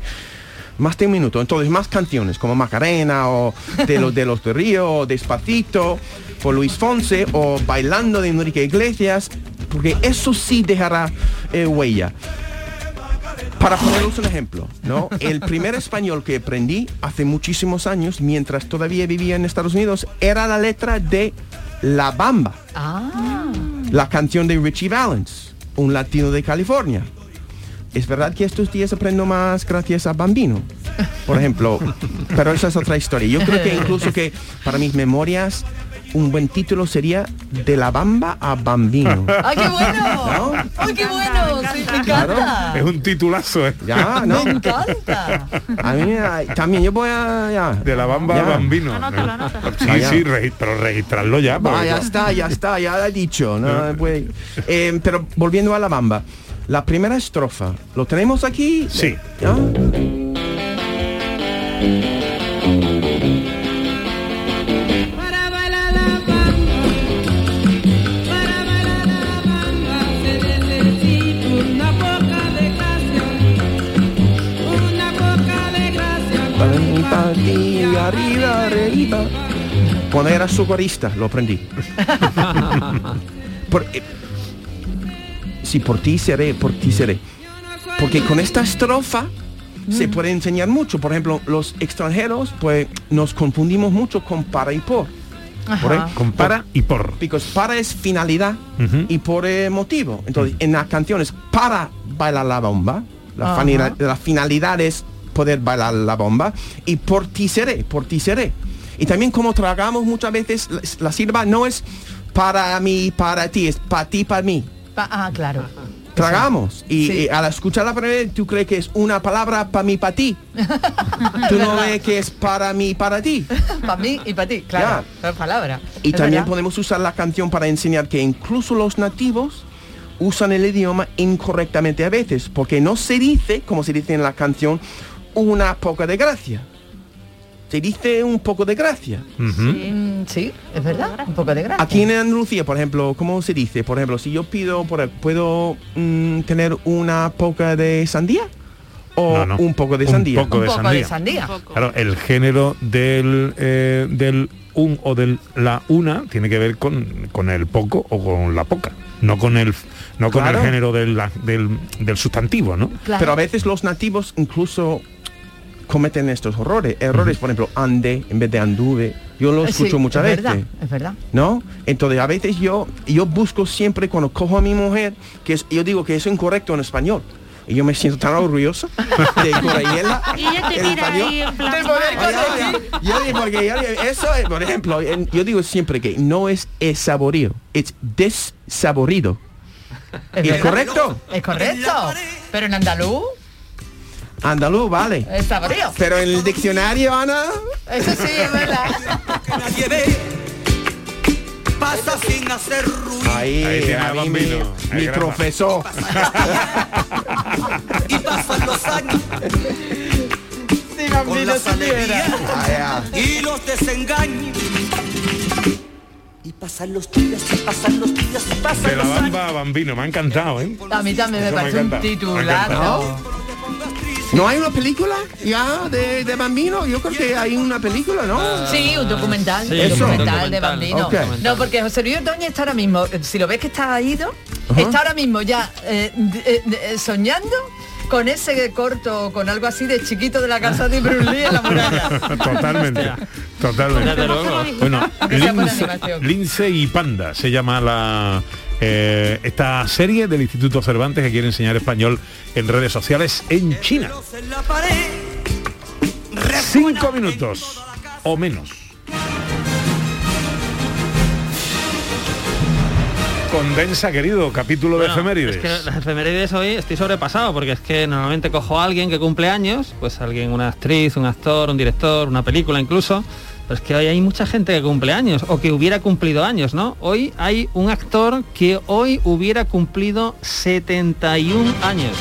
Más 0.77 0.97
de 0.97 1.05
un 1.07 1.11
minuto, 1.13 1.41
entonces 1.41 1.69
más 1.69 1.87
canciones 1.87 2.37
como 2.37 2.53
Macarena 2.55 3.29
o 3.29 3.53
de 3.87 3.99
los 3.99 4.13
de 4.13 4.25
los 4.25 4.43
de 4.43 4.53
Río 4.53 4.91
o 4.93 5.05
Despacito 5.05 5.97
por 6.41 6.53
Luis 6.53 6.73
Fonse 6.73 7.25
o 7.33 7.59
Bailando 7.65 8.21
de 8.21 8.29
Enrique 8.29 8.63
Iglesias, 8.63 9.29
porque 9.69 9.97
eso 10.03 10.33
sí 10.33 10.61
dejará 10.63 11.11
eh, 11.51 11.65
huella. 11.65 12.13
Para 13.59 13.75
poneros 13.75 14.17
un 14.19 14.25
ejemplo, 14.25 14.67
¿no? 14.83 15.09
El 15.19 15.39
primer 15.39 15.73
español 15.73 16.23
que 16.23 16.35
aprendí 16.37 16.87
hace 17.01 17.25
muchísimos 17.25 17.87
años, 17.87 18.21
mientras 18.21 18.69
todavía 18.69 19.07
vivía 19.07 19.35
en 19.35 19.45
Estados 19.45 19.73
Unidos, 19.73 20.05
era 20.21 20.47
la 20.47 20.59
letra 20.59 20.99
de 20.99 21.33
La 21.81 22.11
Bamba, 22.11 22.53
Ah. 22.75 23.51
la 23.91 24.09
canción 24.09 24.47
de 24.47 24.57
Richie 24.59 24.89
Valens, 24.89 25.55
un 25.75 25.91
latino 25.91 26.29
de 26.29 26.43
California. 26.43 27.03
Es 27.97 28.05
verdad 28.07 28.31
que 28.33 28.43
estos 28.45 28.71
días 28.71 28.93
aprendo 28.93 29.25
más 29.25 29.65
gracias 29.65 30.05
a 30.05 30.13
Bambino, 30.13 30.61
por 31.25 31.37
ejemplo, 31.37 31.79
pero 32.35 32.51
esa 32.51 32.67
es 32.67 32.75
otra 32.75 32.95
historia. 32.95 33.27
Yo 33.27 33.39
creo 33.43 33.63
que 33.63 33.73
incluso 33.73 34.13
que 34.13 34.31
para 34.63 34.77
mis 34.77 34.93
memorias 34.93 35.65
un 36.13 36.31
buen 36.31 36.47
título 36.47 36.85
sería 36.87 37.25
De 37.65 37.75
la 37.75 37.89
Bamba 37.91 38.37
a 38.39 38.53
Bambino. 38.55 39.25
¡Ay, 39.43 39.57
qué 39.57 39.67
bueno! 39.67 40.53
¡Ay, 40.77 40.93
qué 40.93 41.05
bueno! 41.05 41.61
Sí, 41.73 41.85
me 41.91 41.97
encanta. 41.97 42.73
Es 42.77 42.83
un 42.83 43.01
titulazo, 43.01 43.67
¿eh? 43.67 43.73
Ya, 43.85 44.23
¿no? 44.25 44.43
Me 44.45 44.51
encanta. 44.51 45.47
A 45.83 45.93
mí 45.93 46.13
también 46.55 46.83
yo 46.83 46.91
voy 46.91 47.09
a... 47.09 47.49
ya. 47.51 47.73
De 47.73 47.95
la 47.95 48.05
bamba 48.05 48.35
Ya. 48.35 48.41
a 48.41 48.49
bambino. 48.49 48.93
Anótalo, 48.93 49.31
anótalo. 49.33 49.71
Sí, 49.77 49.85
Ah, 49.89 49.97
sí, 50.09 50.23
regi- 50.23 50.53
pero 50.57 50.77
registrarlo 50.79 51.39
ya. 51.39 51.59
Ah, 51.65 51.83
ya 51.83 51.97
está, 51.97 52.31
ya 52.31 52.45
está, 52.47 52.79
ya 52.79 52.95
lo 52.97 53.05
he 53.05 53.11
dicho. 53.11 53.57
¿no? 53.59 53.67
Pues, 53.97 54.23
eh, 54.67 54.99
pero 55.03 55.25
volviendo 55.35 55.73
a 55.75 55.79
la 55.79 55.87
bamba, 55.89 56.21
la 56.67 56.85
primera 56.85 57.15
estrofa, 57.15 57.73
¿lo 57.95 58.05
tenemos 58.05 58.43
aquí? 58.43 58.87
Sí. 58.89 59.15
¿Ya? 59.41 59.55
Para 65.15 65.49
bailar 65.49 65.93
la 65.93 66.21
bamba, 66.25 66.43
para 68.29 68.57
bailar 68.65 69.07
la 69.07 69.41
bamba 69.45 69.99
se 70.23 70.33
necesita 70.47 71.47
una 71.47 71.91
poca 71.91 72.41
de 72.57 72.65
gracia, 72.77 73.23
una 74.89 75.09
poca 75.11 75.59
de 75.77 75.85
gracia. 75.91 76.41
Pa' 76.57 76.67
mí, 76.67 76.81
pa' 77.09 77.31
ti, 77.33 77.83
arriba, 77.83 78.49
arriba. 78.65 79.19
Cuando 80.11 80.29
era 80.31 80.47
socorrista 80.47 81.11
lo 81.15 81.25
aprendí. 81.25 81.57
Por- 83.69 83.85
sí, 85.67 85.79
por 85.79 85.99
ti 85.99 86.17
seré, 86.17 86.53
por 86.53 86.71
ti 86.71 86.91
seré. 86.91 87.19
Porque 87.99 88.23
con 88.23 88.39
esta 88.39 88.61
estrofa 88.61 89.27
se 89.89 90.07
puede 90.07 90.31
enseñar 90.31 90.67
mucho. 90.67 90.99
Por 90.99 91.11
ejemplo, 91.11 91.41
los 91.45 91.75
extranjeros, 91.79 92.53
pues 92.59 92.87
nos 93.09 93.33
confundimos 93.33 93.91
mucho 93.91 94.23
con 94.23 94.43
para 94.43 94.73
y 94.73 94.79
por. 94.79 95.07
Por. 95.81 96.13
Con 96.13 96.31
para 96.31 96.65
y 96.73 96.81
por. 96.81 97.11
Porque 97.11 97.29
para 97.53 97.77
es 97.77 97.93
finalidad 97.93 98.55
y 99.07 99.17
por 99.17 99.45
eh, 99.45 99.69
motivo. 99.69 100.23
Entonces, 100.27 100.55
en 100.59 100.73
las 100.73 100.87
canciones 100.87 101.33
para 101.51 101.89
bailar 102.17 102.45
la 102.45 102.59
bomba, 102.59 103.03
la, 103.37 104.15
finalidad 104.15 104.79
es 104.79 105.03
poder 105.33 105.59
bailar 105.59 105.93
la 105.93 106.15
bomba 106.15 106.53
y 106.85 106.95
por 106.95 107.27
ti 107.27 107.47
seré, 107.47 107.83
por 107.83 108.05
ti 108.05 108.19
seré. 108.19 108.53
Y 108.97 109.05
también 109.05 109.29
como 109.31 109.53
tragamos 109.53 110.05
muchas 110.05 110.31
veces, 110.31 110.69
la, 110.71 110.81
la 110.99 111.11
sílaba 111.11 111.45
no 111.45 111.65
es 111.65 111.83
para 112.33 112.79
mí, 112.79 113.11
para 113.15 113.49
ti, 113.49 113.67
es 113.67 113.77
para 113.77 114.09
ti, 114.09 114.23
para 114.23 114.41
mí. 114.41 114.63
Ah, 114.97 115.29
claro. 115.33 115.63
Tragamos. 116.15 116.83
Y, 116.89 117.07
Sí. 117.07 117.13
y 117.13 117.29
al 117.29 117.45
escuchar 117.45 117.85
la 117.85 117.93
primera 117.93 118.15
vez, 118.15 118.33
tú 118.33 118.47
crees 118.47 118.65
que 118.65 118.77
es 118.77 118.89
una 118.95 119.21
palabra 119.21 119.67
para 119.69 119.83
mí, 119.83 119.97
para 119.97 120.15
ti. 120.15 120.35
tú 121.49 121.59
no 121.59 121.75
ves 121.75 122.01
que 122.01 122.17
es 122.17 122.31
para 122.31 122.73
mí, 122.73 122.95
para 122.95 123.21
ti. 123.21 123.45
para 123.81 123.97
mí 123.97 124.19
y 124.25 124.33
para 124.33 124.47
ti, 124.47 124.61
claro. 124.61 125.03
La 125.21 125.33
palabra. 125.33 125.79
Y 126.01 126.11
también 126.11 126.41
verdad. 126.41 126.47
podemos 126.47 126.77
usar 126.79 126.99
la 127.01 127.11
canción 127.13 127.49
para 127.51 127.67
enseñar 127.67 128.07
que 128.09 128.19
incluso 128.19 128.73
los 128.73 128.97
nativos 128.97 129.63
usan 130.19 130.51
el 130.51 130.65
idioma 130.65 131.07
incorrectamente 131.17 132.03
a 132.03 132.09
veces, 132.09 132.49
porque 132.49 132.81
no 132.81 132.95
se 132.95 133.19
dice, 133.19 133.61
como 133.61 133.83
se 133.83 133.93
dice 133.93 134.15
en 134.15 134.23
la 134.23 134.33
canción, 134.33 134.79
una 135.35 135.75
poca 135.75 136.07
de 136.07 136.17
gracia. 136.17 136.63
Se 137.69 137.81
dice 137.81 138.23
un 138.23 138.39
poco 138.39 138.63
de 138.63 138.75
gracia. 138.75 139.21
Mm, 139.37 140.23
sí, 140.27 140.53
es 140.73 140.83
verdad. 140.83 141.25
Un 141.27 141.33
poco 141.33 141.53
de 141.53 141.63
gracia. 141.63 141.83
Aquí 141.83 142.01
en 142.03 142.11
Andalucía, 142.11 142.63
por 142.63 142.77
ejemplo, 142.77 143.13
¿cómo 143.17 143.41
se 143.41 143.53
dice? 143.53 143.83
Por 143.83 143.97
ejemplo, 143.97 144.17
si 144.17 144.31
yo 144.31 144.43
pido, 144.45 144.85
por, 144.85 145.09
¿puedo 145.09 145.75
mm, 145.95 146.41
tener 146.41 146.77
una 146.85 147.33
poca 147.35 147.75
de 147.75 148.07
sandía? 148.07 148.43
¿O 149.15 149.39
No, 149.39 149.45
no. 149.47 149.57
un 149.57 149.73
poco 149.73 149.97
de 149.97 150.05
Un 150.05 150.11
sandía? 150.11 150.41
poco 150.43 150.61
de 150.61 150.69
Un 150.69 150.75
poco 150.77 150.89
de 150.91 151.03
sandía. 151.03 151.47
Claro, 151.73 151.91
el 151.95 152.15
género 152.15 152.77
del, 152.81 153.53
eh, 153.57 154.07
del 154.09 154.49
un 154.73 154.99
o 155.03 155.15
del 155.15 155.39
la 155.55 155.81
una 155.89 156.23
tiene 156.29 156.49
que 156.49 156.59
ver 156.59 156.77
con, 156.77 157.27
con 157.31 157.49
el 157.49 157.65
poco 157.65 158.05
o 158.09 158.23
con 158.23 158.53
la 158.55 158.63
poca, 158.63 158.91
no 159.21 159.37
con 159.39 159.57
el 159.57 159.73
no 160.19 160.29
con 160.31 160.43
Claro. 160.43 160.59
el 160.59 160.65
género 160.65 160.91
del, 160.93 161.19
del, 161.43 161.79
del 161.99 162.15
sustantivo, 162.17 162.77
¿no? 162.77 162.91
Pero 163.19 163.31
a 163.31 163.35
veces 163.35 163.65
los 163.65 163.83
nativos 163.83 164.33
incluso 164.37 165.01
cometen 165.87 166.29
estos 166.29 166.57
horrores, 166.57 166.97
errores, 166.99 167.37
por 167.37 167.49
ejemplo, 167.49 167.69
ande 167.75 168.23
en 168.29 168.39
vez 168.39 168.51
de 168.51 168.59
anduve. 168.59 169.15
Yo 169.39 169.51
lo 169.51 169.63
Eh, 169.63 169.67
sí, 169.67 169.71
escucho 169.83 169.99
muchas 169.99 170.23
es 170.25 170.31
veces. 170.31 170.43
verdad, 170.43 170.63
es 170.81 170.89
verdad. 170.89 171.13
¿No? 171.31 171.63
Entonces 171.85 172.19
a 172.19 172.27
veces 172.27 172.57
yo 172.59 172.87
yo 173.05 173.25
busco 173.25 173.65
siempre 173.65 174.09
cuando 174.09 174.29
cojo 174.29 174.57
a 174.57 174.61
mi 174.61 174.73
mujer 174.73 175.13
que 175.43 175.53
es- 175.53 175.65
yo 175.69 175.83
digo 175.83 176.03
que 176.03 176.15
eso 176.15 176.29
es 176.29 176.33
incorrecto 176.33 176.73
en 176.73 176.81
español. 176.81 177.21
Y 177.69 177.75
yo 177.75 177.83
me 177.83 177.93
siento 177.93 178.17
tan 178.17 178.33
orgulloso 178.35 178.89
de 179.43 179.51
corregirla. 179.51 180.21
Y 180.37 180.41
ella 180.45 180.69
te 180.69 180.83
mira 180.83 181.07
ahí 181.11 181.41
en 181.41 181.55
plan. 181.57 181.83
Yo 183.01 183.19
digo, 183.21 183.39
porque 183.39 183.73
eso 184.09 184.33
es, 184.35 184.45
por 184.47 184.63
ejemplo, 184.63 185.01
yo 185.01 185.43
digo 185.43 185.61
siempre 185.63 185.99
que 186.01 186.17
no 186.17 186.49
es 186.49 186.67
saborío, 186.95 187.51
es 187.73 187.93
desaborido. 188.01 189.37
Es 190.33 190.47
¿Es 190.49 190.61
correcto? 190.61 191.19
Es 191.31 191.41
correcto. 191.43 191.91
Pero 192.51 192.65
en 192.67 192.73
andaluz 192.73 193.23
Andaluz, 194.43 194.89
vale. 194.89 195.25
es 195.31 195.45
saborío. 195.47 195.91
Pero 195.97 196.17
en 196.17 196.29
el 196.29 196.43
diccionario, 196.43 197.13
Ana, 197.13 197.43
Eso 197.91 198.11
sí, 198.11 198.31
es 198.31 198.51
verdad. 198.51 198.85
Nadie 199.49 199.87
ve, 199.89 200.17
pasa 201.79 202.17
sin 202.27 202.49
hacer 202.51 202.85
ruido. 202.85 203.31
ahí, 203.35 203.63
Ahí 203.63 203.81
tiene 203.83 203.95
a 204.05 204.11
mí 204.13 204.17
Bambino. 204.19 204.73
mi, 204.93 205.01
mi 205.01 205.07
profesor. 205.09 205.83
Y 208.07 208.17
pasan 208.19 208.65
los 208.65 208.85
años 208.85 209.21
con 211.25 211.45
las 211.47 211.65
alegrías 211.67 212.29
Ah, 212.79 213.01
y 213.13 213.39
los 213.41 213.65
desengaños. 213.65 214.55
Y 216.43 216.53
pasan 216.53 216.93
los 216.93 217.11
días, 217.11 217.41
y 217.53 217.57
pasan 217.57 217.99
los 217.99 218.13
días, 218.13 218.43
y 218.51 218.55
pasan 218.61 218.83
De 218.83 218.95
la 218.95 219.03
los 219.03 219.05
años. 219.17 219.21
bamba 219.31 219.47
a 219.47 219.51
bambino, 219.51 219.95
me 219.95 220.03
ha 220.03 220.05
encantado, 220.05 220.61
¿eh? 220.61 220.77
A 220.91 221.01
mí 221.03 221.13
también 221.13 221.43
me 221.43 221.49
Eso 221.49 221.55
me 221.57 221.61
parece 221.61 221.79
un 221.81 222.01
titulazo. 222.01 223.17
¿No 224.33 224.47
hay 224.47 224.57
una 224.57 224.69
película 224.69 225.15
ya 225.43 225.87
de, 225.89 226.23
de 226.23 226.35
Bambino? 226.35 226.85
Yo 226.85 227.01
creo 227.01 227.13
que 227.17 227.35
hay 227.35 227.55
una 227.55 227.79
película, 227.79 228.23
¿no? 228.23 228.67
Sí, 228.67 228.95
un 228.97 229.07
documental, 229.07 229.65
Sí, 229.67 229.73
un 229.73 229.79
eso. 229.79 229.95
documental 229.99 230.51
de 230.51 230.59
Documental, 230.59 230.61
Bambino. 230.61 231.07
ok. 231.07 231.39
No, 231.41 231.55
porque 231.55 231.81
José 231.81 232.03
Luis 232.03 232.17
Ordóñez 232.17 232.49
está 232.49 232.63
ahora 232.63 232.73
mismo, 232.73 233.05
eh, 233.05 233.19
si 233.21 233.39
lo 233.39 233.47
ves 233.47 233.59
que 233.59 233.67
está 233.67 233.99
ido, 234.01 234.33
está 234.75 234.97
ahora 234.99 235.13
mismo 235.13 235.41
ya 235.41 235.71
eh, 235.85 236.11
de- 236.15 236.39
eh, 236.39 236.61
de- 236.65 236.93
eh, 236.93 236.97
soñando 236.97 237.49
con 238.09 238.27
ese 238.27 238.71
corto, 238.71 239.31
con 239.33 239.49
algo 239.49 239.67
así 239.67 239.85
de 239.85 240.03
chiquito 240.03 240.39
de 240.41 240.47
la 240.47 240.59
casa 240.59 240.87
de 240.87 240.99
Bruce 241.01 241.29
Lee 241.29 241.43
en 241.45 241.53
la 241.53 241.61
muralla. 241.61 242.09
totalmente, 242.43 243.11
totalmente. 243.61 244.27
Bueno. 244.79 245.09
Lince 246.21 246.69
y 246.69 246.87
Panda 246.87 247.33
se 247.33 247.49
llama 247.51 247.81
la 247.81 248.43
eh, 248.79 249.39
esta 249.43 249.87
serie 249.87 250.27
del 250.27 250.41
Instituto 250.41 250.81
Cervantes 250.81 251.23
que 251.23 251.31
quiere 251.31 251.47
enseñar 251.47 251.75
español 251.75 252.19
en 252.55 252.67
redes 252.67 252.91
sociales 252.91 253.43
en 253.49 253.79
China. 253.81 254.11
Cinco 256.71 257.11
minutos 257.11 257.81
o 258.23 258.37
menos. 258.37 258.87
Condensa, 263.51 264.11
querido, 264.11 264.51
capítulo 264.51 264.99
de 264.99 265.07
efemérides. 265.07 265.55
Es 265.55 265.61
que 265.61 265.85
las 265.85 265.97
efemérides 265.97 266.51
hoy 266.53 266.67
estoy 266.67 266.97
sobrepasado 266.97 267.53
porque 267.53 267.71
es 267.71 267.79
que 267.79 268.05
normalmente 268.05 268.51
cojo 268.51 268.79
a 268.79 268.83
alguien 268.83 269.09
que 269.09 269.17
cumple 269.17 269.49
años, 269.49 269.95
pues 269.99 270.19
alguien, 270.19 270.51
una 270.51 270.67
actriz, 270.67 271.15
un 271.15 271.25
actor, 271.25 271.69
un 271.69 271.77
director, 271.77 272.27
una 272.27 272.43
película 272.43 272.79
incluso. 272.79 273.23
Pero 273.67 273.75
es 273.75 273.81
que 273.81 273.95
hoy 273.95 274.05
hay 274.05 274.21
mucha 274.21 274.45
gente 274.45 274.73
que 274.73 274.81
cumple 274.81 275.11
años 275.11 275.43
o 275.47 275.59
que 275.59 275.71
hubiera 275.71 275.99
cumplido 275.99 276.45
años, 276.45 276.73
¿no? 276.73 276.95
Hoy 277.01 277.33
hay 277.37 277.69
un 277.73 277.89
actor 277.89 278.43
que 278.53 278.79
hoy 278.87 279.19
hubiera 279.25 279.65
cumplido 279.65 280.35
71 280.41 281.73
años. 281.83 282.15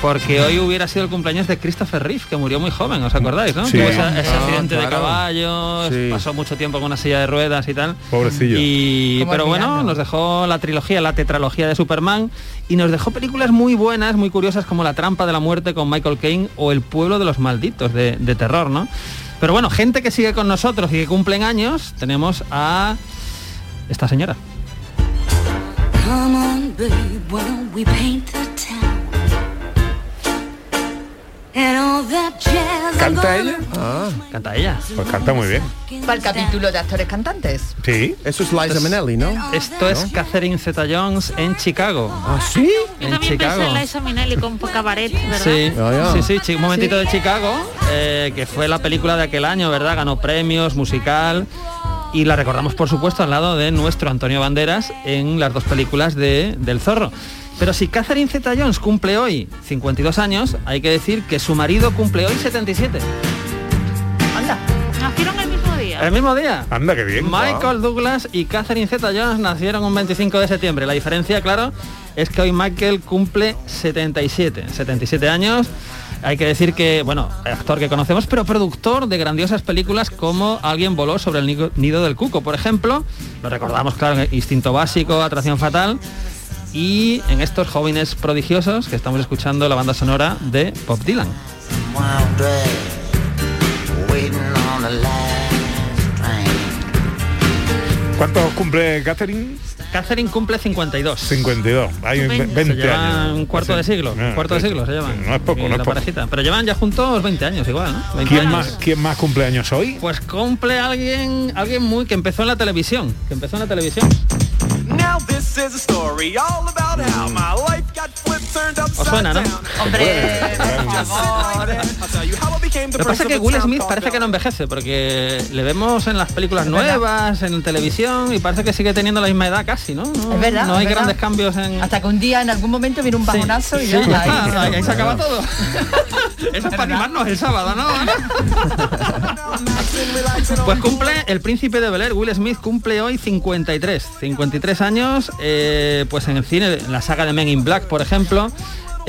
Porque 0.00 0.40
hoy 0.40 0.60
hubiera 0.60 0.86
sido 0.86 1.04
el 1.04 1.10
cumpleaños 1.10 1.48
de 1.48 1.58
Christopher 1.58 2.00
Reeve, 2.04 2.22
que 2.30 2.36
murió 2.36 2.60
muy 2.60 2.70
joven, 2.70 3.02
¿os 3.02 3.12
acordáis, 3.16 3.56
no? 3.56 3.66
Sí. 3.66 3.72
Tuvo 3.78 3.88
ese, 3.88 3.98
ese 4.20 4.30
Ah, 4.30 4.38
accidente 4.44 4.74
de 4.76 4.80
claro. 4.82 4.96
caballo, 4.96 5.90
Sí. 5.90 6.08
pasó 6.12 6.32
mucho 6.34 6.56
tiempo 6.56 6.78
con 6.78 6.86
una 6.86 6.96
silla 6.96 7.18
de 7.18 7.26
ruedas 7.26 7.66
y 7.66 7.74
tal. 7.74 7.96
Pobrecillo. 8.08 8.56
Y, 8.60 9.18
¿Cómo 9.20 9.32
pero 9.32 9.46
bueno, 9.46 9.82
nos 9.82 9.98
dejó 9.98 10.46
la 10.46 10.60
trilogía, 10.60 11.00
la 11.00 11.14
tetralogía 11.14 11.66
de 11.66 11.74
Superman 11.74 12.30
y 12.68 12.76
nos 12.76 12.92
dejó 12.92 13.10
películas 13.10 13.50
muy 13.50 13.74
buenas, 13.74 14.14
muy 14.14 14.30
curiosas 14.30 14.64
como 14.66 14.84
La 14.84 14.94
trampa 14.94 15.26
de 15.26 15.32
la 15.32 15.40
muerte 15.40 15.74
con 15.74 15.90
Michael 15.90 16.18
Caine 16.18 16.48
o 16.54 16.70
El 16.70 16.80
pueblo 16.80 17.18
de 17.18 17.24
los 17.24 17.40
malditos 17.40 17.92
de, 17.92 18.16
de 18.20 18.34
terror, 18.36 18.70
¿no? 18.70 18.86
Pero 19.40 19.52
bueno, 19.52 19.68
gente 19.68 20.00
que 20.00 20.12
sigue 20.12 20.32
con 20.32 20.46
nosotros 20.46 20.92
y 20.92 20.94
que 20.94 21.06
cumplen 21.06 21.42
años, 21.42 21.94
tenemos 21.98 22.44
a 22.52 22.94
esta 23.88 24.06
señora. 24.06 24.36
Come 26.04 26.36
on, 26.36 26.74
babe, 26.78 28.47
¿Canta 32.98 33.36
ella? 33.36 33.56
Canta 34.30 34.54
ella. 34.56 34.78
Pues 34.94 35.08
canta 35.08 35.32
muy 35.32 35.48
bien. 35.48 35.62
Para 36.02 36.14
el 36.14 36.22
capítulo 36.22 36.70
de 36.70 36.78
actores 36.78 37.06
cantantes. 37.08 37.74
Sí. 37.84 38.14
Eso 38.24 38.42
es 38.44 38.52
Liza 38.52 38.80
Minnelli, 38.80 39.16
¿no? 39.16 39.32
Esto 39.52 39.88
es 39.88 40.06
Catherine 40.12 40.56
Zeta-Jones 40.58 41.32
en 41.36 41.56
Chicago. 41.56 42.10
¿Ah, 42.26 42.38
sí? 42.40 42.68
Yo 43.00 43.06
En 43.06 43.10
también 43.12 43.32
Chicago. 43.32 43.56
pensé 43.62 43.74
en 43.74 43.80
Liza 43.82 44.00
Minnelli 44.00 44.36
con 44.36 44.58
cabaret, 44.58 45.12
¿verdad? 45.12 45.38
Sí, 45.42 45.72
Ah, 45.78 46.14
sí, 46.22 46.38
sí, 46.42 46.54
un 46.54 46.60
momentito 46.62 46.96
de 46.96 47.06
Chicago, 47.08 47.52
eh, 47.90 48.32
que 48.36 48.46
fue 48.46 48.68
la 48.68 48.78
película 48.78 49.16
de 49.16 49.24
aquel 49.24 49.44
año, 49.44 49.70
¿verdad? 49.70 49.96
Ganó 49.96 50.20
premios, 50.20 50.74
musical. 50.76 51.46
Y 52.12 52.24
la 52.24 52.36
recordamos, 52.36 52.74
por 52.74 52.88
supuesto, 52.88 53.22
al 53.22 53.30
lado 53.30 53.56
de 53.56 53.70
nuestro 53.70 54.10
Antonio 54.10 54.40
Banderas 54.40 54.92
en 55.04 55.38
las 55.40 55.52
dos 55.52 55.64
películas 55.64 56.14
de, 56.14 56.54
del 56.58 56.80
Zorro. 56.80 57.10
Pero 57.58 57.72
si 57.72 57.88
Catherine 57.88 58.30
Zeta-Jones 58.30 58.78
cumple 58.78 59.18
hoy 59.18 59.48
52 59.64 60.18
años, 60.18 60.56
hay 60.64 60.80
que 60.80 60.90
decir 60.90 61.22
que 61.24 61.38
su 61.38 61.54
marido 61.54 61.92
cumple 61.92 62.26
hoy 62.26 62.34
77. 62.34 62.98
Nacieron 65.00 65.38
el 65.40 65.48
mismo 65.48 65.76
día. 65.76 66.00
El 66.06 66.12
mismo 66.12 66.34
día. 66.34 66.66
Anda, 66.70 66.94
qué 66.94 67.04
bien. 67.04 67.24
Michael 67.30 67.80
Douglas 67.82 68.28
y 68.32 68.44
Catherine 68.46 68.86
Zeta-Jones 68.86 69.38
nacieron 69.38 69.84
un 69.84 69.94
25 69.94 70.38
de 70.40 70.48
septiembre. 70.48 70.86
La 70.86 70.92
diferencia, 70.92 71.40
claro, 71.40 71.72
es 72.16 72.28
que 72.30 72.42
hoy 72.42 72.52
Michael 72.52 73.00
cumple 73.00 73.56
77. 73.66 74.66
77 74.72 75.28
años. 75.28 75.68
Hay 76.22 76.36
que 76.36 76.46
decir 76.46 76.74
que, 76.74 77.02
bueno, 77.04 77.28
actor 77.44 77.78
que 77.78 77.88
conocemos, 77.88 78.26
pero 78.26 78.44
productor 78.44 79.06
de 79.06 79.18
grandiosas 79.18 79.62
películas 79.62 80.10
como 80.10 80.58
Alguien 80.62 80.96
voló 80.96 81.18
sobre 81.20 81.38
el 81.40 81.46
nido- 81.46 82.02
del 82.02 82.16
cuco, 82.16 82.40
por 82.40 82.56
ejemplo. 82.56 83.04
Lo 83.42 83.48
recordamos, 83.48 83.94
claro, 83.94 84.24
Instinto 84.32 84.72
Básico, 84.72 85.22
Atracción 85.22 85.58
Fatal. 85.58 85.98
Y 86.72 87.22
en 87.28 87.40
estos 87.40 87.68
jóvenes 87.68 88.14
prodigiosos 88.14 88.88
que 88.88 88.96
estamos 88.96 89.20
escuchando 89.20 89.68
la 89.68 89.74
banda 89.74 89.94
sonora 89.94 90.36
de 90.40 90.72
Bob 90.86 91.02
Dylan. 91.04 91.28
¿Cuántos 98.16 98.52
cumple 98.54 99.02
Catherine? 99.04 99.56
Catherine 99.92 100.28
cumple 100.28 100.58
52. 100.58 101.18
52. 101.20 101.90
Hay 102.02 102.20
ve- 102.20 102.26
20 102.46 102.64
se 102.64 102.74
llevan 102.74 103.00
años. 103.00 103.36
un 103.38 103.46
cuarto 103.46 103.76
de 103.76 103.84
siglo, 103.84 104.14
Ah, 104.18 104.28
un 104.30 104.34
cuarto 104.34 104.54
de 104.56 104.60
siglo 104.60 104.84
se 104.84 104.92
llevan. 104.92 105.24
No 105.24 105.34
es 105.36 105.40
poco, 105.40 105.60
no 105.60 105.66
es 105.66 105.70
la 105.70 105.78
poco. 105.78 105.90
parejita. 105.94 106.26
Pero 106.26 106.42
llevan 106.42 106.66
ya 106.66 106.74
juntos 106.74 107.22
20 107.22 107.44
años 107.44 107.66
igual, 107.68 107.92
¿no? 107.92 108.16
20 108.16 108.28
¿Quién 108.34 108.48
años. 108.48 108.52
más, 108.52 108.78
¿Quién 108.80 109.00
más 109.00 109.16
cumpleaños 109.16 109.72
hoy? 109.72 109.96
Pues 110.00 110.20
cumple 110.20 110.78
alguien, 110.78 111.52
alguien 111.54 111.82
muy 111.82 112.04
que 112.06 112.14
empezó 112.14 112.42
en 112.42 112.48
la 112.48 112.56
televisión, 112.56 113.14
que 113.28 113.34
empezó 113.34 113.56
en 113.56 113.60
la 113.60 113.66
televisión. 113.68 114.08
This 115.26 115.58
is 115.58 115.74
a 115.74 115.78
story 115.78 116.36
all 116.36 116.68
about 116.68 117.00
how 117.00 117.27
¿Os 118.98 119.06
suena, 119.08 119.32
no? 119.32 119.40
Hombre, 119.82 120.40
Lo 122.92 122.98
que 122.98 123.04
pasa 123.04 123.22
es 123.22 123.28
que 123.28 123.38
Will 123.38 123.60
Smith 123.60 123.82
parece 123.88 124.10
que 124.10 124.18
no 124.18 124.26
envejece, 124.26 124.66
porque 124.66 125.42
le 125.52 125.62
vemos 125.62 126.06
en 126.06 126.18
las 126.18 126.32
películas 126.32 126.66
nuevas, 126.66 127.42
en 127.42 127.62
televisión, 127.62 128.32
y 128.34 128.38
parece 128.38 128.64
que 128.64 128.72
sigue 128.72 128.92
teniendo 128.94 129.20
la 129.20 129.28
misma 129.28 129.46
edad 129.48 129.64
casi, 129.64 129.94
¿no? 129.94 130.04
No, 130.04 130.34
Es 130.34 130.40
verdad. 130.40 130.66
no 130.66 130.74
hay 130.74 130.86
verdad. 130.86 131.02
grandes 131.02 131.16
cambios 131.18 131.56
en... 131.56 131.80
Hasta 131.82 132.00
que 132.00 132.06
un 132.08 132.18
día 132.18 132.42
en 132.42 132.50
algún 132.50 132.70
momento 132.70 133.02
viene 133.02 133.16
un 133.16 133.26
bajonazo 133.26 133.80
y 133.80 133.86
Sí, 133.86 133.92
ya. 133.92 134.06
ya 134.06 134.62
ahí. 134.62 134.82
se 134.82 134.90
acaba 134.92 135.16
todo. 135.16 135.40
Eso 136.52 136.68
es 136.68 136.74
para 136.74 136.82
animarnos 136.84 137.26
el 137.26 137.38
sábado, 137.38 137.74
¿no? 137.74 137.86
Pues 140.64 140.78
cumple 140.80 141.10
el 141.26 141.40
príncipe 141.40 141.80
de 141.80 141.90
Bel 141.90 142.00
Air, 142.02 142.12
Will 142.12 142.32
Smith, 142.34 142.58
cumple 142.60 143.00
hoy 143.00 143.18
53. 143.18 144.04
53 144.20 144.80
años, 144.80 145.32
eh, 145.40 146.04
pues 146.08 146.28
en 146.28 146.36
el 146.36 146.44
cine, 146.44 146.74
en 146.74 146.92
la 146.92 147.02
saga 147.02 147.24
de 147.26 147.32
Men 147.32 147.48
in 147.48 147.64
Black, 147.64 147.84
por 147.84 148.00
ejemplo. 148.02 148.50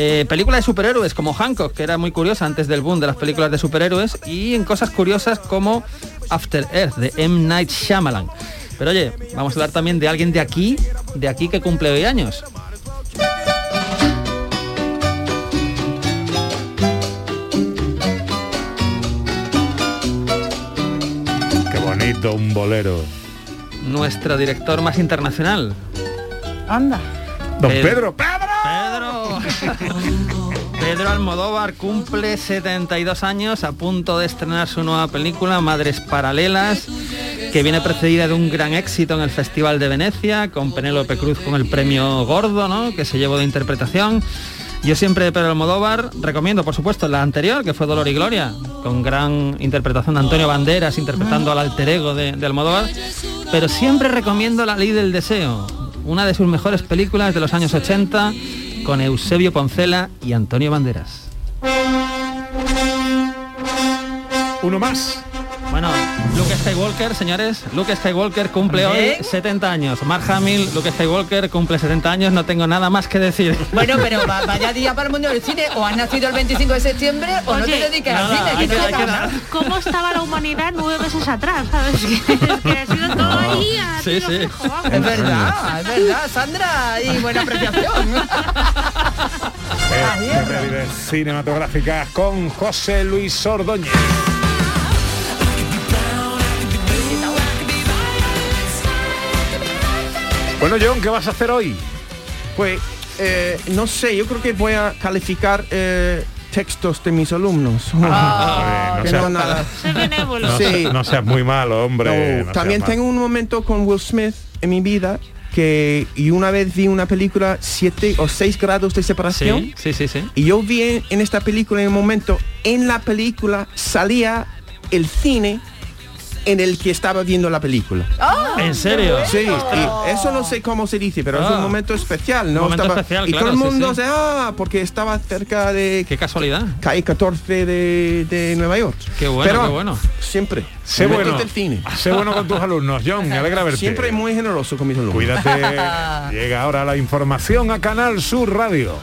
Eh, 0.02 0.26
película 0.30 0.56
de 0.56 0.64
superhéroes 0.64 1.14
como 1.14 1.34
Hancock, 1.34 1.74
que 1.74 1.84
era 1.84 1.98
muy 1.98 2.14
curiosa 2.14 2.46
antes 2.46 2.70
del 2.70 2.80
boom 2.80 3.02
de 3.02 3.08
las 3.08 3.18
películas 3.18 3.52
de 3.52 3.58
superhéroes, 3.58 4.18
y 4.26 4.56
en 4.56 4.64
cosas 4.64 4.92
curiosas 4.92 5.40
como 5.40 5.84
After 6.30 6.66
Earth, 6.72 6.96
de 6.96 7.12
M. 7.18 7.42
Night 7.46 7.70
Shyamalan. 7.70 8.30
Pero 8.78 8.92
oye, 8.92 9.12
vamos 9.36 9.52
a 9.52 9.56
hablar 9.56 9.72
también 9.72 10.00
de 10.00 10.08
alguien 10.08 10.32
de 10.32 10.40
aquí, 10.40 10.78
de 11.16 11.28
aquí 11.28 11.50
que 11.50 11.60
cumple 11.60 11.92
hoy 11.92 12.06
años. 12.06 12.46
Qué 21.74 21.80
bonito, 21.84 22.36
un 22.36 22.54
bolero. 22.54 23.04
Nuestro 23.86 24.38
director 24.38 24.82
más 24.82 24.98
internacional, 24.98 25.74
Anda. 26.70 27.02
Don 27.60 27.70
Pedro. 27.70 28.16
Pedro. 28.16 28.49
Pedro. 30.80 31.10
Almodóvar 31.10 31.74
cumple 31.74 32.38
72 32.38 33.24
años 33.24 33.64
a 33.64 33.72
punto 33.72 34.20
de 34.20 34.26
estrenar 34.26 34.68
su 34.68 34.84
nueva 34.84 35.08
película 35.08 35.60
Madres 35.62 36.00
Paralelas, 36.00 36.88
que 37.52 37.64
viene 37.64 37.82
precedida 37.82 38.28
de 38.28 38.34
un 38.34 38.50
gran 38.50 38.74
éxito 38.74 39.16
en 39.16 39.22
el 39.22 39.30
Festival 39.30 39.80
de 39.80 39.88
Venecia, 39.88 40.52
con 40.52 40.74
Penélope 40.74 41.18
Cruz 41.18 41.40
con 41.40 41.56
el 41.56 41.68
premio 41.68 42.26
Gordo, 42.26 42.68
¿no? 42.68 42.96
que 42.96 43.06
se 43.06 43.18
llevó 43.18 43.38
de 43.38 43.44
interpretación. 43.44 44.24
Yo 44.84 44.96
siempre 44.96 45.26
de 45.26 45.32
Pedro 45.32 45.50
Almodóvar 45.50 46.10
recomiendo, 46.22 46.64
por 46.64 46.74
supuesto, 46.74 47.08
la 47.08 47.22
anterior, 47.22 47.64
que 47.64 47.74
fue 47.74 47.86
Dolor 47.86 48.08
y 48.08 48.14
Gloria, 48.14 48.54
con 48.82 49.04
gran 49.04 49.58
interpretación 49.60 50.16
de 50.16 50.22
Antonio 50.22 50.48
Banderas 50.48 50.98
interpretando 50.98 51.52
al 51.52 51.60
alter 51.60 51.90
ego 51.90 52.14
de, 52.14 52.32
de 52.32 52.46
Almodóvar, 52.46 52.90
pero 53.52 53.68
siempre 53.68 54.08
recomiendo 54.08 54.66
La 54.66 54.78
Ley 54.78 54.92
del 54.92 55.12
Deseo, 55.12 55.68
una 56.06 56.26
de 56.26 56.34
sus 56.34 56.48
mejores 56.48 56.82
películas 56.82 57.34
de 57.34 57.42
los 57.42 57.54
años 57.54 57.74
80, 57.74 58.34
con 58.84 59.02
Eusebio 59.02 59.52
Poncela 59.52 60.10
y 60.26 60.34
Antonio 60.34 60.72
Banderas. 60.72 61.30
Uno 64.62 64.80
más. 64.80 65.24
Bueno, 65.72 65.90
Luke 66.36 66.56
Skywalker, 66.58 67.14
señores, 67.16 67.64
Luke 67.74 67.96
Skywalker 67.96 68.50
cumple 68.50 68.88
hoy 68.88 68.98
Bien. 69.00 69.24
70 69.24 69.72
años. 69.72 70.02
Mark 70.04 70.24
Hamill, 70.30 70.68
Luke 70.74 70.92
Skywalker 70.92 71.50
cumple 71.50 71.78
70 71.78 72.12
años, 72.12 72.34
no 72.34 72.44
tengo 72.44 72.66
nada 72.66 72.90
más 72.90 73.08
que 73.08 73.20
decir. 73.20 73.56
Bueno, 73.72 73.96
pero 74.02 74.26
va- 74.28 74.46
vaya 74.46 74.74
día 74.74 74.96
para 74.96 75.08
el 75.08 75.12
mundo 75.14 75.30
del 75.30 75.42
cine. 75.44 75.66
O 75.76 75.86
has 75.86 75.96
nacido 75.96 76.28
el 76.28 76.34
25 76.34 76.74
de 76.74 76.80
septiembre 76.80 77.32
o 77.46 77.56
no 77.56 77.66
te 77.66 77.72
dediques 77.80 78.14
nada, 78.14 78.50
al 78.50 78.58
cine. 78.68 79.40
¿Cómo 79.52 79.78
estaba 79.78 80.12
la 80.14 80.22
humanidad 80.24 80.74
nueve 80.76 81.04
meses 81.04 81.28
atrás? 81.28 81.66
¿Sabes? 81.72 81.96
Que, 82.30 82.36
que 82.72 82.78
ha 82.80 82.86
sido 82.86 83.16
todo 83.16 83.40
ahí 83.40 83.78
a 83.78 84.02
Sí, 84.04 84.20
sí. 84.22 84.40
fijo, 84.40 84.68
vamos. 84.68 84.86
Es 84.92 85.02
verdad, 85.02 85.80
es 85.82 85.88
verdad, 85.88 86.22
Sandra, 86.34 86.98
y 87.04 87.18
buena 87.20 87.42
apreciación. 87.42 88.16
Efemérides 89.92 90.90
cinematográficas 91.10 92.10
con 92.10 92.50
José 92.50 93.04
Luis 93.04 93.46
Ordóñez. 93.46 93.92
Bueno, 100.60 100.76
John, 100.82 101.00
¿qué 101.02 101.10
vas 101.10 101.28
a 101.28 101.32
hacer 101.32 101.52
hoy? 101.52 101.76
Pues, 102.58 102.80
eh, 103.18 103.58
no 103.72 103.88
sé, 103.88 104.16
yo 104.16 104.26
creo 104.26 104.42
que 104.42 104.54
voy 104.54 104.74
a 104.74 104.94
calificar 105.02 105.64
eh, 105.72 106.24
textos 106.52 107.02
de 107.04 107.12
mis 107.12 107.32
alumnos. 107.32 107.92
Ah, 108.02 109.00
Que 109.04 109.12
no 109.12 109.20
seas- 109.20 109.32
nada. 109.32 109.66
Sé 109.82 109.94
benévolo. 109.94 110.48
No, 110.48 110.58
Sí. 110.58 110.64
se- 110.66 110.84
no 110.94 111.04
seas 111.04 111.24
muy 111.24 111.44
malo, 111.44 111.86
hombre. 111.86 112.10
No, 112.10 112.38
no 112.40 112.44
seas 112.46 112.54
también 112.54 112.82
tengo 112.82 113.04
un 113.04 113.18
momento 113.18 113.64
con 113.64 113.86
Will 113.88 114.00
Smith 114.00 114.36
en 114.62 114.70
mi 114.70 114.82
vida 114.82 115.20
que 115.56 116.06
y 116.16 116.30
una 116.32 116.52
vez 116.52 116.76
vi 116.76 116.88
una 116.88 117.06
película 117.08 117.58
siete 117.60 118.14
o 118.20 118.28
seis 118.28 118.60
grados 118.60 118.94
de 118.94 119.02
separación 119.02 119.72
Sí, 119.76 119.94
sí, 119.94 119.94
sí, 119.94 120.08
sí. 120.08 120.24
y 120.36 120.44
yo 120.44 120.62
vi 120.62 120.84
en, 120.84 121.04
en 121.10 121.22
esta 121.22 121.40
película 121.42 121.82
en 121.82 121.88
un 121.88 121.94
momento 121.96 122.38
en 122.64 122.88
la 122.88 123.00
película 123.00 123.68
salía 123.74 124.46
el 124.92 125.08
cine 125.08 125.60
en 126.52 126.60
el 126.60 126.78
que 126.78 126.92
estaba 126.92 127.24
viendo 127.24 127.50
la 127.50 127.60
película 127.60 128.06
¿En 128.58 128.76
serio? 128.76 129.18
Sí, 129.26 129.38
y 129.48 130.10
eso 130.10 130.32
no 130.32 130.44
sé 130.44 130.62
cómo 130.62 130.86
se 130.88 131.00
dice, 131.00 131.24
pero 131.24 131.40
es 131.40 131.46
Ah. 131.48 131.56
un 131.58 131.62
momento 131.62 131.94
especial, 131.94 132.54
¿no? 132.54 132.62
Un 132.62 132.64
momento 132.66 132.84
Estaba- 132.84 133.00
especial, 133.02 133.28
y 133.30 133.32
claro, 133.32 133.46
todo 133.48 133.54
el 133.54 133.60
mundo 133.60 133.90
sí. 133.90 133.96
se, 134.02 134.04
ah, 134.06 134.54
porque 134.58 134.82
estaba 134.82 135.18
cerca 135.20 135.72
de 135.72 136.06
Qué 136.08 136.18
casualidad. 136.18 136.66
calle 136.82 137.04
14 137.04 137.66
de, 137.66 138.26
de 138.30 138.56
Nueva 138.58 138.78
York. 138.78 138.98
Qué 139.18 139.28
bueno, 139.28 139.50
Pero 139.52 139.64
qué 139.64 139.70
bueno. 139.70 139.98
Siempre. 140.20 140.66
Sé 140.84 141.06
bueno, 141.08 141.38
del 141.38 141.50
cine. 141.50 141.82
sé 141.98 142.12
bueno 142.12 142.34
con 142.34 142.48
tus 142.48 142.60
alumnos, 142.60 143.04
John, 143.06 143.30
me 143.30 143.38
alegra 143.38 143.64
verte. 143.64 143.80
Siempre 143.80 144.12
muy 144.12 144.34
generoso 144.34 144.76
con 144.76 144.88
mis 144.88 144.98
alumnos. 144.98 145.16
Cuídate. 145.16 145.50
Llega 146.36 146.62
ahora 146.64 146.84
la 146.84 146.98
información 146.98 147.72
a 147.72 147.80
Canal 147.80 148.22
Sur 148.22 148.54
Radio. 148.56 148.96